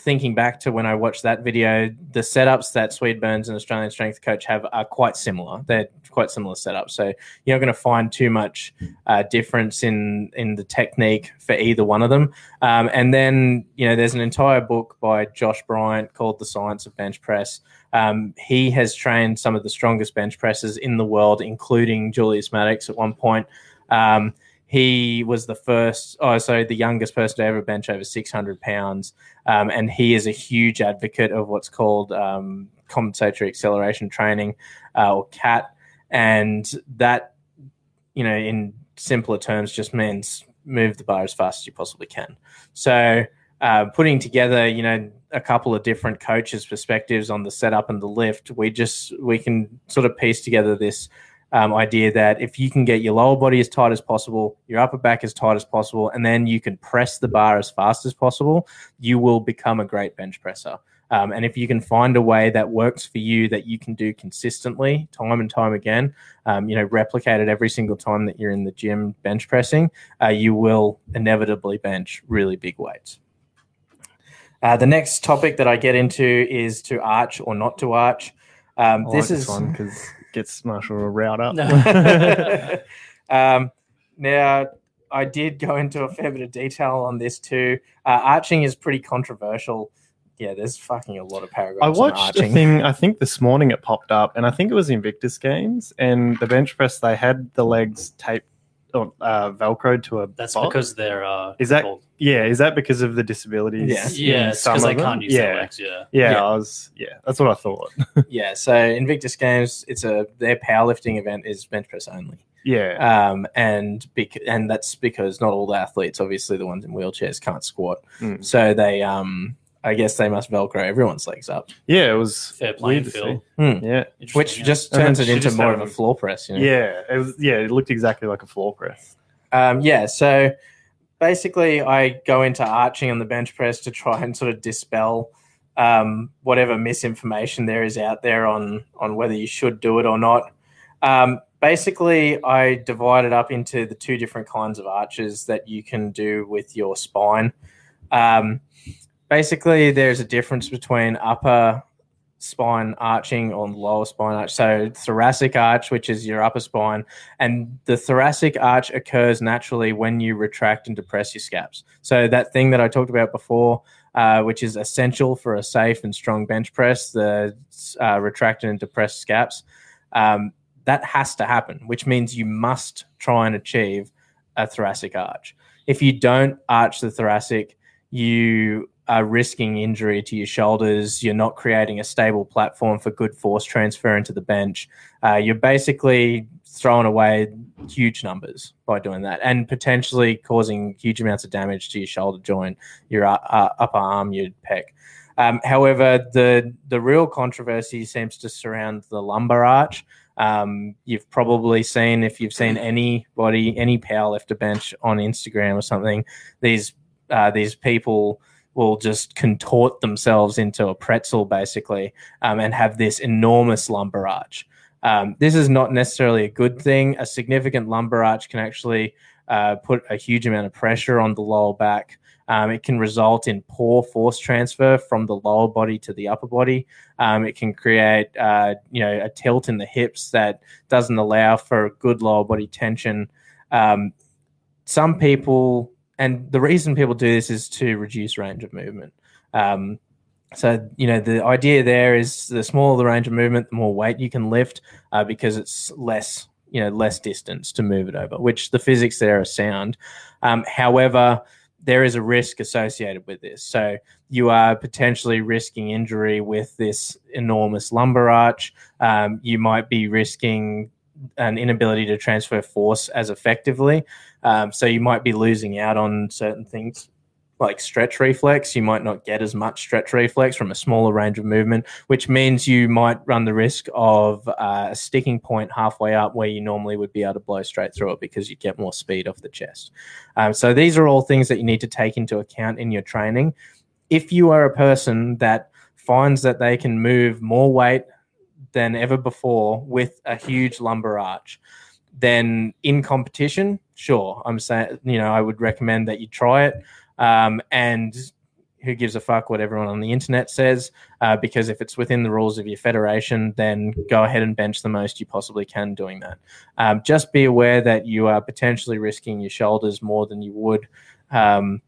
thinking 0.10 0.34
back 0.34 0.60
to 0.60 0.72
when 0.72 0.88
I 0.88 0.95
watched 0.95 1.22
that 1.22 1.43
video, 1.43 1.95
the 2.14 2.22
setups 2.22 2.74
that 2.74 2.91
Swede 2.91 3.22
Burns 3.22 3.47
and 3.47 3.55
Australian 3.55 3.91
Strength 3.91 4.24
Coach 4.24 4.43
have 4.45 4.66
are 4.74 4.84
quite 4.84 5.16
similar. 5.16 5.62
They're 5.68 5.88
quite 6.10 6.32
similar 6.32 6.55
setups, 6.55 6.89
so 6.89 7.14
you're 7.45 7.55
not 7.55 7.60
going 7.60 7.76
to 7.76 7.80
find 7.80 8.12
too 8.12 8.32
much 8.32 8.74
uh, 9.05 9.22
difference 9.30 9.84
in 9.84 10.32
in 10.36 10.55
the 10.55 10.64
technique 10.64 11.32
for 11.38 11.53
either 11.53 11.84
one 11.84 12.01
of 12.01 12.10
them. 12.10 12.34
Um, 12.64 12.89
and 12.91 13.14
then 13.14 13.66
you 13.76 13.88
know, 13.88 13.95
there's 13.95 14.16
an 14.16 14.20
entire 14.20 14.62
book 14.62 14.97
by 14.99 15.26
Josh 15.26 15.62
Bryant 15.68 16.12
called 16.16 16.39
"The 16.39 16.45
Science 16.45 16.88
of 16.88 16.97
Bench 16.97 17.22
Press." 17.22 17.62
Um, 17.93 18.34
he 18.36 18.72
has 18.72 18.95
trained 18.95 19.38
some 19.38 19.55
of 19.55 19.62
the 19.62 19.70
strongest 19.70 20.16
bench 20.16 20.39
presses 20.39 20.78
in 20.78 20.97
the 20.97 21.05
world, 21.05 21.39
including 21.39 22.14
Julius 22.14 22.51
Maddox 22.51 22.89
at 22.89 22.95
one 22.95 23.14
point. 23.14 23.45
Um, 23.91 24.34
he 24.70 25.24
was 25.24 25.48
the 25.48 25.56
first, 25.56 26.16
oh, 26.20 26.38
so 26.38 26.64
the 26.64 26.76
youngest 26.76 27.16
person 27.16 27.38
to 27.38 27.44
ever 27.44 27.60
bench 27.60 27.90
over 27.90 28.04
600 28.04 28.62
pounds. 28.62 29.14
Um, 29.48 29.72
and 29.72 29.90
he 29.90 30.14
is 30.14 30.28
a 30.28 30.32
huge 30.32 30.80
advocate 30.80 31.32
of 31.32 31.48
what's 31.48 31.70
called 31.70 32.12
um, 32.12 32.70
compensatory 32.88 33.50
acceleration 33.50 34.10
training 34.10 34.54
uh, 34.96 35.16
or 35.16 35.28
CAT. 35.30 35.72
And 36.12 36.72
that, 36.98 37.34
you 38.14 38.24
know, 38.24 38.36
in 38.36 38.74
simpler 38.96 39.40
terms, 39.40 39.72
just 39.72 39.96
means 39.96 40.46
move 40.66 40.98
the 40.98 41.04
bar 41.04 41.24
as 41.24 41.34
fast 41.34 41.64
as 41.64 41.66
you 41.66 41.74
possibly 41.74 42.06
can. 42.06 42.38
So, 42.74 43.26
uh, 43.62 43.86
putting 43.86 44.20
together, 44.20 44.68
you 44.68 44.84
know, 44.84 45.10
a 45.32 45.42
couple 45.42 45.74
of 45.74 45.82
different 45.82 46.20
coaches' 46.20 46.68
perspectives 46.68 47.32
on 47.32 47.42
the 47.42 47.50
setup 47.50 47.90
and 47.90 48.00
the 48.00 48.08
lift, 48.08 48.52
we 48.52 48.70
just 48.70 49.20
we 49.20 49.40
can 49.40 49.80
sort 49.88 50.06
of 50.06 50.16
piece 50.16 50.42
together 50.42 50.76
this 50.76 51.10
um, 51.52 51.74
idea 51.74 52.12
that 52.12 52.41
if 52.41 52.60
you 52.60 52.70
can 52.70 52.86
get 52.86 53.02
your 53.02 53.14
lower 53.14 53.36
body 53.36 53.60
as 53.60 53.70
tight 53.70 53.91
as 53.91 54.02
possible, 54.02 54.58
your 54.68 54.80
upper 54.80 54.97
back 54.97 55.24
as 55.24 55.34
tight 55.34 55.56
as 55.56 55.66
possible, 55.66 56.10
and 56.12 56.26
then 56.26 56.45
you 56.45 56.62
can 56.62 56.78
press 56.78 57.18
the 57.18 57.28
bar 57.28 57.58
as 57.58 57.70
fast 57.72 58.06
as 58.06 58.14
possible, 58.14 58.68
you 59.00 59.18
will 59.18 59.39
become 59.39 59.80
a 59.80 59.86
great 59.86 60.16
bench 60.16 60.41
presser. 60.41 60.78
Um, 61.12 61.32
and 61.32 61.43
if 61.43 61.58
you 61.58 61.68
can 61.68 61.82
find 61.82 62.16
a 62.16 62.22
way 62.22 62.52
that 62.52 62.70
works 62.70 63.06
for 63.06 63.18
you 63.18 63.50
that 63.50 63.66
you 63.66 63.80
can 63.80 63.95
do 63.95 64.14
consistently, 64.14 65.08
time 65.12 65.39
and 65.39 65.50
time 65.50 65.74
again, 65.74 66.14
um, 66.45 66.70
you 66.70 66.76
know, 66.76 66.84
replicate 66.84 67.41
it 67.41 67.47
every 67.47 67.70
single 67.70 67.97
time 67.97 68.26
that 68.28 68.39
you're 68.39 68.52
in 68.52 68.64
the 68.64 68.72
gym 68.72 69.16
bench 69.24 69.47
pressing, 69.47 69.89
uh, 70.22 70.28
you 70.28 70.54
will 70.54 71.00
inevitably 71.16 71.78
bench 71.78 72.22
really 72.28 72.56
big 72.56 72.78
weights. 72.78 73.20
Uh, 74.62 74.78
the 74.78 74.86
next 74.86 75.24
topic 75.24 75.58
that 75.58 75.68
I 75.68 75.78
get 75.78 75.95
into 75.95 76.24
is 76.24 76.82
to 76.84 77.02
arch 77.02 77.41
or 77.43 77.56
not 77.56 77.78
to 77.80 77.93
arch. 77.93 78.34
Um, 78.78 79.06
this 79.12 79.32
like 79.32 79.39
is 79.39 79.45
because 79.72 80.10
gets 80.32 80.64
Marshall 80.66 80.98
riled 80.98 81.40
up. 81.40 81.58
um, 83.30 83.72
now, 84.18 84.68
I 85.12 85.26
did 85.26 85.60
go 85.60 85.78
into 85.78 86.04
a 86.04 86.10
fair 86.10 86.32
bit 86.32 86.42
of 86.42 86.52
detail 86.52 86.98
on 87.08 87.18
this 87.18 87.40
too. 87.40 87.80
Uh, 88.06 88.20
arching 88.22 88.64
is 88.64 88.76
pretty 88.76 89.00
controversial. 89.00 89.92
Yeah, 90.38 90.54
there's 90.54 90.78
fucking 90.78 91.20
a 91.20 91.24
lot 91.26 91.44
of 91.44 91.52
paragraphs. 91.52 91.84
I 91.84 91.90
on 91.90 91.98
watched 91.98 92.40
a 92.40 92.48
thing. 92.48 92.82
I 92.82 92.94
think 92.94 93.20
this 93.20 93.42
morning 93.42 93.72
it 93.72 93.82
popped 93.82 94.12
up, 94.12 94.38
and 94.38 94.46
I 94.46 94.52
think 94.52 94.72
it 94.72 94.74
was 94.74 94.90
Invictus 94.90 95.38
Games, 95.38 95.92
and 95.98 96.40
the 96.40 96.48
bench 96.48 96.78
press 96.78 97.00
they 97.00 97.16
had 97.16 97.54
the 97.56 97.66
legs 97.66 98.12
taped 98.12 98.46
or 98.48 98.49
uh, 98.94 99.52
velcroed 99.52 100.04
to 100.04 100.22
a. 100.22 100.28
that's 100.28 100.54
box. 100.54 100.68
because 100.68 100.96
they're 100.96 101.24
uh, 101.26 101.54
Is 101.60 101.70
that- 101.70 101.84
called- 101.84 102.04
yeah, 102.22 102.44
is 102.44 102.58
that 102.58 102.76
because 102.76 103.02
of 103.02 103.16
the 103.16 103.24
disabilities? 103.24 104.20
Yeah. 104.20 104.50
yeah, 104.50 104.50
because 104.50 104.84
they 104.84 104.94
can't 104.96 105.22
use 105.22 105.32
yeah. 105.34 105.54
legs. 105.56 105.80
Yeah, 105.80 106.04
Yeah, 106.12 106.32
Yeah. 106.32 106.44
I 106.44 106.56
was. 106.56 106.92
Yeah, 106.98 107.14
that's 107.26 107.40
what 107.40 107.50
I 107.50 107.54
thought. 107.54 107.92
yeah, 108.30 108.54
so 108.56 108.76
Invictus 108.76 109.38
Games, 109.38 109.86
it's 109.88 110.04
a 110.04 110.28
their 110.38 110.58
powerlifting 110.58 111.18
event 111.18 111.46
is 111.46 111.64
bench 111.66 111.88
press 111.88 112.10
only, 112.10 112.38
yeah, 112.66 113.30
um, 113.32 113.48
and 113.56 114.06
bec- 114.16 114.42
and 114.46 114.70
that's 114.70 114.96
because 114.96 115.40
not 115.40 115.54
all 115.54 115.66
the 115.66 115.76
athletes, 115.78 116.20
obviously 116.20 116.58
the 116.58 116.66
ones 116.66 116.84
in 116.84 116.92
wheelchairs, 116.92 117.40
can't 117.40 117.64
squat. 117.64 118.00
Mm. 118.20 118.44
So 118.44 118.74
they, 118.74 119.02
um, 119.02 119.56
I 119.84 119.94
guess 119.94 120.18
they 120.18 120.28
must 120.28 120.52
velcro 120.52 120.84
everyone's 120.84 121.26
legs 121.26 121.48
up, 121.50 121.70
yeah, 121.88 122.12
it 122.12 122.16
was 122.16 122.50
fair 122.52 122.74
playing 122.74 123.04
weird 123.04 123.06
to 123.06 123.12
field. 123.12 123.42
see. 123.58 123.64
Hmm. 123.64 123.86
Yeah, 123.86 124.04
Interesting, 124.20 124.40
which 124.40 124.58
yeah. 124.60 124.66
just 124.66 124.92
And 124.92 125.00
then 125.00 125.08
turns 125.08 125.20
it 125.20 125.26
she 125.26 125.32
into 125.32 125.44
just 125.44 125.58
more 125.58 125.68
had 125.72 125.82
of 125.82 125.88
a 125.88 125.92
floor 125.92 126.16
press. 126.16 126.50
You 126.50 126.58
know? 126.58 126.64
yeah, 126.64 127.02
it 127.10 127.18
was. 127.18 127.36
Yeah, 127.40 127.56
it 127.60 127.72
looked 127.72 127.90
exactly 127.90 128.28
like 128.28 128.44
a 128.44 128.48
floor 128.48 128.74
press. 128.76 129.16
Um, 129.52 129.82
yeah, 129.82 130.06
so 130.06 130.52
basically, 131.20 131.82
I 131.82 132.22
go 132.28 132.44
into 132.44 132.64
arching 132.66 133.10
on 133.10 133.20
the 133.20 133.26
bench 133.26 133.56
press 133.56 133.80
to 133.82 133.92
try 133.92 134.22
and 134.22 134.36
sort 134.36 134.54
of 134.54 134.62
dispel 134.62 135.32
um, 135.78 136.30
whatever 136.44 136.78
misinformation 136.78 137.66
there 137.66 137.84
is 137.84 137.98
out 137.98 138.22
there 138.22 138.46
on 138.46 138.84
on 138.98 139.16
whether 139.16 139.34
you 139.34 139.48
should 139.48 139.80
do 139.80 139.98
it 140.00 140.06
or 140.06 140.18
not. 140.18 140.52
Um, 141.02 141.40
basically, 141.62 142.44
I 142.44 142.76
divide 142.76 143.24
it 143.24 143.32
up 143.32 143.50
into 143.50 143.86
the 143.86 143.96
two 143.96 144.18
different 144.18 144.48
kinds 144.48 144.78
of 144.78 144.86
arches 144.88 145.46
that 145.46 145.68
you 145.70 145.82
can 145.82 146.12
do 146.12 146.46
with 146.48 146.76
your 146.76 146.98
spine. 146.98 147.54
Um, 148.12 148.60
basically, 149.30 149.92
there's 149.92 150.20
a 150.20 150.26
difference 150.26 150.70
between 150.70 151.18
upper 151.18 151.84
spine 152.40 152.96
arching 152.98 153.54
or 153.54 153.68
lower 153.70 154.06
spine 154.06 154.36
arch. 154.36 154.54
So 154.54 154.90
thoracic 154.96 155.56
arch, 155.56 155.92
which 155.92 156.10
is 156.10 156.26
your 156.26 156.42
upper 156.42 156.62
spine, 156.62 157.06
and 157.38 157.78
the 157.86 157.98
thoracic 157.98 158.58
arch 158.60 158.90
occurs 158.92 159.42
naturally 159.42 159.94
when 159.94 160.20
you 160.20 160.36
retract 160.36 160.88
and 160.88 160.96
depress 160.96 161.36
your 161.36 161.42
scaps. 161.42 161.84
So 162.02 162.28
that 162.30 162.54
thing 162.54 162.72
that 162.72 162.82
I 162.82 162.88
talked 162.88 163.10
about 163.10 163.32
before, 163.32 163.84
uh, 164.16 164.42
which 164.44 164.64
is 164.64 164.78
essential 164.78 165.36
for 165.36 165.56
a 165.56 165.64
safe 165.64 166.04
and 166.04 166.16
strong 166.16 166.46
bench 166.46 166.74
press, 166.74 167.12
the 167.12 167.56
uh, 168.02 168.20
retracted 168.20 168.70
and 168.70 168.80
depressed 168.80 169.20
scaps. 169.20 169.64
Um, 170.14 170.54
that 170.86 171.04
has 171.04 171.36
to 171.36 171.46
happen, 171.46 171.82
which 171.86 172.08
means 172.08 172.36
you 172.36 172.46
must 172.46 173.06
try 173.20 173.46
and 173.46 173.56
achieve 173.56 174.12
a 174.58 174.66
thoracic 174.66 175.16
arch. 175.16 175.56
If 175.86 176.02
you 176.02 176.14
don't 176.14 176.58
arch 176.68 177.02
the 177.02 177.12
thoracic, 177.12 177.78
you 178.12 178.90
are 179.10 179.26
risking 179.26 179.80
injury 179.80 180.22
to 180.22 180.36
your 180.36 180.45
shoulders. 180.45 181.24
You're 181.24 181.34
not 181.34 181.55
creating 181.55 181.99
a 181.99 182.03
stable 182.03 182.45
platform 182.45 182.99
for 182.99 183.10
good 183.10 183.36
force 183.36 183.66
transfer 183.66 184.16
into 184.16 184.32
the 184.32 184.41
bench. 184.41 184.88
Uh, 185.24 185.36
you're 185.36 185.55
basically 185.55 186.47
throwing 186.66 187.07
away 187.07 187.47
huge 187.89 188.24
numbers 188.24 188.74
by 188.86 188.99
doing 188.99 189.24
that 189.24 189.39
and 189.43 189.68
potentially 189.68 190.36
causing 190.36 190.95
huge 190.99 191.20
amounts 191.20 191.43
of 191.43 191.49
damage 191.49 191.89
to 191.89 191.99
your 191.99 192.07
shoulder 192.07 192.38
joint, 192.43 192.78
your 193.10 193.26
uh, 193.26 193.39
uh 193.49 193.70
upper 193.80 193.97
arm, 193.97 194.32
your 194.32 194.49
pec. 194.70 194.84
Um, 195.39 195.60
however, 195.64 196.26
the 196.34 196.76
the 196.89 197.01
real 197.01 197.26
controversy 197.26 198.05
seems 198.05 198.38
to 198.38 198.49
surround 198.49 199.03
the 199.10 199.22
lumbar 199.22 199.66
arch. 199.66 200.05
Um, 200.38 200.95
you've 201.05 201.30
probably 201.32 201.82
seen 201.82 202.24
if 202.24 202.39
you've 202.39 202.53
seen 202.53 202.78
anybody, 202.78 203.76
any 203.78 203.97
powerlifter 203.97 204.57
bench 204.57 204.93
on 205.01 205.18
Instagram 205.18 205.76
or 205.76 205.82
something, 205.82 206.24
these 206.62 206.93
uh, 207.32 207.49
these 207.49 207.74
people 207.74 208.41
will 208.80 208.96
just 208.96 209.36
contort 209.36 210.00
themselves 210.00 210.58
into 210.58 210.88
a 210.88 210.96
pretzel 210.96 211.44
basically 211.44 212.14
um, 212.42 212.62
and 212.62 212.74
have 212.74 212.98
this 212.98 213.20
enormous 213.20 213.90
lumbar 213.90 214.26
arch. 214.26 214.66
Um, 215.04 215.36
this 215.38 215.54
is 215.54 215.68
not 215.68 215.92
necessarily 215.92 216.46
a 216.46 216.50
good 216.50 216.82
thing. 216.82 217.18
A 217.20 217.26
significant 217.26 217.90
lumbar 217.90 218.24
arch 218.24 218.48
can 218.48 218.62
actually 218.62 219.16
uh, 219.50 219.76
put 219.76 220.04
a 220.10 220.16
huge 220.16 220.48
amount 220.48 220.66
of 220.66 220.72
pressure 220.72 221.20
on 221.20 221.34
the 221.34 221.42
lower 221.42 221.74
back. 221.74 222.20
Um, 222.48 222.72
it 222.72 222.84
can 222.84 222.98
result 223.00 223.50
in 223.50 223.64
poor 223.68 224.02
force 224.02 224.40
transfer 224.40 224.98
from 224.98 225.26
the 225.26 225.36
lower 225.36 225.68
body 225.68 226.00
to 226.00 226.14
the 226.14 226.30
upper 226.30 226.48
body. 226.48 226.88
Um, 227.20 227.46
it 227.46 227.58
can 227.58 227.74
create, 227.74 228.30
uh, 228.38 228.76
you 228.92 229.02
know, 229.02 229.26
a 229.26 229.30
tilt 229.30 229.68
in 229.68 229.78
the 229.78 229.86
hips 229.86 230.32
that 230.32 230.62
doesn't 230.88 231.18
allow 231.18 231.58
for 231.58 231.90
good 232.00 232.22
lower 232.22 232.46
body 232.46 232.68
tension. 232.68 233.30
Um, 233.72 234.14
some 234.86 235.20
people, 235.20 235.92
and 236.20 236.52
the 236.52 236.62
reason 236.62 236.96
people 236.96 237.16
do 237.16 237.34
this 237.34 237.50
is 237.50 237.68
to 237.70 237.98
reduce 237.98 238.38
range 238.38 238.64
of 238.64 238.74
movement. 238.74 239.14
Um, 239.54 239.98
so 240.54 240.88
you 240.98 241.08
know 241.08 241.20
the 241.20 241.44
idea 241.44 241.82
there 241.84 242.16
is 242.16 242.48
the 242.48 242.64
smaller 242.64 242.98
the 242.98 243.06
range 243.06 243.26
of 243.26 243.34
movement, 243.34 243.70
the 243.70 243.76
more 243.76 243.94
weight 243.94 244.20
you 244.20 244.30
can 244.30 244.50
lift 244.50 244.82
uh, 245.12 245.24
because 245.24 245.58
it's 245.58 245.92
less 245.96 246.48
you 246.70 246.82
know 246.82 246.90
less 246.90 247.20
distance 247.20 247.72
to 247.72 247.84
move 247.84 248.10
it 248.10 248.16
over. 248.16 248.38
Which 248.38 248.72
the 248.72 248.80
physics 248.80 249.18
there 249.20 249.40
are 249.40 249.46
sound. 249.46 249.98
Um, 250.44 250.66
however, 250.68 251.42
there 251.84 252.04
is 252.04 252.16
a 252.16 252.22
risk 252.22 252.60
associated 252.60 253.26
with 253.26 253.42
this. 253.42 253.64
So 253.64 253.98
you 254.30 254.50
are 254.50 254.76
potentially 254.76 255.42
risking 255.42 255.92
injury 255.92 256.42
with 256.42 256.76
this 256.78 257.18
enormous 257.34 257.92
lumbar 257.92 258.30
arch. 258.30 258.74
Um, 259.00 259.40
you 259.42 259.58
might 259.58 259.90
be 259.90 260.08
risking 260.08 260.92
an 261.38 261.58
inability 261.58 262.06
to 262.08 262.18
transfer 262.18 262.62
force 262.62 263.10
as 263.10 263.30
effectively. 263.30 264.04
Um, 264.44 264.72
so 264.72 264.86
you 264.86 265.02
might 265.02 265.24
be 265.24 265.34
losing 265.34 265.80
out 265.80 265.98
on 265.98 266.30
certain 266.30 266.66
things 266.66 267.10
like 267.60 267.82
stretch 267.82 268.20
reflex, 268.22 268.76
you 268.76 268.82
might 268.82 269.04
not 269.04 269.26
get 269.26 269.42
as 269.42 269.54
much 269.54 269.82
stretch 269.82 270.14
reflex 270.14 270.56
from 270.56 270.72
a 270.72 270.76
smaller 270.76 271.12
range 271.12 271.38
of 271.38 271.46
movement, 271.46 271.86
which 272.08 272.30
means 272.30 272.68
you 272.68 272.88
might 272.88 273.20
run 273.26 273.44
the 273.44 273.54
risk 273.54 273.88
of 273.94 274.48
uh, 274.48 274.88
a 274.92 274.96
sticking 274.96 275.40
point 275.40 275.70
halfway 275.76 276.16
up 276.16 276.36
where 276.36 276.48
you 276.48 276.62
normally 276.62 276.96
would 276.96 277.12
be 277.12 277.24
able 277.24 277.34
to 277.34 277.40
blow 277.42 277.62
straight 277.62 277.94
through 277.94 278.14
it 278.14 278.22
because 278.22 278.50
you 278.50 278.56
get 278.56 278.80
more 278.80 278.94
speed 278.94 279.28
off 279.28 279.42
the 279.42 279.50
chest. 279.50 279.92
Um, 280.38 280.54
so 280.54 280.74
these 280.74 280.98
are 280.98 281.08
all 281.08 281.22
things 281.22 281.50
that 281.50 281.58
you 281.58 281.66
need 281.66 281.82
to 281.82 281.88
take 281.88 282.16
into 282.16 282.40
account 282.40 282.80
in 282.80 282.92
your 282.92 283.02
training. 283.02 283.54
If 284.10 284.32
you 284.32 284.52
are 284.52 284.64
a 284.64 284.76
person 284.76 285.38
that 285.38 285.70
finds 285.96 286.42
that 286.44 286.60
they 286.60 286.78
can 286.78 287.02
move 287.02 287.42
more 287.42 287.72
weight 287.72 288.06
than 288.72 288.96
ever 288.96 289.18
before 289.18 289.84
with 289.86 290.22
a 290.26 290.38
huge 290.38 290.80
lumbar 290.80 291.20
arch, 291.20 291.60
then 292.18 292.74
in 292.84 293.01
competition, 293.01 293.80
sure, 293.95 294.41
I'm 294.45 294.60
saying, 294.60 294.99
you 295.03 295.18
know, 295.18 295.32
I 295.32 295.41
would 295.41 295.62
recommend 295.62 296.07
that 296.07 296.20
you 296.20 296.28
try 296.28 296.66
it. 296.66 296.84
Um, 297.18 297.62
and 297.72 298.16
who 298.84 298.95
gives 298.95 299.16
a 299.16 299.20
fuck 299.20 299.49
what 299.49 299.60
everyone 299.60 299.88
on 299.88 299.99
the 299.99 300.12
internet 300.12 300.49
says? 300.49 300.91
Uh, 301.22 301.36
because 301.36 301.70
if 301.70 301.82
it's 301.82 301.97
within 301.97 302.24
the 302.24 302.32
rules 302.32 302.57
of 302.57 302.66
your 302.66 302.78
federation, 302.78 303.53
then 303.57 303.93
go 304.10 304.24
ahead 304.24 304.41
and 304.41 304.55
bench 304.55 304.82
the 304.82 304.89
most 304.89 305.20
you 305.20 305.26
possibly 305.26 305.66
can 305.66 305.93
doing 305.93 306.20
that. 306.22 306.38
Um, 306.78 307.01
just 307.05 307.34
be 307.34 307.45
aware 307.45 307.82
that 307.82 308.05
you 308.05 308.28
are 308.28 308.41
potentially 308.41 308.97
risking 308.97 309.39
your 309.41 309.49
shoulders 309.49 310.01
more 310.01 310.28
than 310.28 310.41
you 310.41 310.53
would. 310.53 310.88
Um, 311.32 311.82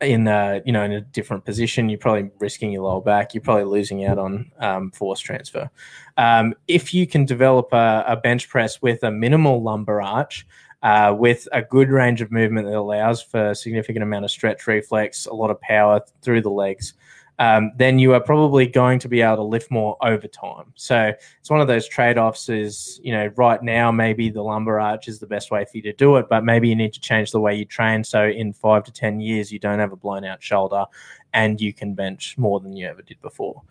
in 0.00 0.28
a 0.28 0.60
you 0.64 0.72
know 0.72 0.82
in 0.82 0.92
a 0.92 1.00
different 1.00 1.44
position, 1.44 1.88
you're 1.88 1.98
probably 1.98 2.30
risking 2.38 2.70
your 2.70 2.82
lower 2.82 3.00
back. 3.00 3.34
You're 3.34 3.42
probably 3.42 3.64
losing 3.64 4.04
out 4.04 4.18
on 4.18 4.50
um, 4.58 4.90
force 4.90 5.20
transfer. 5.20 5.70
Um, 6.16 6.54
if 6.68 6.92
you 6.92 7.06
can 7.06 7.24
develop 7.24 7.72
a, 7.72 8.04
a 8.06 8.16
bench 8.16 8.48
press 8.48 8.82
with 8.82 9.02
a 9.02 9.10
minimal 9.10 9.62
lumbar 9.62 10.02
arch, 10.02 10.46
uh, 10.82 11.14
with 11.18 11.48
a 11.52 11.62
good 11.62 11.88
range 11.88 12.20
of 12.20 12.30
movement 12.30 12.66
that 12.66 12.76
allows 12.76 13.22
for 13.22 13.50
a 13.50 13.54
significant 13.54 14.02
amount 14.02 14.24
of 14.24 14.30
stretch 14.30 14.66
reflex, 14.66 15.26
a 15.26 15.34
lot 15.34 15.50
of 15.50 15.60
power 15.60 16.00
through 16.22 16.42
the 16.42 16.50
legs, 16.50 16.94
um, 17.38 17.72
then 17.76 17.98
you 17.98 18.14
are 18.14 18.20
probably 18.20 18.66
going 18.66 18.98
to 19.00 19.08
be 19.08 19.20
able 19.20 19.36
to 19.36 19.42
lift 19.42 19.70
more 19.70 19.96
over 20.02 20.26
time. 20.26 20.72
So 20.74 21.12
it's 21.38 21.50
one 21.50 21.60
of 21.60 21.66
those 21.66 21.86
trade 21.86 22.16
offs 22.16 22.48
is, 22.48 22.98
you 23.02 23.12
know, 23.12 23.30
right 23.36 23.62
now, 23.62 23.92
maybe 23.92 24.30
the 24.30 24.42
lumbar 24.42 24.80
arch 24.80 25.06
is 25.06 25.18
the 25.18 25.26
best 25.26 25.50
way 25.50 25.64
for 25.64 25.76
you 25.76 25.82
to 25.82 25.92
do 25.92 26.16
it, 26.16 26.28
but 26.30 26.44
maybe 26.44 26.68
you 26.68 26.74
need 26.74 26.94
to 26.94 27.00
change 27.00 27.32
the 27.32 27.40
way 27.40 27.54
you 27.54 27.64
train. 27.64 28.04
So 28.04 28.26
in 28.26 28.52
five 28.52 28.84
to 28.84 28.92
10 28.92 29.20
years, 29.20 29.52
you 29.52 29.58
don't 29.58 29.78
have 29.78 29.92
a 29.92 29.96
blown 29.96 30.24
out 30.24 30.42
shoulder 30.42 30.86
and 31.34 31.60
you 31.60 31.74
can 31.74 31.94
bench 31.94 32.38
more 32.38 32.60
than 32.60 32.74
you 32.74 32.86
ever 32.86 33.02
did 33.02 33.20
before. 33.20 33.62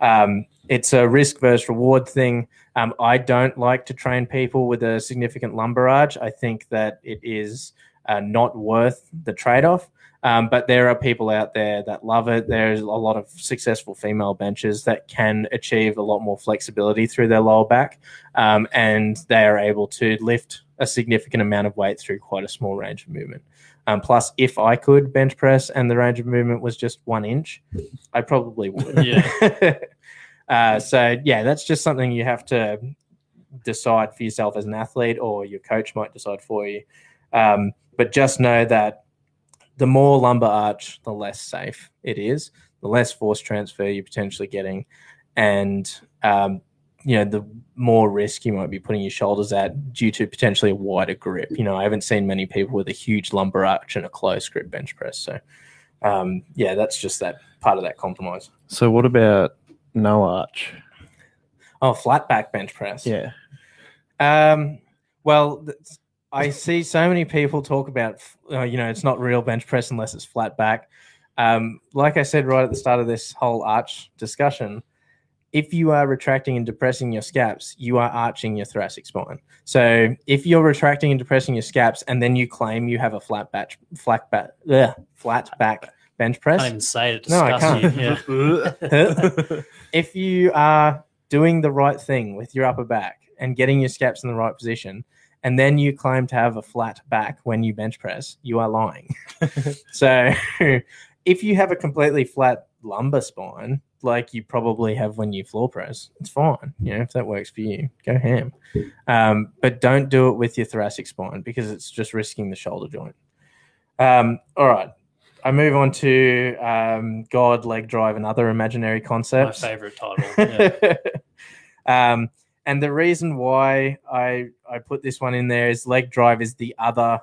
Um, 0.00 0.46
it's 0.68 0.92
a 0.92 1.08
risk 1.08 1.38
versus 1.38 1.68
reward 1.68 2.08
thing. 2.08 2.48
Um, 2.74 2.92
I 2.98 3.18
don't 3.18 3.56
like 3.56 3.86
to 3.86 3.94
train 3.94 4.26
people 4.26 4.66
with 4.66 4.82
a 4.82 4.98
significant 4.98 5.54
lumbar 5.54 5.88
arch. 5.88 6.18
I 6.18 6.30
think 6.30 6.68
that 6.70 6.98
it 7.04 7.20
is 7.22 7.72
uh, 8.06 8.20
not 8.20 8.56
worth 8.56 9.08
the 9.24 9.32
trade 9.32 9.64
off. 9.64 9.90
Um, 10.24 10.48
but 10.48 10.68
there 10.68 10.88
are 10.88 10.94
people 10.94 11.30
out 11.30 11.52
there 11.52 11.82
that 11.82 12.04
love 12.04 12.28
it. 12.28 12.46
There's 12.46 12.80
a 12.80 12.86
lot 12.86 13.16
of 13.16 13.28
successful 13.28 13.94
female 13.94 14.34
benches 14.34 14.84
that 14.84 15.08
can 15.08 15.48
achieve 15.50 15.98
a 15.98 16.02
lot 16.02 16.20
more 16.20 16.38
flexibility 16.38 17.08
through 17.08 17.26
their 17.28 17.40
lower 17.40 17.66
back, 17.66 18.00
um, 18.36 18.68
and 18.72 19.16
they 19.28 19.44
are 19.44 19.58
able 19.58 19.88
to 19.88 20.16
lift 20.20 20.62
a 20.78 20.86
significant 20.86 21.42
amount 21.42 21.66
of 21.66 21.76
weight 21.76 21.98
through 21.98 22.20
quite 22.20 22.44
a 22.44 22.48
small 22.48 22.76
range 22.76 23.04
of 23.04 23.08
movement. 23.10 23.42
Um, 23.88 24.00
plus, 24.00 24.32
if 24.36 24.58
I 24.58 24.76
could 24.76 25.12
bench 25.12 25.36
press 25.36 25.70
and 25.70 25.90
the 25.90 25.96
range 25.96 26.20
of 26.20 26.26
movement 26.26 26.62
was 26.62 26.76
just 26.76 27.00
one 27.04 27.24
inch, 27.24 27.60
I 28.12 28.20
probably 28.20 28.70
would. 28.70 29.04
Yeah. 29.04 29.78
uh, 30.48 30.78
so 30.78 31.16
yeah, 31.24 31.42
that's 31.42 31.64
just 31.64 31.82
something 31.82 32.12
you 32.12 32.22
have 32.22 32.44
to 32.46 32.78
decide 33.64 34.14
for 34.14 34.22
yourself 34.22 34.56
as 34.56 34.66
an 34.66 34.74
athlete, 34.74 35.18
or 35.18 35.44
your 35.44 35.60
coach 35.60 35.96
might 35.96 36.12
decide 36.12 36.42
for 36.42 36.66
you. 36.66 36.82
Um, 37.32 37.72
but 37.96 38.12
just 38.12 38.40
know 38.40 38.64
that 38.64 39.04
the 39.76 39.86
more 39.86 40.18
lumbar 40.18 40.50
arch, 40.50 41.00
the 41.02 41.12
less 41.12 41.40
safe 41.40 41.90
it 42.02 42.18
is, 42.18 42.50
the 42.80 42.88
less 42.88 43.12
force 43.12 43.40
transfer 43.40 43.88
you're 43.88 44.04
potentially 44.04 44.48
getting, 44.48 44.84
and 45.36 46.00
um, 46.22 46.60
you 47.04 47.16
know 47.16 47.24
the 47.24 47.44
more 47.74 48.10
risk 48.10 48.44
you 48.44 48.52
might 48.52 48.70
be 48.70 48.78
putting 48.78 49.02
your 49.02 49.10
shoulders 49.10 49.52
at 49.52 49.92
due 49.92 50.10
to 50.12 50.26
potentially 50.26 50.70
a 50.70 50.74
wider 50.74 51.14
grip. 51.14 51.50
You 51.50 51.64
know, 51.64 51.76
I 51.76 51.82
haven't 51.82 52.04
seen 52.04 52.26
many 52.26 52.46
people 52.46 52.76
with 52.76 52.88
a 52.88 52.92
huge 52.92 53.32
lumbar 53.32 53.64
arch 53.64 53.96
and 53.96 54.06
a 54.06 54.08
close 54.08 54.48
grip 54.48 54.70
bench 54.70 54.94
press. 54.96 55.18
So, 55.18 55.40
um, 56.02 56.42
yeah, 56.54 56.74
that's 56.74 57.00
just 57.00 57.20
that 57.20 57.36
part 57.60 57.78
of 57.78 57.84
that 57.84 57.96
compromise. 57.96 58.50
So 58.66 58.90
what 58.90 59.04
about 59.04 59.56
no 59.94 60.22
arch? 60.22 60.74
Oh, 61.80 61.94
flat 61.94 62.28
back 62.28 62.52
bench 62.52 62.74
press. 62.74 63.06
Yeah. 63.06 63.32
Um, 64.20 64.78
well, 65.24 65.66
I 66.32 66.50
see 66.50 66.82
so 66.82 67.08
many 67.08 67.24
people 67.24 67.62
talk 67.62 67.88
about, 67.88 68.16
uh, 68.50 68.62
you 68.62 68.78
know, 68.78 68.88
it's 68.88 69.04
not 69.04 69.20
real 69.20 69.42
bench 69.42 69.66
press 69.66 69.90
unless 69.90 70.14
it's 70.14 70.24
flat 70.24 70.56
back. 70.56 70.88
Um, 71.36 71.80
like 71.94 72.16
I 72.16 72.22
said 72.22 72.46
right 72.46 72.64
at 72.64 72.70
the 72.70 72.76
start 72.76 73.00
of 73.00 73.06
this 73.06 73.32
whole 73.32 73.62
arch 73.62 74.10
discussion, 74.16 74.82
if 75.52 75.74
you 75.74 75.90
are 75.90 76.06
retracting 76.06 76.56
and 76.56 76.64
depressing 76.64 77.12
your 77.12 77.20
scaps, 77.20 77.74
you 77.78 77.98
are 77.98 78.08
arching 78.08 78.56
your 78.56 78.64
thoracic 78.64 79.04
spine. 79.04 79.38
So 79.64 80.16
if 80.26 80.46
you're 80.46 80.62
retracting 80.62 81.10
and 81.10 81.18
depressing 81.18 81.54
your 81.54 81.62
scaps, 81.62 82.02
and 82.02 82.22
then 82.22 82.36
you 82.36 82.48
claim 82.48 82.88
you 82.88 82.98
have 82.98 83.12
a 83.12 83.20
flat 83.20 83.52
back, 83.52 83.78
flat 83.94 84.30
back, 84.30 84.50
ugh, 84.70 84.94
flat 85.14 85.50
back 85.58 85.92
bench 86.16 86.40
press, 86.40 86.60
I 86.60 86.70
press, 86.70 86.70
can't 86.70 86.72
even 86.72 86.80
say 86.80 87.14
it. 87.16 87.28
No, 87.28 87.40
I 87.42 87.52
Disgust 87.52 88.28
you. 88.28 89.52
Yeah. 89.52 89.62
if 89.92 90.16
you 90.16 90.52
are 90.54 91.04
doing 91.28 91.60
the 91.60 91.70
right 91.70 92.00
thing 92.00 92.36
with 92.36 92.54
your 92.54 92.64
upper 92.64 92.84
back 92.84 93.20
and 93.38 93.54
getting 93.54 93.80
your 93.80 93.90
scaps 93.90 94.22
in 94.22 94.30
the 94.30 94.34
right 94.34 94.56
position, 94.56 95.04
and 95.42 95.58
then 95.58 95.78
you 95.78 95.96
claim 95.96 96.26
to 96.28 96.34
have 96.34 96.56
a 96.56 96.62
flat 96.62 97.00
back 97.08 97.38
when 97.44 97.62
you 97.62 97.74
bench 97.74 97.98
press, 97.98 98.36
you 98.42 98.58
are 98.58 98.68
lying. 98.68 99.14
so 99.92 100.32
if 101.24 101.42
you 101.42 101.56
have 101.56 101.72
a 101.72 101.76
completely 101.76 102.24
flat 102.24 102.66
lumbar 102.82 103.20
spine 103.20 103.80
like 104.02 104.34
you 104.34 104.42
probably 104.42 104.94
have 104.94 105.16
when 105.16 105.32
you 105.32 105.44
floor 105.44 105.68
press, 105.68 106.10
it's 106.20 106.30
fine. 106.30 106.74
You 106.80 106.96
know, 106.96 107.02
if 107.02 107.12
that 107.12 107.26
works 107.26 107.50
for 107.50 107.60
you, 107.60 107.88
go 108.04 108.18
ham. 108.18 108.52
Um, 109.06 109.52
but 109.60 109.80
don't 109.80 110.08
do 110.08 110.28
it 110.28 110.32
with 110.32 110.56
your 110.58 110.66
thoracic 110.66 111.06
spine 111.06 111.42
because 111.42 111.70
it's 111.70 111.90
just 111.90 112.12
risking 112.12 112.50
the 112.50 112.56
shoulder 112.56 112.88
joint. 112.88 113.14
Um, 113.98 114.40
all 114.56 114.68
right. 114.68 114.90
I 115.44 115.50
move 115.50 115.74
on 115.74 115.90
to 115.92 116.56
um, 116.60 117.24
God, 117.24 117.64
leg 117.64 117.88
drive, 117.88 118.16
and 118.16 118.24
other 118.24 118.48
imaginary 118.48 119.00
concepts. 119.00 119.62
My 119.62 119.68
favorite 119.68 119.96
title. 119.96 120.24
Yeah. 120.38 120.94
and 122.66 122.82
the 122.82 122.92
reason 122.92 123.36
why 123.36 123.98
I 124.10 124.48
I 124.70 124.78
put 124.78 125.02
this 125.02 125.20
one 125.20 125.34
in 125.34 125.48
there 125.48 125.70
is 125.70 125.86
leg 125.86 126.10
drive 126.10 126.40
is 126.42 126.54
the 126.54 126.74
other 126.78 127.20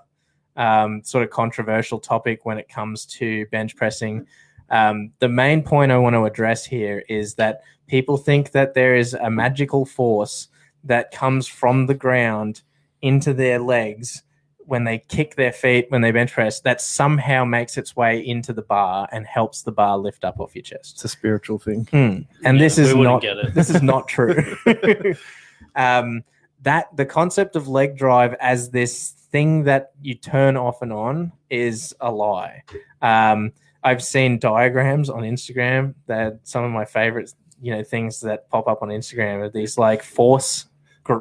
um, 0.56 1.04
sort 1.04 1.24
of 1.24 1.30
controversial 1.30 2.00
topic 2.00 2.46
when 2.46 2.58
it 2.58 2.68
comes 2.68 3.06
to 3.06 3.46
bench 3.48 3.76
pressing. 3.76 4.28
Um, 4.70 5.12
the 5.20 5.30
main 5.30 5.64
point 5.64 5.92
I 5.92 5.98
want 5.98 6.16
to 6.16 6.26
address 6.26 6.66
here 6.66 7.04
is 7.10 7.36
that 7.36 7.62
people 7.88 8.18
think 8.18 8.52
that 8.52 8.74
there 8.74 8.96
is 8.96 9.14
a 9.14 9.30
magical 9.30 9.86
force 9.86 10.50
that 10.84 11.12
comes 11.12 11.48
from 11.48 11.88
the 11.88 11.94
ground 11.94 12.62
into 13.02 13.34
their 13.34 13.60
legs 13.60 14.24
when 14.70 14.84
they 14.84 15.00
kick 15.00 15.36
their 15.36 15.52
feet 15.52 15.88
when 15.90 16.02
they 16.02 16.12
bench 16.12 16.32
press 16.32 16.62
that 16.62 16.80
somehow 16.80 17.44
makes 17.44 17.78
its 17.78 17.96
way 17.96 18.20
into 18.26 18.54
the 18.54 18.62
bar 18.62 19.10
and 19.12 19.26
helps 19.26 19.64
the 19.64 19.72
bar 19.72 19.98
lift 19.98 20.24
up 20.24 20.40
off 20.40 20.56
your 20.56 20.62
chest. 20.62 20.94
It's 20.94 21.04
a 21.04 21.10
spiritual 21.10 21.58
thing. 21.58 21.88
Hmm. 21.92 22.22
And 22.46 22.58
Yeah, 22.58 22.64
this 22.64 22.78
is 22.78 22.94
wouldn't 22.94 23.22
get 23.22 23.38
it. 23.38 23.54
this 23.56 23.70
is 23.70 23.82
not 23.82 24.08
true. 24.08 24.56
um, 25.76 26.24
that 26.62 26.96
the 26.96 27.06
concept 27.06 27.56
of 27.56 27.68
leg 27.68 27.98
drive 27.98 28.36
as 28.40 28.70
this 28.70 29.12
thing 29.32 29.64
that 29.64 29.92
you 30.02 30.16
turn 30.16 30.56
off 30.56 30.82
and 30.82 30.94
on 30.94 31.32
is 31.50 31.96
a 32.00 32.12
lie. 32.12 32.64
Um, 33.02 33.54
I've 33.84 34.04
seen 34.04 34.40
diagrams 34.40 35.10
on 35.10 35.24
Instagram 35.24 35.96
that 36.08 36.40
some 36.44 36.64
of 36.64 36.72
my 36.72 36.86
favorite, 36.86 37.34
you 37.62 37.72
know, 37.74 37.84
things 37.84 38.22
that 38.22 38.50
pop 38.50 38.68
up 38.68 38.82
on 38.82 38.90
Instagram 38.90 39.40
are 39.40 39.50
these 39.50 39.78
like 39.78 40.04
force, 40.04 40.66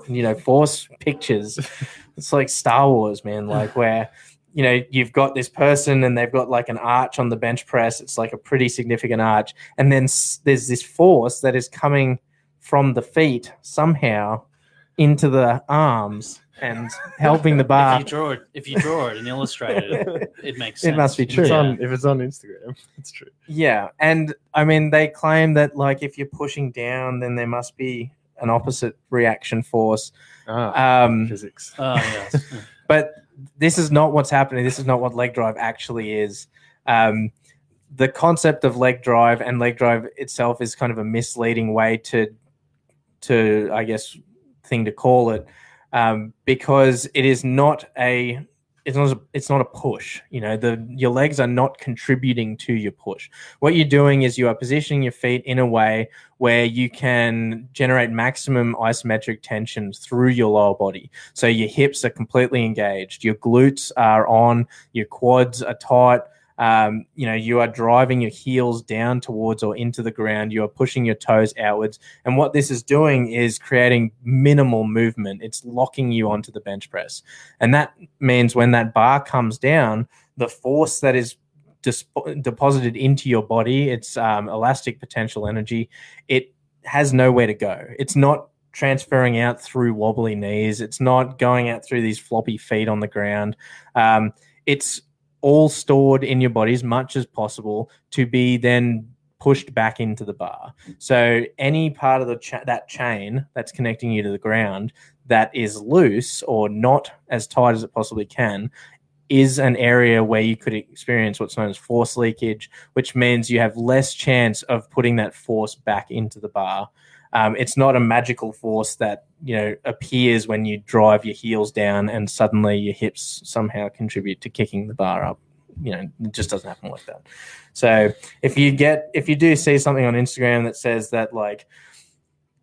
you 0.09 0.22
know, 0.22 0.34
force 0.34 0.88
pictures. 1.01 1.59
it's 2.18 2.32
like 2.32 2.48
Star 2.50 2.88
Wars, 2.90 3.24
man, 3.24 3.46
like 3.58 3.74
where 3.76 4.10
you 4.52 4.62
know 4.62 4.82
you've 4.90 5.12
got 5.12 5.34
this 5.34 5.48
person 5.48 6.04
and 6.04 6.16
they've 6.18 6.32
got 6.32 6.50
like 6.50 6.68
an 6.68 6.78
arch 6.78 7.18
on 7.18 7.28
the 7.30 7.36
bench 7.36 7.66
press. 7.66 8.00
It's 8.00 8.18
like 8.18 8.32
a 8.32 8.38
pretty 8.38 8.68
significant 8.68 9.22
arch, 9.22 9.54
and 9.78 9.90
then 9.90 10.04
s- 10.04 10.40
there's 10.44 10.68
this 10.68 10.82
force 10.82 11.40
that 11.40 11.54
is 11.56 11.68
coming 11.68 12.18
from 12.60 12.92
the 12.94 13.02
feet 13.02 13.52
somehow 13.62 14.42
into 14.98 15.28
the 15.30 15.62
arms 15.68 16.40
and 16.60 16.90
helping 17.18 17.56
the 17.56 17.62
bar. 17.64 17.92
if 17.92 17.92
bar. 17.94 18.00
you 18.00 18.04
draw 18.06 18.30
it, 18.32 18.40
if 18.52 18.68
you 18.68 18.76
draw 18.78 19.06
it 19.06 19.16
and 19.16 19.28
illustrate 19.28 19.76
it, 19.84 20.32
it 20.42 20.58
makes 20.58 20.82
It 20.84 20.96
must 20.96 21.16
be 21.16 21.24
true. 21.24 21.44
it's, 21.44 21.50
Yeah. 21.50 21.58
on, 21.58 21.78
if 21.80 21.90
it's 21.92 22.04
on 22.04 22.18
Instagram, 22.18 22.74
it's 22.98 23.12
true. 23.12 23.28
Yeah, 23.46 23.88
and 24.00 24.34
I 24.54 24.64
mean 24.64 24.90
they 24.90 25.06
claim 25.08 25.54
that 25.54 25.76
like 25.76 26.02
if 26.02 26.18
you're 26.18 26.26
pushing 26.26 26.72
down, 26.72 27.20
then 27.20 27.36
there 27.36 27.46
must 27.46 27.76
be 27.76 28.10
an 28.41 28.51
opposite 28.51 28.97
reaction 29.11 29.62
force. 29.62 30.12
Ah, 30.47 31.05
Um, 31.05 31.28
physics. 31.28 31.74
Oh 31.78 31.95
yeah. 31.95 32.28
but 32.89 33.14
this 33.57 33.78
is 33.78 33.91
not 33.91 34.12
what's 34.12 34.30
happening. 34.30 34.64
This 34.64 34.78
is 34.78 34.86
not 34.86 35.01
what 35.01 35.14
leg 35.14 35.34
drive 35.34 35.57
actually 35.59 36.12
is. 36.12 36.47
Um, 36.86 37.30
the 37.95 38.09
concept 38.09 38.64
of 38.64 38.76
leg 38.76 39.03
drive 39.03 39.41
and 39.41 39.59
leg 39.59 39.76
drive 39.76 40.07
itself 40.16 40.61
is 40.61 40.74
kind 40.74 40.93
of 40.93 40.99
a 40.99 41.05
misleading 41.05 41.72
way 41.72 41.97
to, 41.99 42.34
to 43.22 43.70
I 43.72 43.84
guess, 43.84 44.16
thing 44.64 44.84
to 44.84 44.93
call 44.93 45.30
it, 45.30 45.47
um, 45.93 46.32
because 46.45 47.09
it 47.14 47.24
is 47.24 47.45
not 47.45 47.84
a 47.97 48.47
it's 48.89 48.97
not 48.97 49.12
a, 49.12 49.20
it's 49.34 49.51
not 49.51 49.61
a 49.61 49.66
push. 49.66 50.22
You 50.30 50.41
know, 50.41 50.57
the 50.57 50.82
your 50.89 51.11
legs 51.11 51.39
are 51.39 51.47
not 51.47 51.76
contributing 51.76 52.57
to 52.59 52.72
your 52.72 52.93
push. 52.93 53.28
What 53.61 53.74
you're 53.76 53.86
doing 53.86 54.22
is 54.22 54.39
you 54.39 54.49
are 54.49 54.55
positioning 54.55 55.03
your 55.03 55.12
feet 55.12 55.43
in 55.45 55.59
a 55.59 55.66
way 55.66 56.09
where 56.39 56.64
you 56.64 56.89
can 56.89 57.68
generate 57.74 58.09
maximum 58.09 58.74
isometric 58.76 59.41
tension 59.43 59.93
through 59.93 60.28
your 60.28 60.49
lower 60.49 60.74
body. 60.74 61.11
So 61.34 61.47
your 61.47 61.68
hips 61.68 62.03
are 62.07 62.11
completely 62.11 62.64
engaged, 62.64 63.24
your 63.24 63.34
glutes 63.34 63.93
are 63.99 64.26
on, 64.26 64.66
your 64.95 65.07
quads 65.07 65.62
are 65.62 65.74
tight. 65.74 66.22
Um, 66.59 67.06
you 67.14 67.26
know, 67.26 67.34
you 67.34 67.61
are 67.61 67.68
driving 67.68 68.20
your 68.20 68.30
heels 68.30 68.82
down 68.82 69.20
towards 69.20 69.62
or 69.62 69.76
into 69.76 70.02
the 70.02 70.11
ground. 70.11 70.52
You 70.52 70.64
are 70.64 70.68
pushing 70.68 71.04
your 71.04 71.14
toes 71.14 71.54
outwards. 71.59 71.98
And 72.24 72.36
what 72.36 72.52
this 72.52 72.70
is 72.70 72.82
doing 72.82 73.30
is 73.32 73.59
creating 73.59 74.12
minimal 74.22 74.84
movement. 74.84 75.42
It's 75.42 75.64
locking 75.64 76.12
you 76.12 76.30
onto 76.30 76.50
the 76.50 76.61
bench 76.61 76.90
press. 76.90 77.22
And 77.61 77.72
that 77.74 77.94
means 78.20 78.54
when 78.54 78.72
that 78.72 78.92
bar 78.92 79.22
comes 79.22 79.59
down, 79.59 80.09
the 80.36 80.48
force 80.48 81.00
that 81.00 81.14
is 81.14 81.36
disp- 81.82 82.09
deposited 82.42 82.96
into 82.96 83.28
your 83.28 83.42
body, 83.42 83.90
its 83.90 84.16
um, 84.16 84.48
elastic 84.48 85.00
potential 85.00 85.46
energy, 85.46 85.88
it 86.28 86.52
has 86.84 87.12
nowhere 87.12 87.46
to 87.46 87.54
go. 87.54 87.86
It's 87.98 88.16
not 88.16 88.48
transferring 88.72 89.38
out 89.38 89.61
through 89.61 89.94
wobbly 89.94 90.34
knees. 90.34 90.80
It's 90.80 91.00
not 91.00 91.38
going 91.38 91.68
out 91.68 91.84
through 91.84 92.02
these 92.02 92.18
floppy 92.18 92.59
feet 92.59 92.88
on 92.88 93.00
the 93.00 93.09
ground. 93.09 93.56
Um, 93.94 94.32
it's 94.66 95.00
all 95.41 95.68
stored 95.68 96.24
in 96.24 96.41
your 96.41 96.51
body 96.51 96.72
as 96.72 96.84
much 96.84 97.16
as 97.16 97.26
possible 97.26 97.91
to 98.11 98.26
be 98.26 98.57
then 98.57 99.09
pushed 99.41 99.72
back 99.72 100.01
into 100.01 100.24
the 100.24 100.32
bar. 100.32 100.74
So 100.99 101.45
any 101.59 101.91
part 101.91 102.22
of 102.22 102.28
the 102.28 102.36
cha- 102.36 102.64
that 102.66 102.89
chain 102.89 103.47
that's 103.55 103.70
connecting 103.70 104.11
you 104.11 104.22
to 104.22 104.30
the 104.30 104.39
ground 104.39 104.93
that 105.26 105.55
is 105.55 105.80
loose 105.80 106.43
or 106.43 106.68
not 106.68 107.11
as 107.28 107.47
tight 107.47 107.74
as 107.74 107.82
it 107.82 107.93
possibly 107.93 108.24
can 108.24 108.70
is 109.28 109.59
an 109.59 109.76
area 109.76 110.24
where 110.24 110.41
you 110.41 110.57
could 110.57 110.72
experience 110.72 111.39
what's 111.39 111.57
known 111.57 111.68
as 111.68 111.76
force 111.76 112.16
leakage, 112.16 112.70
which 112.95 113.14
means 113.14 113.51
you 113.51 113.61
have 113.61 113.76
less 113.76 114.14
chance 114.14 114.62
of 114.64 114.91
putting 114.91 115.16
that 115.16 115.34
force 115.34 115.74
back 115.74 116.11
into 116.11 116.41
the 116.41 116.49
bar. 116.49 116.89
Um, 117.32 117.56
it's 117.56 117.76
not 117.76 117.96
a 117.96 118.00
magical 118.00 118.52
force 118.52 118.96
that 118.96 119.26
you 119.44 119.56
know 119.56 119.76
appears 119.84 120.46
when 120.46 120.64
you 120.64 120.78
drive 120.78 121.24
your 121.24 121.34
heels 121.34 121.70
down 121.72 122.08
and 122.08 122.28
suddenly 122.30 122.76
your 122.78 122.94
hips 122.94 123.42
somehow 123.44 123.88
contribute 123.88 124.40
to 124.42 124.48
kicking 124.48 124.88
the 124.88 124.94
bar 124.94 125.24
up. 125.24 125.38
You 125.80 125.92
know, 125.92 126.08
it 126.22 126.32
just 126.32 126.50
doesn't 126.50 126.68
happen 126.68 126.90
like 126.90 127.04
that. 127.06 127.26
So 127.72 128.12
if 128.42 128.58
you 128.58 128.72
get 128.72 129.10
if 129.14 129.28
you 129.28 129.36
do 129.36 129.54
see 129.56 129.78
something 129.78 130.04
on 130.04 130.14
Instagram 130.14 130.64
that 130.64 130.76
says 130.76 131.10
that 131.10 131.32
like 131.34 131.66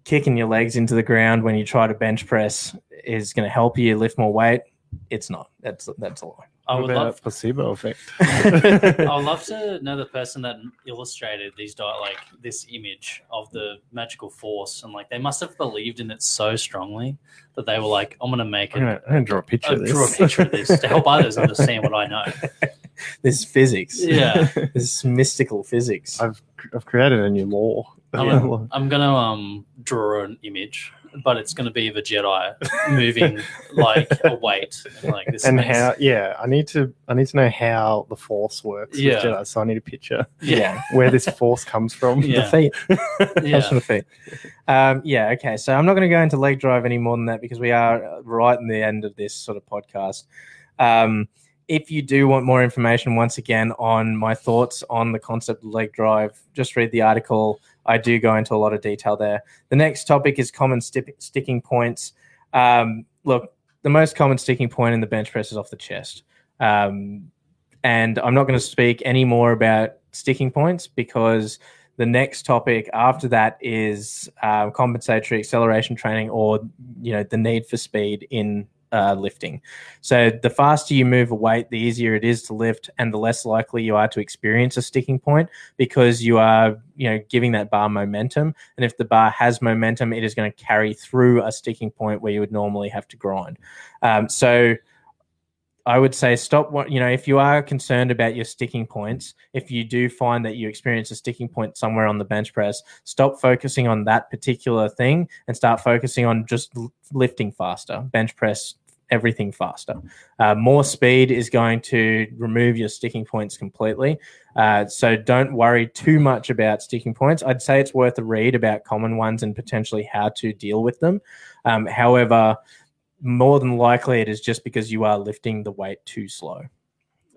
kicking 0.03 0.37
your 0.37 0.47
legs 0.47 0.75
into 0.75 0.95
the 0.95 1.03
ground 1.03 1.43
when 1.43 1.55
you 1.55 1.65
try 1.65 1.87
to 1.87 1.93
bench 1.93 2.27
press 2.27 2.75
is 3.03 3.33
going 3.33 3.45
to 3.45 3.49
help 3.49 3.77
you 3.77 3.97
lift 3.97 4.17
more 4.17 4.31
weight, 4.33 4.61
it's 5.09 5.29
not. 5.29 5.49
That's 5.61 5.89
that's 5.97 6.21
a 6.21 6.27
lie. 6.27 6.45
I 6.67 6.79
would 6.79 6.89
about 6.89 7.05
love 7.05 7.21
placebo 7.21 7.71
effect. 7.71 7.99
I 8.19 9.15
would 9.15 9.25
love 9.25 9.43
to 9.45 9.79
know 9.83 9.95
the 9.95 10.05
person 10.05 10.41
that 10.43 10.57
illustrated 10.87 11.53
these 11.57 11.75
di- 11.75 11.99
like 11.99 12.17
this 12.41 12.65
image 12.69 13.23
of 13.31 13.51
the 13.51 13.75
magical 13.91 14.29
force, 14.29 14.83
and 14.83 14.91
like 14.91 15.09
they 15.09 15.19
must 15.19 15.39
have 15.41 15.55
believed 15.57 15.99
in 15.99 16.09
it 16.09 16.23
so 16.23 16.55
strongly 16.55 17.17
that 17.55 17.65
they 17.65 17.77
were 17.77 17.85
like, 17.85 18.17
"I'm 18.19 18.31
gonna 18.31 18.45
make 18.45 18.75
I'm 18.75 18.81
it, 18.81 18.85
gonna, 18.85 19.01
I'm 19.05 19.13
gonna 19.13 19.25
draw 19.25 19.39
a 19.39 19.43
picture 19.43 19.71
uh, 19.71 19.75
of 19.75 19.79
this. 19.81 19.91
draw 19.91 20.05
a 20.05 20.09
picture 20.09 20.41
of 20.41 20.51
this 20.51 20.79
to 20.79 20.87
help 20.87 21.07
others 21.07 21.37
understand 21.45 21.83
what 21.83 21.93
I 21.93 22.07
know." 22.07 22.23
This 23.21 23.39
is 23.39 23.45
physics. 23.45 24.03
Yeah, 24.03 24.47
This 24.73 24.83
is 24.97 25.05
mystical 25.05 25.63
physics. 25.63 26.19
I've 26.19 26.41
I've 26.73 26.85
created 26.85 27.19
a 27.19 27.29
new 27.29 27.45
law. 27.45 27.93
I'm, 28.13 28.27
gonna, 28.29 28.67
I'm 28.71 28.89
gonna 28.89 29.13
um 29.13 29.65
draw 29.83 30.23
an 30.23 30.37
image, 30.43 30.93
but 31.23 31.37
it's 31.37 31.53
gonna 31.53 31.71
be 31.71 31.87
of 31.87 31.95
a 31.95 32.01
Jedi 32.01 32.55
moving 32.89 33.39
like 33.73 34.07
a 34.23 34.35
weight, 34.35 34.81
and, 35.01 35.11
like 35.11 35.27
this. 35.27 35.45
and 35.45 35.57
makes- 35.57 35.77
how? 35.77 35.93
Yeah, 35.99 36.35
I 36.39 36.47
need 36.47 36.67
to. 36.69 36.93
I 37.07 37.13
need 37.13 37.27
to 37.27 37.37
know 37.37 37.49
how 37.49 38.05
the 38.09 38.15
force 38.15 38.63
works. 38.63 38.97
Yeah. 38.97 39.15
with 39.15 39.23
Jedi, 39.23 39.47
so 39.47 39.61
I 39.61 39.63
need 39.63 39.77
a 39.77 39.81
picture 39.81 40.25
yeah, 40.41 40.81
where 40.91 41.11
this 41.11 41.27
force 41.29 41.63
comes 41.63 41.93
from. 41.93 42.21
Yeah. 42.21 42.41
The 42.41 42.49
feet. 42.49 42.73
yeah. 43.43 43.61
Comes 43.61 43.69
the 43.69 43.81
feet. 43.81 44.05
Um, 44.67 45.01
yeah, 45.03 45.29
okay. 45.29 45.57
So 45.57 45.73
I'm 45.75 45.85
not 45.85 45.93
going 45.93 46.09
to 46.09 46.09
go 46.09 46.21
into 46.21 46.37
leg 46.37 46.59
drive 46.59 46.85
any 46.85 46.97
more 46.97 47.15
than 47.17 47.25
that 47.27 47.41
because 47.41 47.59
we 47.59 47.71
are 47.71 48.21
right 48.23 48.59
in 48.59 48.67
the 48.67 48.81
end 48.81 49.05
of 49.05 49.15
this 49.15 49.33
sort 49.33 49.57
of 49.57 49.65
podcast. 49.65 50.23
Um, 50.79 51.27
if 51.67 51.89
you 51.89 52.01
do 52.01 52.27
want 52.27 52.45
more 52.45 52.63
information, 52.63 53.15
once 53.15 53.37
again, 53.37 53.71
on 53.73 54.15
my 54.15 54.35
thoughts 54.35 54.83
on 54.89 55.11
the 55.11 55.19
concept 55.19 55.63
of 55.63 55.69
leg 55.69 55.93
drive, 55.93 56.39
just 56.53 56.75
read 56.75 56.91
the 56.91 57.01
article. 57.01 57.59
I 57.85 57.97
do 57.97 58.19
go 58.19 58.35
into 58.35 58.53
a 58.53 58.57
lot 58.57 58.73
of 58.73 58.81
detail 58.81 59.17
there. 59.17 59.43
The 59.69 59.75
next 59.75 60.05
topic 60.05 60.39
is 60.39 60.51
common 60.51 60.81
sti- 60.81 61.13
sticking 61.19 61.61
points. 61.61 62.13
Um, 62.53 63.05
look, 63.23 63.53
the 63.81 63.89
most 63.89 64.15
common 64.15 64.37
sticking 64.37 64.69
point 64.69 64.93
in 64.93 65.01
the 65.01 65.07
bench 65.07 65.31
press 65.31 65.51
is 65.51 65.57
off 65.57 65.69
the 65.69 65.75
chest. 65.75 66.23
Um, 66.59 67.31
and 67.83 68.17
I'm 68.19 68.33
not 68.33 68.45
going 68.45 68.57
to 68.57 68.65
speak 68.65 69.01
any 69.05 69.25
more 69.25 69.51
about 69.51 69.97
sticking 70.11 70.51
points 70.51 70.87
because 70.87 71.59
the 71.97 72.05
next 72.05 72.43
topic 72.43 72.89
after 72.93 73.27
that 73.29 73.57
is 73.61 74.29
uh, 74.41 74.69
compensatory 74.71 75.39
acceleration 75.39 75.95
training 75.95 76.29
or 76.29 76.59
you 77.01 77.13
know 77.13 77.23
the 77.23 77.37
need 77.37 77.65
for 77.67 77.77
speed 77.77 78.27
in 78.31 78.67
uh, 78.95 79.13
lifting. 79.13 79.61
So 80.01 80.31
the 80.41 80.49
faster 80.49 80.93
you 80.93 81.05
move 81.05 81.31
a 81.31 81.35
weight 81.35 81.69
the 81.69 81.77
easier 81.77 82.15
it 82.15 82.23
is 82.23 82.43
to 82.43 82.53
lift 82.53 82.89
and 82.97 83.13
the 83.13 83.17
less 83.17 83.45
likely 83.45 83.83
you 83.83 83.95
are 83.95 84.07
to 84.07 84.19
experience 84.19 84.77
a 84.77 84.81
sticking 84.81 85.19
point 85.19 85.49
because 85.77 86.23
you 86.23 86.37
are 86.37 86.77
you 86.95 87.09
know 87.09 87.19
giving 87.29 87.51
that 87.51 87.69
bar 87.69 87.89
momentum. 87.89 88.55
And 88.77 88.85
if 88.85 88.97
the 88.97 89.05
bar 89.05 89.29
has 89.31 89.61
momentum 89.61 90.13
it 90.13 90.23
is 90.23 90.33
going 90.33 90.51
to 90.51 90.57
carry 90.57 90.93
through 90.93 91.43
a 91.43 91.51
sticking 91.51 91.91
point 91.91 92.21
where 92.21 92.31
you 92.31 92.39
would 92.39 92.51
normally 92.51 92.89
have 92.89 93.07
to 93.09 93.17
grind. 93.17 93.59
Um, 94.01 94.29
so 94.29 94.75
I 95.87 95.99
would 95.99 96.15
say 96.15 96.35
stop 96.35 96.71
what 96.71 96.91
you 96.91 96.99
know 96.99 97.09
if 97.09 97.27
you 97.27 97.37
are 97.37 97.61
concerned 97.61 98.09
about 98.09 98.35
your 98.35 98.45
sticking 98.45 98.87
points, 98.87 99.35
if 99.53 99.69
you 99.69 99.83
do 99.83 100.09
find 100.09 100.43
that 100.45 100.55
you 100.55 100.67
experience 100.67 101.11
a 101.11 101.15
sticking 101.15 101.47
point 101.47 101.77
somewhere 101.77 102.07
on 102.07 102.17
the 102.17 102.25
bench 102.25 102.53
press, 102.53 102.81
stop 103.03 103.39
focusing 103.39 103.87
on 103.87 104.03
that 104.05 104.31
particular 104.31 104.89
thing 104.89 105.29
and 105.47 105.55
start 105.55 105.81
focusing 105.81 106.25
on 106.25 106.45
just 106.47 106.73
lifting 107.13 107.51
faster, 107.51 108.01
bench 108.11 108.35
press 108.35 108.75
everything 109.09 109.51
faster. 109.51 109.95
Uh, 110.39 110.55
more 110.55 110.83
speed 110.83 111.31
is 111.31 111.49
going 111.49 111.81
to 111.81 112.27
remove 112.37 112.77
your 112.77 112.89
sticking 112.89 113.25
points 113.25 113.57
completely. 113.57 114.17
Uh, 114.55 114.85
so 114.85 115.15
don't 115.15 115.53
worry 115.53 115.87
too 115.87 116.19
much 116.19 116.49
about 116.49 116.81
sticking 116.81 117.13
points. 117.13 117.43
I'd 117.43 117.61
say 117.61 117.79
it's 117.79 117.93
worth 117.93 118.17
a 118.17 118.23
read 118.23 118.55
about 118.55 118.83
common 118.83 119.17
ones 119.17 119.43
and 119.43 119.55
potentially 119.55 120.03
how 120.11 120.29
to 120.37 120.53
deal 120.53 120.81
with 120.83 120.99
them. 120.99 121.21
Um, 121.65 121.85
however, 121.85 122.55
more 123.21 123.59
than 123.59 123.77
likely 123.77 124.21
it 124.21 124.29
is 124.29 124.41
just 124.41 124.63
because 124.63 124.91
you 124.91 125.03
are 125.03 125.17
lifting 125.17 125.63
the 125.63 125.71
weight 125.71 126.05
too 126.05 126.27
slow. 126.27 126.61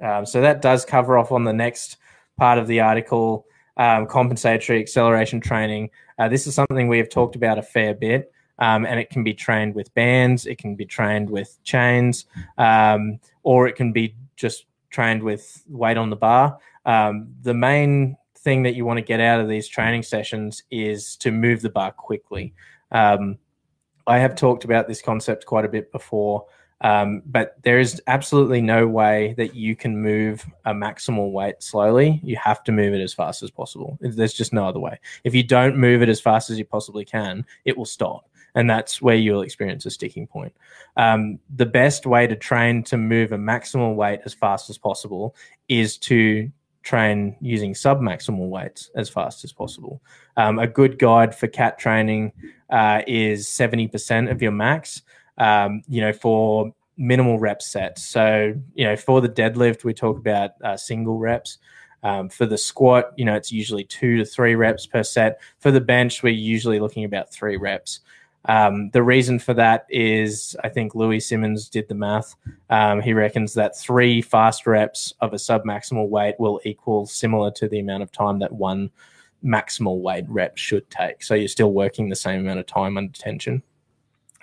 Um, 0.02 0.26
so 0.26 0.40
that 0.40 0.62
does 0.62 0.84
cover 0.84 1.18
off 1.18 1.32
on 1.32 1.44
the 1.44 1.52
next 1.52 1.96
part 2.36 2.58
of 2.58 2.66
the 2.66 2.80
article 2.80 3.46
um, 3.76 4.06
compensatory 4.06 4.80
acceleration 4.80 5.40
training. 5.40 5.90
Uh, 6.18 6.28
this 6.28 6.46
is 6.46 6.54
something 6.54 6.88
we 6.88 6.98
have 6.98 7.08
talked 7.08 7.36
about 7.36 7.58
a 7.58 7.62
fair 7.62 7.94
bit. 7.94 8.32
Um, 8.59 8.84
and 8.86 8.98
it 8.98 9.11
can 9.11 9.22
be 9.22 9.34
trained 9.34 9.74
with 9.74 9.92
bands, 9.94 10.46
it 10.46 10.59
can 10.59 10.74
be 10.74 10.84
trained 10.84 11.30
with 11.30 11.59
chains, 11.62 12.26
um, 12.56 13.20
or 13.42 13.68
it 13.68 13.76
can 13.76 13.92
be 13.92 14.16
just 14.36 14.66
trained 14.90 15.22
with 15.22 15.62
weight 15.68 15.96
on 15.96 16.11
the 16.11 16.16
bar. 16.16 16.59
Um, 16.84 17.28
the 17.42 17.54
main 17.54 18.16
thing 18.38 18.62
that 18.62 18.74
you 18.74 18.84
want 18.84 18.98
to 18.98 19.04
get 19.04 19.20
out 19.20 19.40
of 19.40 19.48
these 19.48 19.68
training 19.68 20.02
sessions 20.02 20.62
is 20.70 21.16
to 21.16 21.30
move 21.30 21.61
the 21.61 21.70
bar 21.70 21.92
quickly. 21.92 22.54
Um, 22.90 23.38
I 24.06 24.18
have 24.18 24.34
talked 24.34 24.64
about 24.64 24.88
this 24.88 25.02
concept 25.02 25.44
quite 25.44 25.66
a 25.66 25.68
bit 25.68 25.92
before, 25.92 26.46
um, 26.80 27.22
but 27.26 27.56
there 27.62 27.78
is 27.78 28.00
absolutely 28.06 28.62
no 28.62 28.86
way 28.86 29.34
that 29.36 29.54
you 29.54 29.76
can 29.76 30.00
move 30.00 30.46
a 30.64 30.72
maximal 30.72 31.30
weight 31.30 31.62
slowly. 31.62 32.20
You 32.22 32.36
have 32.36 32.64
to 32.64 32.72
move 32.72 32.94
it 32.94 33.02
as 33.02 33.12
fast 33.12 33.42
as 33.42 33.50
possible. 33.50 33.98
There's 34.00 34.32
just 34.32 34.52
no 34.52 34.66
other 34.66 34.80
way. 34.80 34.98
If 35.24 35.34
you 35.34 35.42
don't 35.42 35.76
move 35.76 36.02
it 36.02 36.09
as 36.09 36.20
fast 36.20 36.48
as 36.50 36.59
you 36.59 36.64
possibly 36.64 37.04
can, 37.04 37.44
it 37.64 37.76
will 37.76 37.84
stop. 37.84 38.27
And 38.55 38.68
that's 38.68 39.01
where 39.01 39.16
you'll 39.16 39.42
experience 39.42 39.86
a 39.86 39.90
sticking 39.90 40.26
point. 40.26 40.55
Um, 40.96 41.38
the 41.55 41.66
best 41.66 42.07
way 42.07 42.26
to 42.26 42.36
train 42.36 42.82
to 42.84 42.96
move 42.96 43.32
a 43.32 43.38
maximal 43.38 43.94
weight 43.94 44.20
as 44.24 44.34
fast 44.34 44.70
as 44.70 44.78
possible 44.78 45.36
is 45.68 45.96
to 45.99 46.51
train 46.82 47.36
using 47.40 47.74
submaximal 47.74 48.49
weights 48.49 48.90
as 48.94 49.09
fast 49.09 49.44
as 49.44 49.53
possible. 49.53 50.01
Um, 50.36 50.59
a 50.59 50.66
good 50.66 50.99
guide 50.99 51.34
for 51.34 51.46
cat 51.46 51.78
training 51.78 52.32
uh, 52.70 53.03
is 53.07 53.46
70% 53.46 54.30
of 54.30 54.40
your 54.40 54.53
max, 54.53 55.03
um, 55.36 55.82
you 55.88 56.01
know, 56.01 56.12
for 56.12 56.72
minimal 56.96 57.38
rep 57.38 57.62
sets. 57.62 58.05
So, 58.05 58.55
you 58.74 58.84
know, 58.84 58.96
for 58.96 59.20
the 59.20 59.28
deadlift, 59.28 59.84
we 59.84 59.94
talk 59.94 60.18
about 60.18 60.53
uh, 60.64 60.76
single 60.76 61.18
reps. 61.18 61.59
Um, 62.05 62.28
for 62.28 62.46
the 62.46 62.57
squat, 62.59 63.12
you 63.16 63.24
know, 63.24 63.34
it's 63.34 63.51
usually 63.51 63.84
two 63.84 64.18
to 64.18 64.24
three 64.24 64.55
reps 64.55 64.86
per 64.86 65.03
set. 65.03 65.40
For 65.59 65.70
the 65.70 65.80
bench, 65.80 66.22
we're 66.22 66.32
usually 66.32 66.78
looking 66.78 67.05
about 67.05 67.32
three 67.32 67.57
reps. 67.57 68.01
Um, 68.49 68.88
the 68.90 69.03
reason 69.03 69.38
for 69.38 69.55
that 69.55 69.86
is 69.90 70.57
I 70.64 70.70
think 70.70 70.94
Louie 70.94 71.20
Simmons 71.20 71.68
did 71.68 71.86
the 71.88 71.94
math. 71.94 72.34
Um, 72.70 73.01
he 73.01 73.12
reckons 73.12 73.55
that 73.55 73.78
three 73.78 74.22
fast 74.22 74.66
reps 74.66 75.12
of 75.20 75.34
a 75.34 75.36
submaximal 75.36 76.09
weight 76.09 76.34
will 76.38 76.61
equal 76.64 77.07
similar 77.07 77.51
to 77.53 77.68
the 77.68 77.78
amount 77.78 78.03
of 78.03 78.11
time 78.11 78.38
that 78.40 78.53
one 78.53 78.90
maximal 79.44 80.01
weight 80.01 80.24
rep 80.28 80.57
should 80.57 80.88
take. 80.90 81.22
So 81.22 81.34
you're 81.34 81.46
still 81.46 81.72
working 81.72 82.09
the 82.09 82.16
same 82.16 82.40
amount 82.40 82.59
of 82.59 82.66
time 82.66 82.96
under 82.96 83.12
tension. 83.12 83.62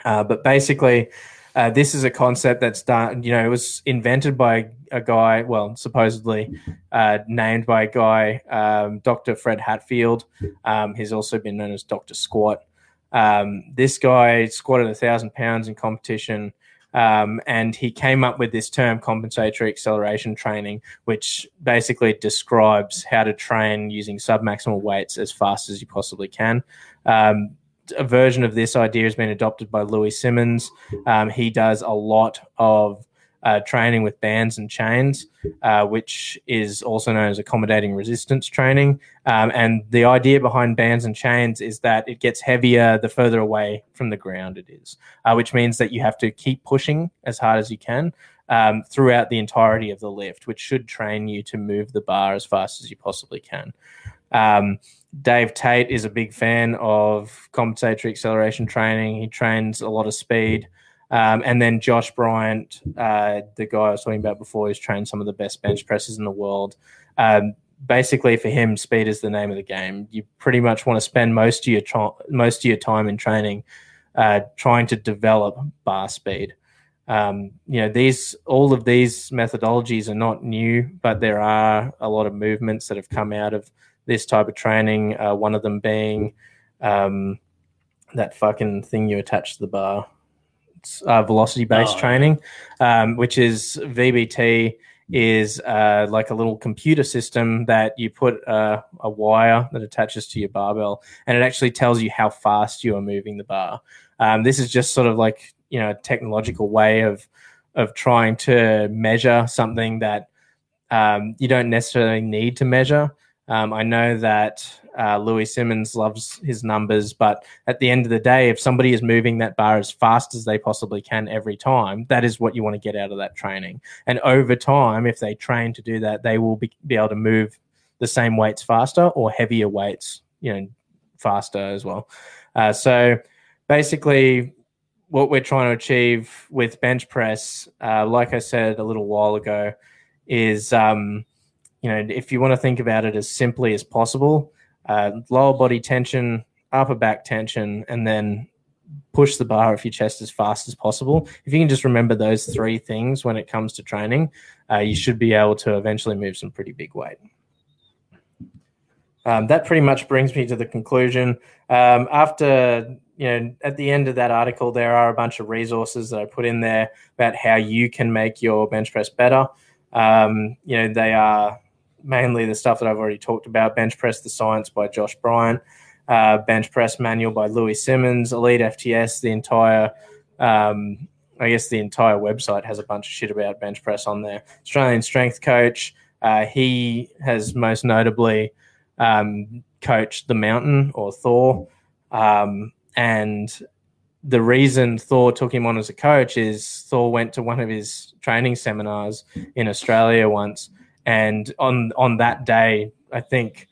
Uh, 0.06 0.24
but 0.24 0.44
basically, 0.44 1.10
uh, 1.56 1.70
this 1.70 1.96
is 1.96 2.04
a 2.04 2.10
concept 2.10 2.62
that's 2.62 2.84
done, 2.84 3.24
you 3.24 3.32
know, 3.32 3.44
it 3.44 3.48
was 3.48 3.82
invented 3.86 4.38
by 4.38 4.70
a 4.92 5.02
guy, 5.02 5.42
well, 5.42 5.76
supposedly 5.76 6.54
uh, 6.92 7.20
named 7.28 7.66
by 7.66 7.84
a 7.84 7.92
guy, 7.92 8.42
um, 8.52 9.00
Dr. 9.00 9.36
Fred 9.36 9.62
Hatfield. 9.62 10.26
Um, 10.66 10.94
he's 10.94 11.14
also 11.14 11.40
been 11.40 11.58
known 11.58 11.72
as 11.72 11.82
Dr. 11.82 12.14
Squat. 12.14 12.64
Um, 13.12 13.64
this 13.74 13.98
guy 13.98 14.46
squatted 14.46 14.88
a 14.88 14.96
thousand 14.96 15.34
pounds 15.34 15.68
in 15.68 15.76
competition. 15.76 16.54
Um, 16.94 17.42
and 17.46 17.76
he 17.76 17.92
came 17.92 18.24
up 18.24 18.40
with 18.40 18.54
this 18.54 18.70
term 18.70 19.00
compensatory 19.00 19.70
acceleration 19.70 20.34
training, 20.34 20.82
which 21.04 21.46
basically 21.62 22.14
describes 22.14 23.04
how 23.04 23.26
to 23.26 23.34
train 23.34 23.90
using 23.90 24.18
submaximal 24.18 24.82
weights 24.82 25.18
as 25.18 25.30
fast 25.30 25.68
as 25.70 25.82
you 25.82 25.88
possibly 25.88 26.30
can. 26.30 26.64
Um, 27.06 27.58
a 27.98 28.04
version 28.04 28.44
of 28.46 28.56
this 28.56 28.78
idea 28.78 29.04
has 29.04 29.16
been 29.16 29.30
adopted 29.30 29.70
by 29.70 29.82
Louie 29.82 30.10
Simmons. 30.10 30.72
Um, 31.06 31.30
he 31.30 31.50
does 31.50 31.82
a 31.82 31.90
lot 31.90 32.40
of 32.58 33.06
uh, 33.46 33.60
training 33.62 34.02
with 34.02 34.20
bands 34.20 34.58
and 34.58 34.70
chains, 34.70 35.28
uh, 35.62 35.86
which 35.86 36.38
is 36.48 36.82
also 36.82 37.14
known 37.14 37.30
as 37.30 37.38
accommodating 37.38 37.94
resistance 37.94 38.48
training. 38.48 39.00
Um, 39.28 39.52
and 39.54 39.84
the 39.92 40.04
idea 40.06 40.40
behind 40.40 40.76
bands 40.76 41.06
and 41.06 41.16
chains 41.16 41.62
is 41.62 41.80
that 41.82 42.10
it 42.10 42.20
gets 42.20 42.42
heavier 42.42 42.98
the 42.98 43.08
further 43.08 43.40
away 43.40 43.84
from 43.94 44.10
the 44.10 44.18
ground 44.18 44.58
it 44.58 44.66
is, 44.68 44.98
uh, 45.24 45.34
which 45.36 45.54
means 45.54 45.78
that 45.78 45.92
you 45.92 46.02
have 46.02 46.18
to 46.18 46.32
keep 46.32 46.64
pushing 46.64 47.12
as 47.24 47.38
hard 47.38 47.60
as 47.60 47.70
you 47.72 47.78
can. 47.78 48.12
Um, 48.48 48.84
throughout 48.84 49.32
the 49.32 49.40
entirety 49.40 49.90
of 49.90 50.00
the 50.00 50.12
lift, 50.12 50.46
which 50.46 50.60
should 50.60 50.88
train 50.88 51.28
you 51.28 51.42
to 51.42 51.58
move 51.58 51.94
the 51.94 52.02
bar 52.02 52.36
as 52.36 52.46
fast 52.46 52.80
as 52.80 52.92
you 52.92 52.96
possibly 52.96 53.40
can. 53.40 53.74
Um, 54.32 54.78
Dave 55.20 55.56
Tate 55.56 55.90
is 55.90 56.06
a 56.06 56.12
big 56.12 56.32
fan 56.32 56.76
of 56.76 57.50
compensatory 57.54 58.12
acceleration 58.12 58.68
training. 58.68 59.20
He 59.20 59.28
trains 59.28 59.82
a 59.82 59.90
lot 59.90 60.06
of 60.06 60.14
speed. 60.14 60.68
Um, 61.12 61.44
and 61.46 61.62
then 61.62 61.80
Josh 61.80 62.12
Bryant, 62.12 62.82
uh, 62.98 63.42
the 63.56 63.66
guy 63.66 63.80
I 63.80 63.92
was 63.92 64.04
talking 64.04 64.20
about 64.20 64.40
before, 64.40 64.68
who's 64.68 64.80
trained 64.80 65.08
some 65.08 65.20
of 65.20 65.28
the 65.28 65.34
best 65.34 65.62
bench 65.62 65.86
presses 65.86 66.18
in 66.18 66.26
the 66.26 66.32
world. 66.32 66.76
Um, 67.18 67.54
basically, 67.86 68.38
for 68.38 68.50
him, 68.50 68.78
speed 68.78 69.08
is 69.08 69.22
the 69.22 69.30
name 69.30 69.52
of 69.52 69.58
the 69.58 69.64
game. 69.64 70.08
You 70.12 70.24
pretty 70.38 70.60
much 70.60 70.86
want 70.86 70.98
to 70.98 71.02
spend 71.02 71.36
most 71.36 71.68
of 71.68 71.72
your 71.72 71.82
tra- 71.82 72.12
most 72.30 72.60
of 72.60 72.66
your 72.66 72.78
time 72.78 73.08
in 73.08 73.18
training 73.18 73.64
uh, 74.16 74.42
trying 74.56 74.88
to 74.88 74.96
develop 74.96 75.58
bar 75.84 76.10
speed. 76.10 76.56
Um, 77.08 77.52
you 77.68 77.82
know, 77.82 77.90
these 77.90 78.36
all 78.46 78.74
of 78.74 78.84
these 78.84 79.30
methodologies 79.30 80.10
are 80.10 80.16
not 80.16 80.44
new, 80.44 80.90
but 81.02 81.20
there 81.20 81.40
are 81.40 81.94
a 82.00 82.10
lot 82.10 82.26
of 82.26 82.34
movements 82.34 82.88
that 82.88 82.98
have 82.98 83.10
come 83.10 83.32
out 83.32 83.54
of 83.54 83.70
this 84.08 84.26
type 84.26 84.48
of 84.48 84.56
training. 84.56 85.20
Uh, 85.20 85.36
one 85.36 85.54
of 85.54 85.62
them 85.62 85.80
being 85.80 86.34
um, 86.82 87.40
that 88.16 88.36
fucking 88.36 88.84
thing 88.84 89.08
you 89.08 89.20
attach 89.20 89.56
to 89.56 89.60
the 89.60 89.68
bar 89.68 90.08
uh, 91.06 91.24
velocity 91.24 91.66
based 91.66 91.96
oh, 91.96 92.00
training, 92.00 92.40
um, 92.80 93.16
which 93.16 93.38
is 93.38 93.80
VBT 93.84 94.78
is 95.12 95.60
uh, 95.62 96.08
like 96.10 96.32
a 96.32 96.34
little 96.34 96.58
computer 96.58 97.04
system 97.04 97.66
that 97.66 97.94
you 97.98 98.10
put 98.10 98.36
a, 98.48 98.84
a, 99.02 99.10
wire 99.10 99.70
that 99.72 99.84
attaches 99.84 100.28
to 100.28 100.40
your 100.40 100.50
barbell, 100.50 101.04
and 101.28 101.38
it 101.38 101.42
actually 101.42 101.72
tells 101.72 102.02
you 102.02 102.10
how 102.10 102.30
fast 102.30 102.84
you 102.84 102.96
are 102.96 103.02
moving 103.02 103.38
the 103.38 103.44
bar. 103.44 103.82
Um, 104.20 104.44
this 104.44 104.58
is 104.60 104.72
just 104.72 104.94
sort 104.94 105.08
of 105.08 105.18
like 105.18 105.54
you 105.70 105.80
know 105.80 105.92
a 105.92 105.96
technological 105.96 106.70
way 106.70 107.02
of 107.02 107.28
of 107.76 107.94
trying 107.94 108.36
to 108.38 108.88
measure 108.90 109.46
something 109.48 110.00
that 110.00 110.30
um, 110.92 111.36
you 111.40 111.48
don't 111.48 111.70
necessarily 111.70 112.22
need 112.22 112.58
to 112.58 112.66
measure. 112.66 113.16
Um, 113.48 113.74
I 113.74 113.84
know 113.84 114.18
that 114.18 114.68
uh, 114.98 115.18
Louie 115.18 115.46
Simmons 115.46 115.96
loves 115.96 116.40
his 116.44 116.64
numbers, 116.64 117.14
but 117.14 117.46
at 117.68 117.80
the 117.80 117.90
end 117.90 118.06
of 118.06 118.10
the 118.10 118.20
day, 118.20 118.50
if 118.50 118.60
somebody 118.60 118.94
is 118.94 119.02
moving 119.02 119.38
that 119.38 119.56
bar 119.56 119.78
as 119.78 119.92
fast 119.92 120.34
as 120.34 120.46
they 120.46 120.58
possibly 120.58 121.02
can 121.02 121.28
every 121.28 121.56
time, 121.56 122.06
that 122.10 122.24
is 122.24 122.40
what 122.40 122.56
you 122.56 122.64
want 122.64 122.74
to 122.74 122.80
get 122.80 122.96
out 122.96 123.12
of 123.12 123.18
that 123.18 123.36
training. 123.36 123.82
And 124.08 124.20
over 124.20 124.56
time, 124.56 125.06
if 125.06 125.20
they 125.20 125.36
train 125.36 125.74
to 125.74 125.82
do 125.82 126.00
that, 126.00 126.24
they 126.24 126.38
will 126.38 126.56
be, 126.56 126.72
be 126.88 126.96
able 126.96 127.10
to 127.10 127.16
move 127.16 127.60
the 128.00 128.08
same 128.08 128.36
weights 128.36 128.64
faster 128.64 129.10
or 129.10 129.30
heavier 129.32 129.70
weights, 129.70 130.22
you 130.42 130.54
know, 130.54 130.68
faster 131.18 131.60
as 131.60 131.86
well. 131.86 132.10
Uh, 132.56 132.74
so 132.74 133.18
basically, 133.68 134.54
what 135.10 135.30
we're 135.30 135.42
trying 135.42 135.70
to 135.70 135.76
achieve 135.76 136.48
with 136.50 136.82
bench 136.82 137.08
press, 137.10 137.68
uh, 137.82 138.06
like 138.06 138.34
I 138.34 138.40
said 138.40 138.80
a 138.80 138.84
little 138.84 139.06
while 139.06 139.36
ago, 139.36 139.74
is 140.26 140.74
um, 140.74 141.26
you 141.86 141.92
know, 141.92 142.04
if 142.10 142.32
you 142.32 142.42
want 142.42 142.52
to 142.52 142.58
think 142.58 142.80
about 142.80 143.06
it 143.06 143.16
as 143.16 143.30
simply 143.30 143.76
as 143.76 143.84
possible, 143.84 144.52
uh, 144.88 145.12
lower 145.30 145.56
body 145.56 145.80
tension, 145.80 146.44
upper 146.72 146.96
back 146.96 147.24
tension, 147.24 147.86
and 147.88 148.08
then 148.08 148.48
push 149.14 149.38
the 149.38 149.46
bar 149.46 149.72
off 149.72 149.86
your 149.86 149.92
chest 149.92 150.20
as 150.20 150.32
fast 150.32 150.68
as 150.68 150.74
possible. 150.74 151.30
If 151.46 151.54
you 151.54 151.60
can 151.60 151.70
just 151.70 151.84
remember 151.84 152.16
those 152.16 152.48
three 152.48 152.80
things 152.80 153.24
when 153.24 153.38
it 153.38 153.48
comes 153.48 153.74
to 153.74 153.84
training, 153.84 154.32
uh, 154.68 154.80
you 154.80 154.96
should 154.96 155.20
be 155.20 155.34
able 155.34 155.56
to 155.58 155.78
eventually 155.78 156.16
move 156.16 156.38
some 156.38 156.50
pretty 156.50 156.72
big 156.72 156.96
weight. 156.96 157.20
Um, 159.28 159.46
that 159.46 159.68
pretty 159.68 159.82
much 159.82 160.08
brings 160.08 160.36
me 160.36 160.48
to 160.48 160.56
the 160.56 160.66
conclusion. 160.66 161.38
Um, 161.70 162.08
after, 162.12 162.98
you 163.16 163.28
know, 163.28 163.56
at 163.64 163.78
the 163.78 163.92
end 163.92 164.08
of 164.08 164.16
that 164.16 164.32
article, 164.32 164.72
there 164.72 164.96
are 164.96 165.10
a 165.10 165.14
bunch 165.14 165.40
of 165.40 165.50
resources 165.50 166.10
that 166.10 166.20
I 166.20 166.26
put 166.26 166.46
in 166.46 166.62
there 166.62 166.90
about 167.14 167.36
how 167.36 167.58
you 167.58 167.92
can 167.92 168.12
make 168.12 168.42
your 168.42 168.68
bench 168.68 168.92
press 168.92 169.10
better. 169.10 169.46
Um, 169.94 170.58
you 170.66 170.78
know, 170.78 170.92
they 170.92 171.14
are 171.14 171.60
mainly 172.06 172.46
the 172.46 172.56
stuff 172.56 172.80
that 172.80 172.88
I've 172.88 172.98
already 172.98 173.18
talked 173.18 173.48
about 173.48 173.76
Bench 173.76 173.98
Press 173.98 174.22
the 174.22 174.30
Science 174.30 174.70
by 174.70 174.88
Josh 174.88 175.16
Bryant, 175.16 175.62
uh, 176.08 176.38
Bench 176.40 176.72
Press 176.72 177.00
Manual 177.00 177.32
by 177.32 177.48
Louie 177.48 177.74
Simmons, 177.74 178.32
Elite 178.32 178.62
FTS, 178.62 179.22
the 179.22 179.32
entire 179.32 179.92
um, 180.40 181.08
I 181.40 181.50
guess 181.50 181.68
the 181.68 181.80
entire 181.80 182.18
website 182.18 182.66
has 182.66 182.80
a 182.80 182.84
bunch 182.84 183.08
of 183.08 183.12
shit 183.12 183.32
about 183.32 183.60
bench 183.60 183.84
press 183.84 184.08
on 184.08 184.22
there. 184.22 184.44
Australian 184.62 185.02
strength 185.02 185.42
coach. 185.42 185.94
Uh, 186.22 186.46
he 186.46 187.10
has 187.24 187.56
most 187.56 187.84
notably 187.84 188.52
um, 188.98 189.64
coached 189.82 190.28
the 190.28 190.34
Mountain 190.34 190.92
or 190.96 191.12
Thor, 191.12 191.68
um, 192.12 192.72
and 192.96 193.60
the 194.24 194.42
reason 194.42 194.98
Thor 194.98 195.32
took 195.32 195.54
him 195.54 195.68
on 195.68 195.78
as 195.78 195.90
a 195.90 195.94
coach 195.94 196.38
is 196.38 196.86
Thor 196.88 197.12
went 197.12 197.34
to 197.34 197.44
one 197.44 197.60
of 197.60 197.70
his 197.70 198.14
training 198.22 198.56
seminars 198.56 199.26
in 199.56 199.68
Australia 199.68 200.28
once, 200.30 200.70
and 201.06 201.54
on 201.60 201.92
on 201.98 202.18
that 202.18 202.46
day, 202.46 202.92
I 203.12 203.22
think 203.22 203.68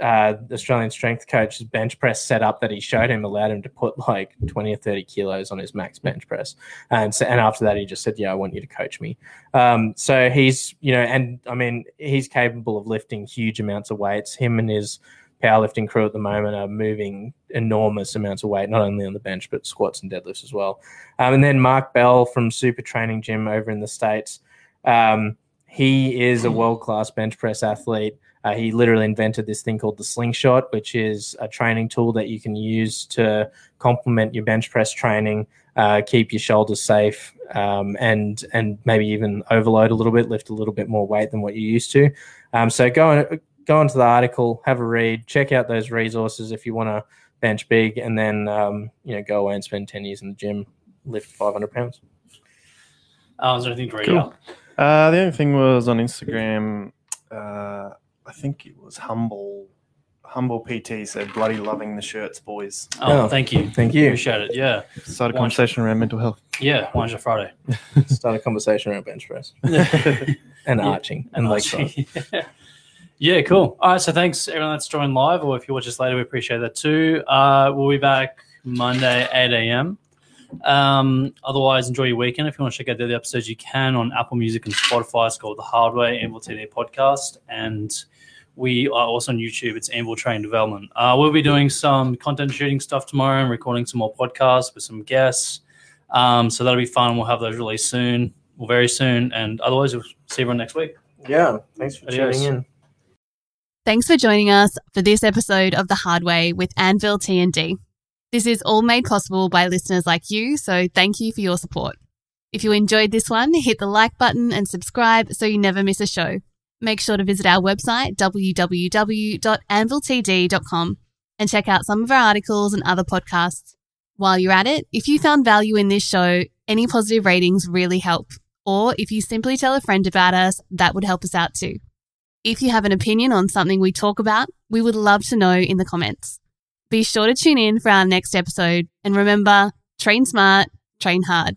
uh, 0.00 0.34
the 0.46 0.54
Australian 0.54 0.90
strength 0.90 1.26
coach's 1.26 1.66
bench 1.66 1.98
press 1.98 2.24
setup 2.24 2.60
that 2.60 2.70
he 2.70 2.80
showed 2.80 3.10
him 3.10 3.24
allowed 3.24 3.50
him 3.50 3.62
to 3.62 3.68
put 3.68 3.98
like 4.08 4.32
20 4.46 4.72
or 4.72 4.76
30 4.76 5.02
kilos 5.04 5.50
on 5.50 5.58
his 5.58 5.74
max 5.74 5.98
bench 5.98 6.26
press. 6.28 6.54
And 6.90 7.12
so, 7.12 7.26
and 7.26 7.40
after 7.40 7.64
that, 7.64 7.76
he 7.76 7.84
just 7.84 8.02
said, 8.02 8.14
Yeah, 8.16 8.30
I 8.30 8.34
want 8.34 8.54
you 8.54 8.60
to 8.60 8.66
coach 8.66 9.00
me. 9.00 9.16
Um, 9.54 9.94
so 9.96 10.30
he's, 10.30 10.74
you 10.80 10.92
know, 10.92 11.00
and 11.00 11.40
I 11.46 11.54
mean, 11.54 11.84
he's 11.98 12.28
capable 12.28 12.78
of 12.78 12.86
lifting 12.86 13.26
huge 13.26 13.58
amounts 13.58 13.90
of 13.90 13.98
weights. 13.98 14.34
Him 14.34 14.58
and 14.58 14.70
his 14.70 15.00
powerlifting 15.42 15.88
crew 15.88 16.04
at 16.04 16.12
the 16.12 16.18
moment 16.18 16.54
are 16.54 16.68
moving 16.68 17.32
enormous 17.50 18.14
amounts 18.14 18.42
of 18.42 18.50
weight, 18.50 18.68
not 18.68 18.82
only 18.82 19.04
on 19.04 19.12
the 19.12 19.20
bench, 19.20 19.50
but 19.50 19.66
squats 19.66 20.02
and 20.02 20.10
deadlifts 20.10 20.44
as 20.44 20.52
well. 20.52 20.80
Um, 21.18 21.34
and 21.34 21.44
then 21.44 21.60
Mark 21.60 21.92
Bell 21.92 22.24
from 22.24 22.50
Super 22.50 22.82
Training 22.82 23.22
Gym 23.22 23.48
over 23.48 23.70
in 23.70 23.80
the 23.80 23.88
States. 23.88 24.40
Um, 24.84 25.36
he 25.68 26.20
is 26.22 26.44
a 26.44 26.50
world 26.50 26.80
class 26.80 27.10
bench 27.10 27.38
press 27.38 27.62
athlete. 27.62 28.16
Uh, 28.42 28.54
he 28.54 28.72
literally 28.72 29.04
invented 29.04 29.46
this 29.46 29.62
thing 29.62 29.78
called 29.78 29.98
the 29.98 30.04
slingshot, 30.04 30.72
which 30.72 30.94
is 30.94 31.36
a 31.40 31.48
training 31.48 31.88
tool 31.88 32.12
that 32.12 32.28
you 32.28 32.40
can 32.40 32.56
use 32.56 33.04
to 33.04 33.50
complement 33.78 34.34
your 34.34 34.44
bench 34.44 34.70
press 34.70 34.92
training, 34.92 35.46
uh, 35.76 36.00
keep 36.06 36.32
your 36.32 36.40
shoulders 36.40 36.82
safe, 36.82 37.34
um, 37.54 37.96
and 38.00 38.44
and 38.52 38.78
maybe 38.84 39.06
even 39.06 39.42
overload 39.50 39.90
a 39.90 39.94
little 39.94 40.12
bit, 40.12 40.28
lift 40.28 40.48
a 40.48 40.54
little 40.54 40.72
bit 40.72 40.88
more 40.88 41.06
weight 41.06 41.30
than 41.30 41.42
what 41.42 41.54
you're 41.54 41.70
used 41.70 41.92
to. 41.92 42.10
Um, 42.52 42.70
so 42.70 42.88
go 42.88 43.10
on, 43.10 43.40
go 43.66 43.78
onto 43.78 43.94
the 43.94 44.04
article, 44.04 44.62
have 44.64 44.80
a 44.80 44.84
read, 44.84 45.26
check 45.26 45.52
out 45.52 45.68
those 45.68 45.90
resources 45.90 46.50
if 46.50 46.64
you 46.64 46.74
want 46.74 46.88
to 46.88 47.04
bench 47.40 47.68
big, 47.68 47.98
and 47.98 48.18
then 48.18 48.48
um, 48.48 48.90
you 49.04 49.14
know 49.14 49.22
go 49.22 49.40
away 49.40 49.54
and 49.54 49.62
spend 49.62 49.88
ten 49.88 50.04
years 50.04 50.22
in 50.22 50.28
the 50.28 50.34
gym, 50.34 50.64
lift 51.04 51.30
five 51.30 51.52
hundred 51.52 51.72
pounds. 51.72 52.00
Uh, 53.38 53.56
is 53.58 53.64
there 53.64 53.72
anything 53.72 53.90
great? 53.90 54.06
Cool. 54.06 54.32
Uh, 54.78 55.10
the 55.10 55.18
only 55.18 55.32
thing 55.32 55.54
was 55.54 55.88
on 55.88 55.98
Instagram. 55.98 56.92
Uh, 57.30 57.90
I 58.26 58.32
think 58.32 58.64
it 58.66 58.80
was 58.80 58.96
humble. 58.96 59.66
Humble 60.24 60.60
PT 60.60 61.06
said, 61.08 61.32
"Bloody 61.32 61.56
loving 61.56 61.96
the 61.96 62.02
shirts, 62.02 62.38
boys." 62.38 62.88
Oh, 63.00 63.22
Oh, 63.24 63.28
thank 63.28 63.50
you. 63.52 63.70
Thank 63.70 63.94
you. 63.94 64.06
Appreciate 64.06 64.42
it. 64.42 64.54
Yeah. 64.54 64.82
Start 65.04 65.30
a 65.30 65.34
Why- 65.34 65.40
conversation 65.40 65.82
around 65.82 65.98
mental 65.98 66.18
health. 66.18 66.40
Yeah. 66.60 66.90
Why 66.92 67.08
Friday? 67.16 67.50
Start 68.06 68.36
a 68.36 68.38
conversation 68.38 68.92
around 68.92 69.04
bench 69.06 69.26
press 69.26 69.52
and 69.62 70.36
and 70.66 70.80
arching 70.80 71.28
and 71.32 71.48
leg 71.48 71.62
actually- 71.62 72.06
yeah, 73.20 73.40
cool. 73.42 73.76
All 73.80 73.92
right, 73.92 74.00
so 74.00 74.12
thanks 74.12 74.46
everyone 74.46 74.74
that's 74.74 74.86
joined 74.86 75.12
live, 75.14 75.42
or 75.42 75.56
if 75.56 75.66
you 75.66 75.74
watch 75.74 75.88
us 75.88 75.98
later, 75.98 76.14
we 76.14 76.22
appreciate 76.22 76.58
that 76.58 76.76
too. 76.76 77.24
Uh, 77.26 77.72
we'll 77.74 77.88
be 77.90 77.96
back 77.98 78.38
Monday, 78.62 79.26
8 79.32 79.52
a.m. 79.52 79.98
Um, 80.64 81.34
otherwise, 81.44 81.88
enjoy 81.88 82.04
your 82.04 82.16
weekend. 82.16 82.48
If 82.48 82.58
you 82.58 82.62
want 82.62 82.74
to 82.74 82.78
check 82.78 82.88
out 82.88 82.98
the 82.98 83.04
other 83.04 83.14
episodes, 83.14 83.48
you 83.48 83.56
can 83.56 83.94
on 83.96 84.12
Apple 84.18 84.36
Music 84.36 84.66
and 84.66 84.74
Spotify. 84.74 85.26
It's 85.26 85.38
called 85.38 85.58
The 85.58 85.62
Hard 85.62 85.94
Way, 85.94 86.18
Anvil 86.20 86.40
TD 86.40 86.70
Podcast. 86.70 87.38
And 87.48 87.92
we 88.56 88.88
are 88.88 89.06
also 89.06 89.32
on 89.32 89.38
YouTube. 89.38 89.76
It's 89.76 89.88
Anvil 89.90 90.16
Train 90.16 90.42
Development. 90.42 90.90
Uh, 90.96 91.14
we'll 91.18 91.32
be 91.32 91.42
doing 91.42 91.70
some 91.70 92.16
content 92.16 92.52
shooting 92.52 92.80
stuff 92.80 93.06
tomorrow 93.06 93.42
and 93.42 93.50
recording 93.50 93.86
some 93.86 93.98
more 93.98 94.14
podcasts 94.14 94.74
with 94.74 94.84
some 94.84 95.02
guests. 95.02 95.60
Um, 96.10 96.50
so 96.50 96.64
that'll 96.64 96.80
be 96.80 96.86
fun. 96.86 97.16
We'll 97.16 97.26
have 97.26 97.40
those 97.40 97.56
released 97.56 97.88
soon, 97.88 98.34
or 98.58 98.66
very 98.66 98.88
soon. 98.88 99.32
And 99.32 99.60
otherwise, 99.60 99.94
we'll 99.94 100.04
see 100.26 100.42
everyone 100.42 100.56
next 100.56 100.74
week. 100.74 100.96
Yeah, 101.28 101.58
thanks 101.76 101.96
for 101.96 102.06
Adios. 102.06 102.36
tuning 102.36 102.54
in. 102.54 102.64
Thanks 103.84 104.06
for 104.06 104.16
joining 104.16 104.50
us 104.50 104.76
for 104.92 105.02
this 105.02 105.22
episode 105.22 105.74
of 105.74 105.88
The 105.88 105.94
Hard 105.94 106.22
Way 106.22 106.52
with 106.52 106.70
Anvil 106.76 107.18
T&D. 107.18 107.78
This 108.30 108.46
is 108.46 108.60
all 108.62 108.82
made 108.82 109.06
possible 109.06 109.48
by 109.48 109.68
listeners 109.68 110.04
like 110.06 110.24
you, 110.28 110.58
so 110.58 110.86
thank 110.94 111.18
you 111.18 111.32
for 111.32 111.40
your 111.40 111.56
support. 111.56 111.96
If 112.52 112.62
you 112.62 112.72
enjoyed 112.72 113.10
this 113.10 113.30
one, 113.30 113.54
hit 113.54 113.78
the 113.78 113.86
like 113.86 114.18
button 114.18 114.52
and 114.52 114.68
subscribe 114.68 115.32
so 115.32 115.46
you 115.46 115.56
never 115.56 115.82
miss 115.82 115.98
a 116.00 116.06
show. 116.06 116.40
Make 116.80 117.00
sure 117.00 117.16
to 117.16 117.24
visit 117.24 117.46
our 117.46 117.62
website, 117.62 118.16
www.anviltd.com, 118.16 120.98
and 121.38 121.48
check 121.48 121.68
out 121.68 121.86
some 121.86 122.02
of 122.02 122.10
our 122.10 122.18
articles 122.18 122.74
and 122.74 122.82
other 122.82 123.02
podcasts. 123.02 123.76
While 124.16 124.38
you're 124.38 124.52
at 124.52 124.66
it, 124.66 124.86
if 124.92 125.08
you 125.08 125.18
found 125.18 125.46
value 125.46 125.76
in 125.76 125.88
this 125.88 126.02
show, 126.02 126.42
any 126.66 126.86
positive 126.86 127.24
ratings 127.24 127.66
really 127.66 128.00
help. 128.00 128.32
Or 128.66 128.94
if 128.98 129.10
you 129.10 129.22
simply 129.22 129.56
tell 129.56 129.74
a 129.74 129.80
friend 129.80 130.06
about 130.06 130.34
us, 130.34 130.60
that 130.70 130.94
would 130.94 131.04
help 131.04 131.24
us 131.24 131.34
out 131.34 131.54
too. 131.54 131.78
If 132.44 132.60
you 132.60 132.68
have 132.70 132.84
an 132.84 132.92
opinion 132.92 133.32
on 133.32 133.48
something 133.48 133.80
we 133.80 133.90
talk 133.90 134.18
about, 134.18 134.50
we 134.68 134.82
would 134.82 134.94
love 134.94 135.24
to 135.28 135.36
know 135.36 135.56
in 135.56 135.78
the 135.78 135.86
comments. 135.86 136.40
Be 136.90 137.02
sure 137.02 137.26
to 137.26 137.34
tune 137.34 137.58
in 137.58 137.80
for 137.80 137.90
our 137.90 138.06
next 138.06 138.34
episode 138.34 138.88
and 139.04 139.14
remember 139.14 139.72
train 140.00 140.24
smart, 140.24 140.68
train 141.00 141.22
hard. 141.24 141.56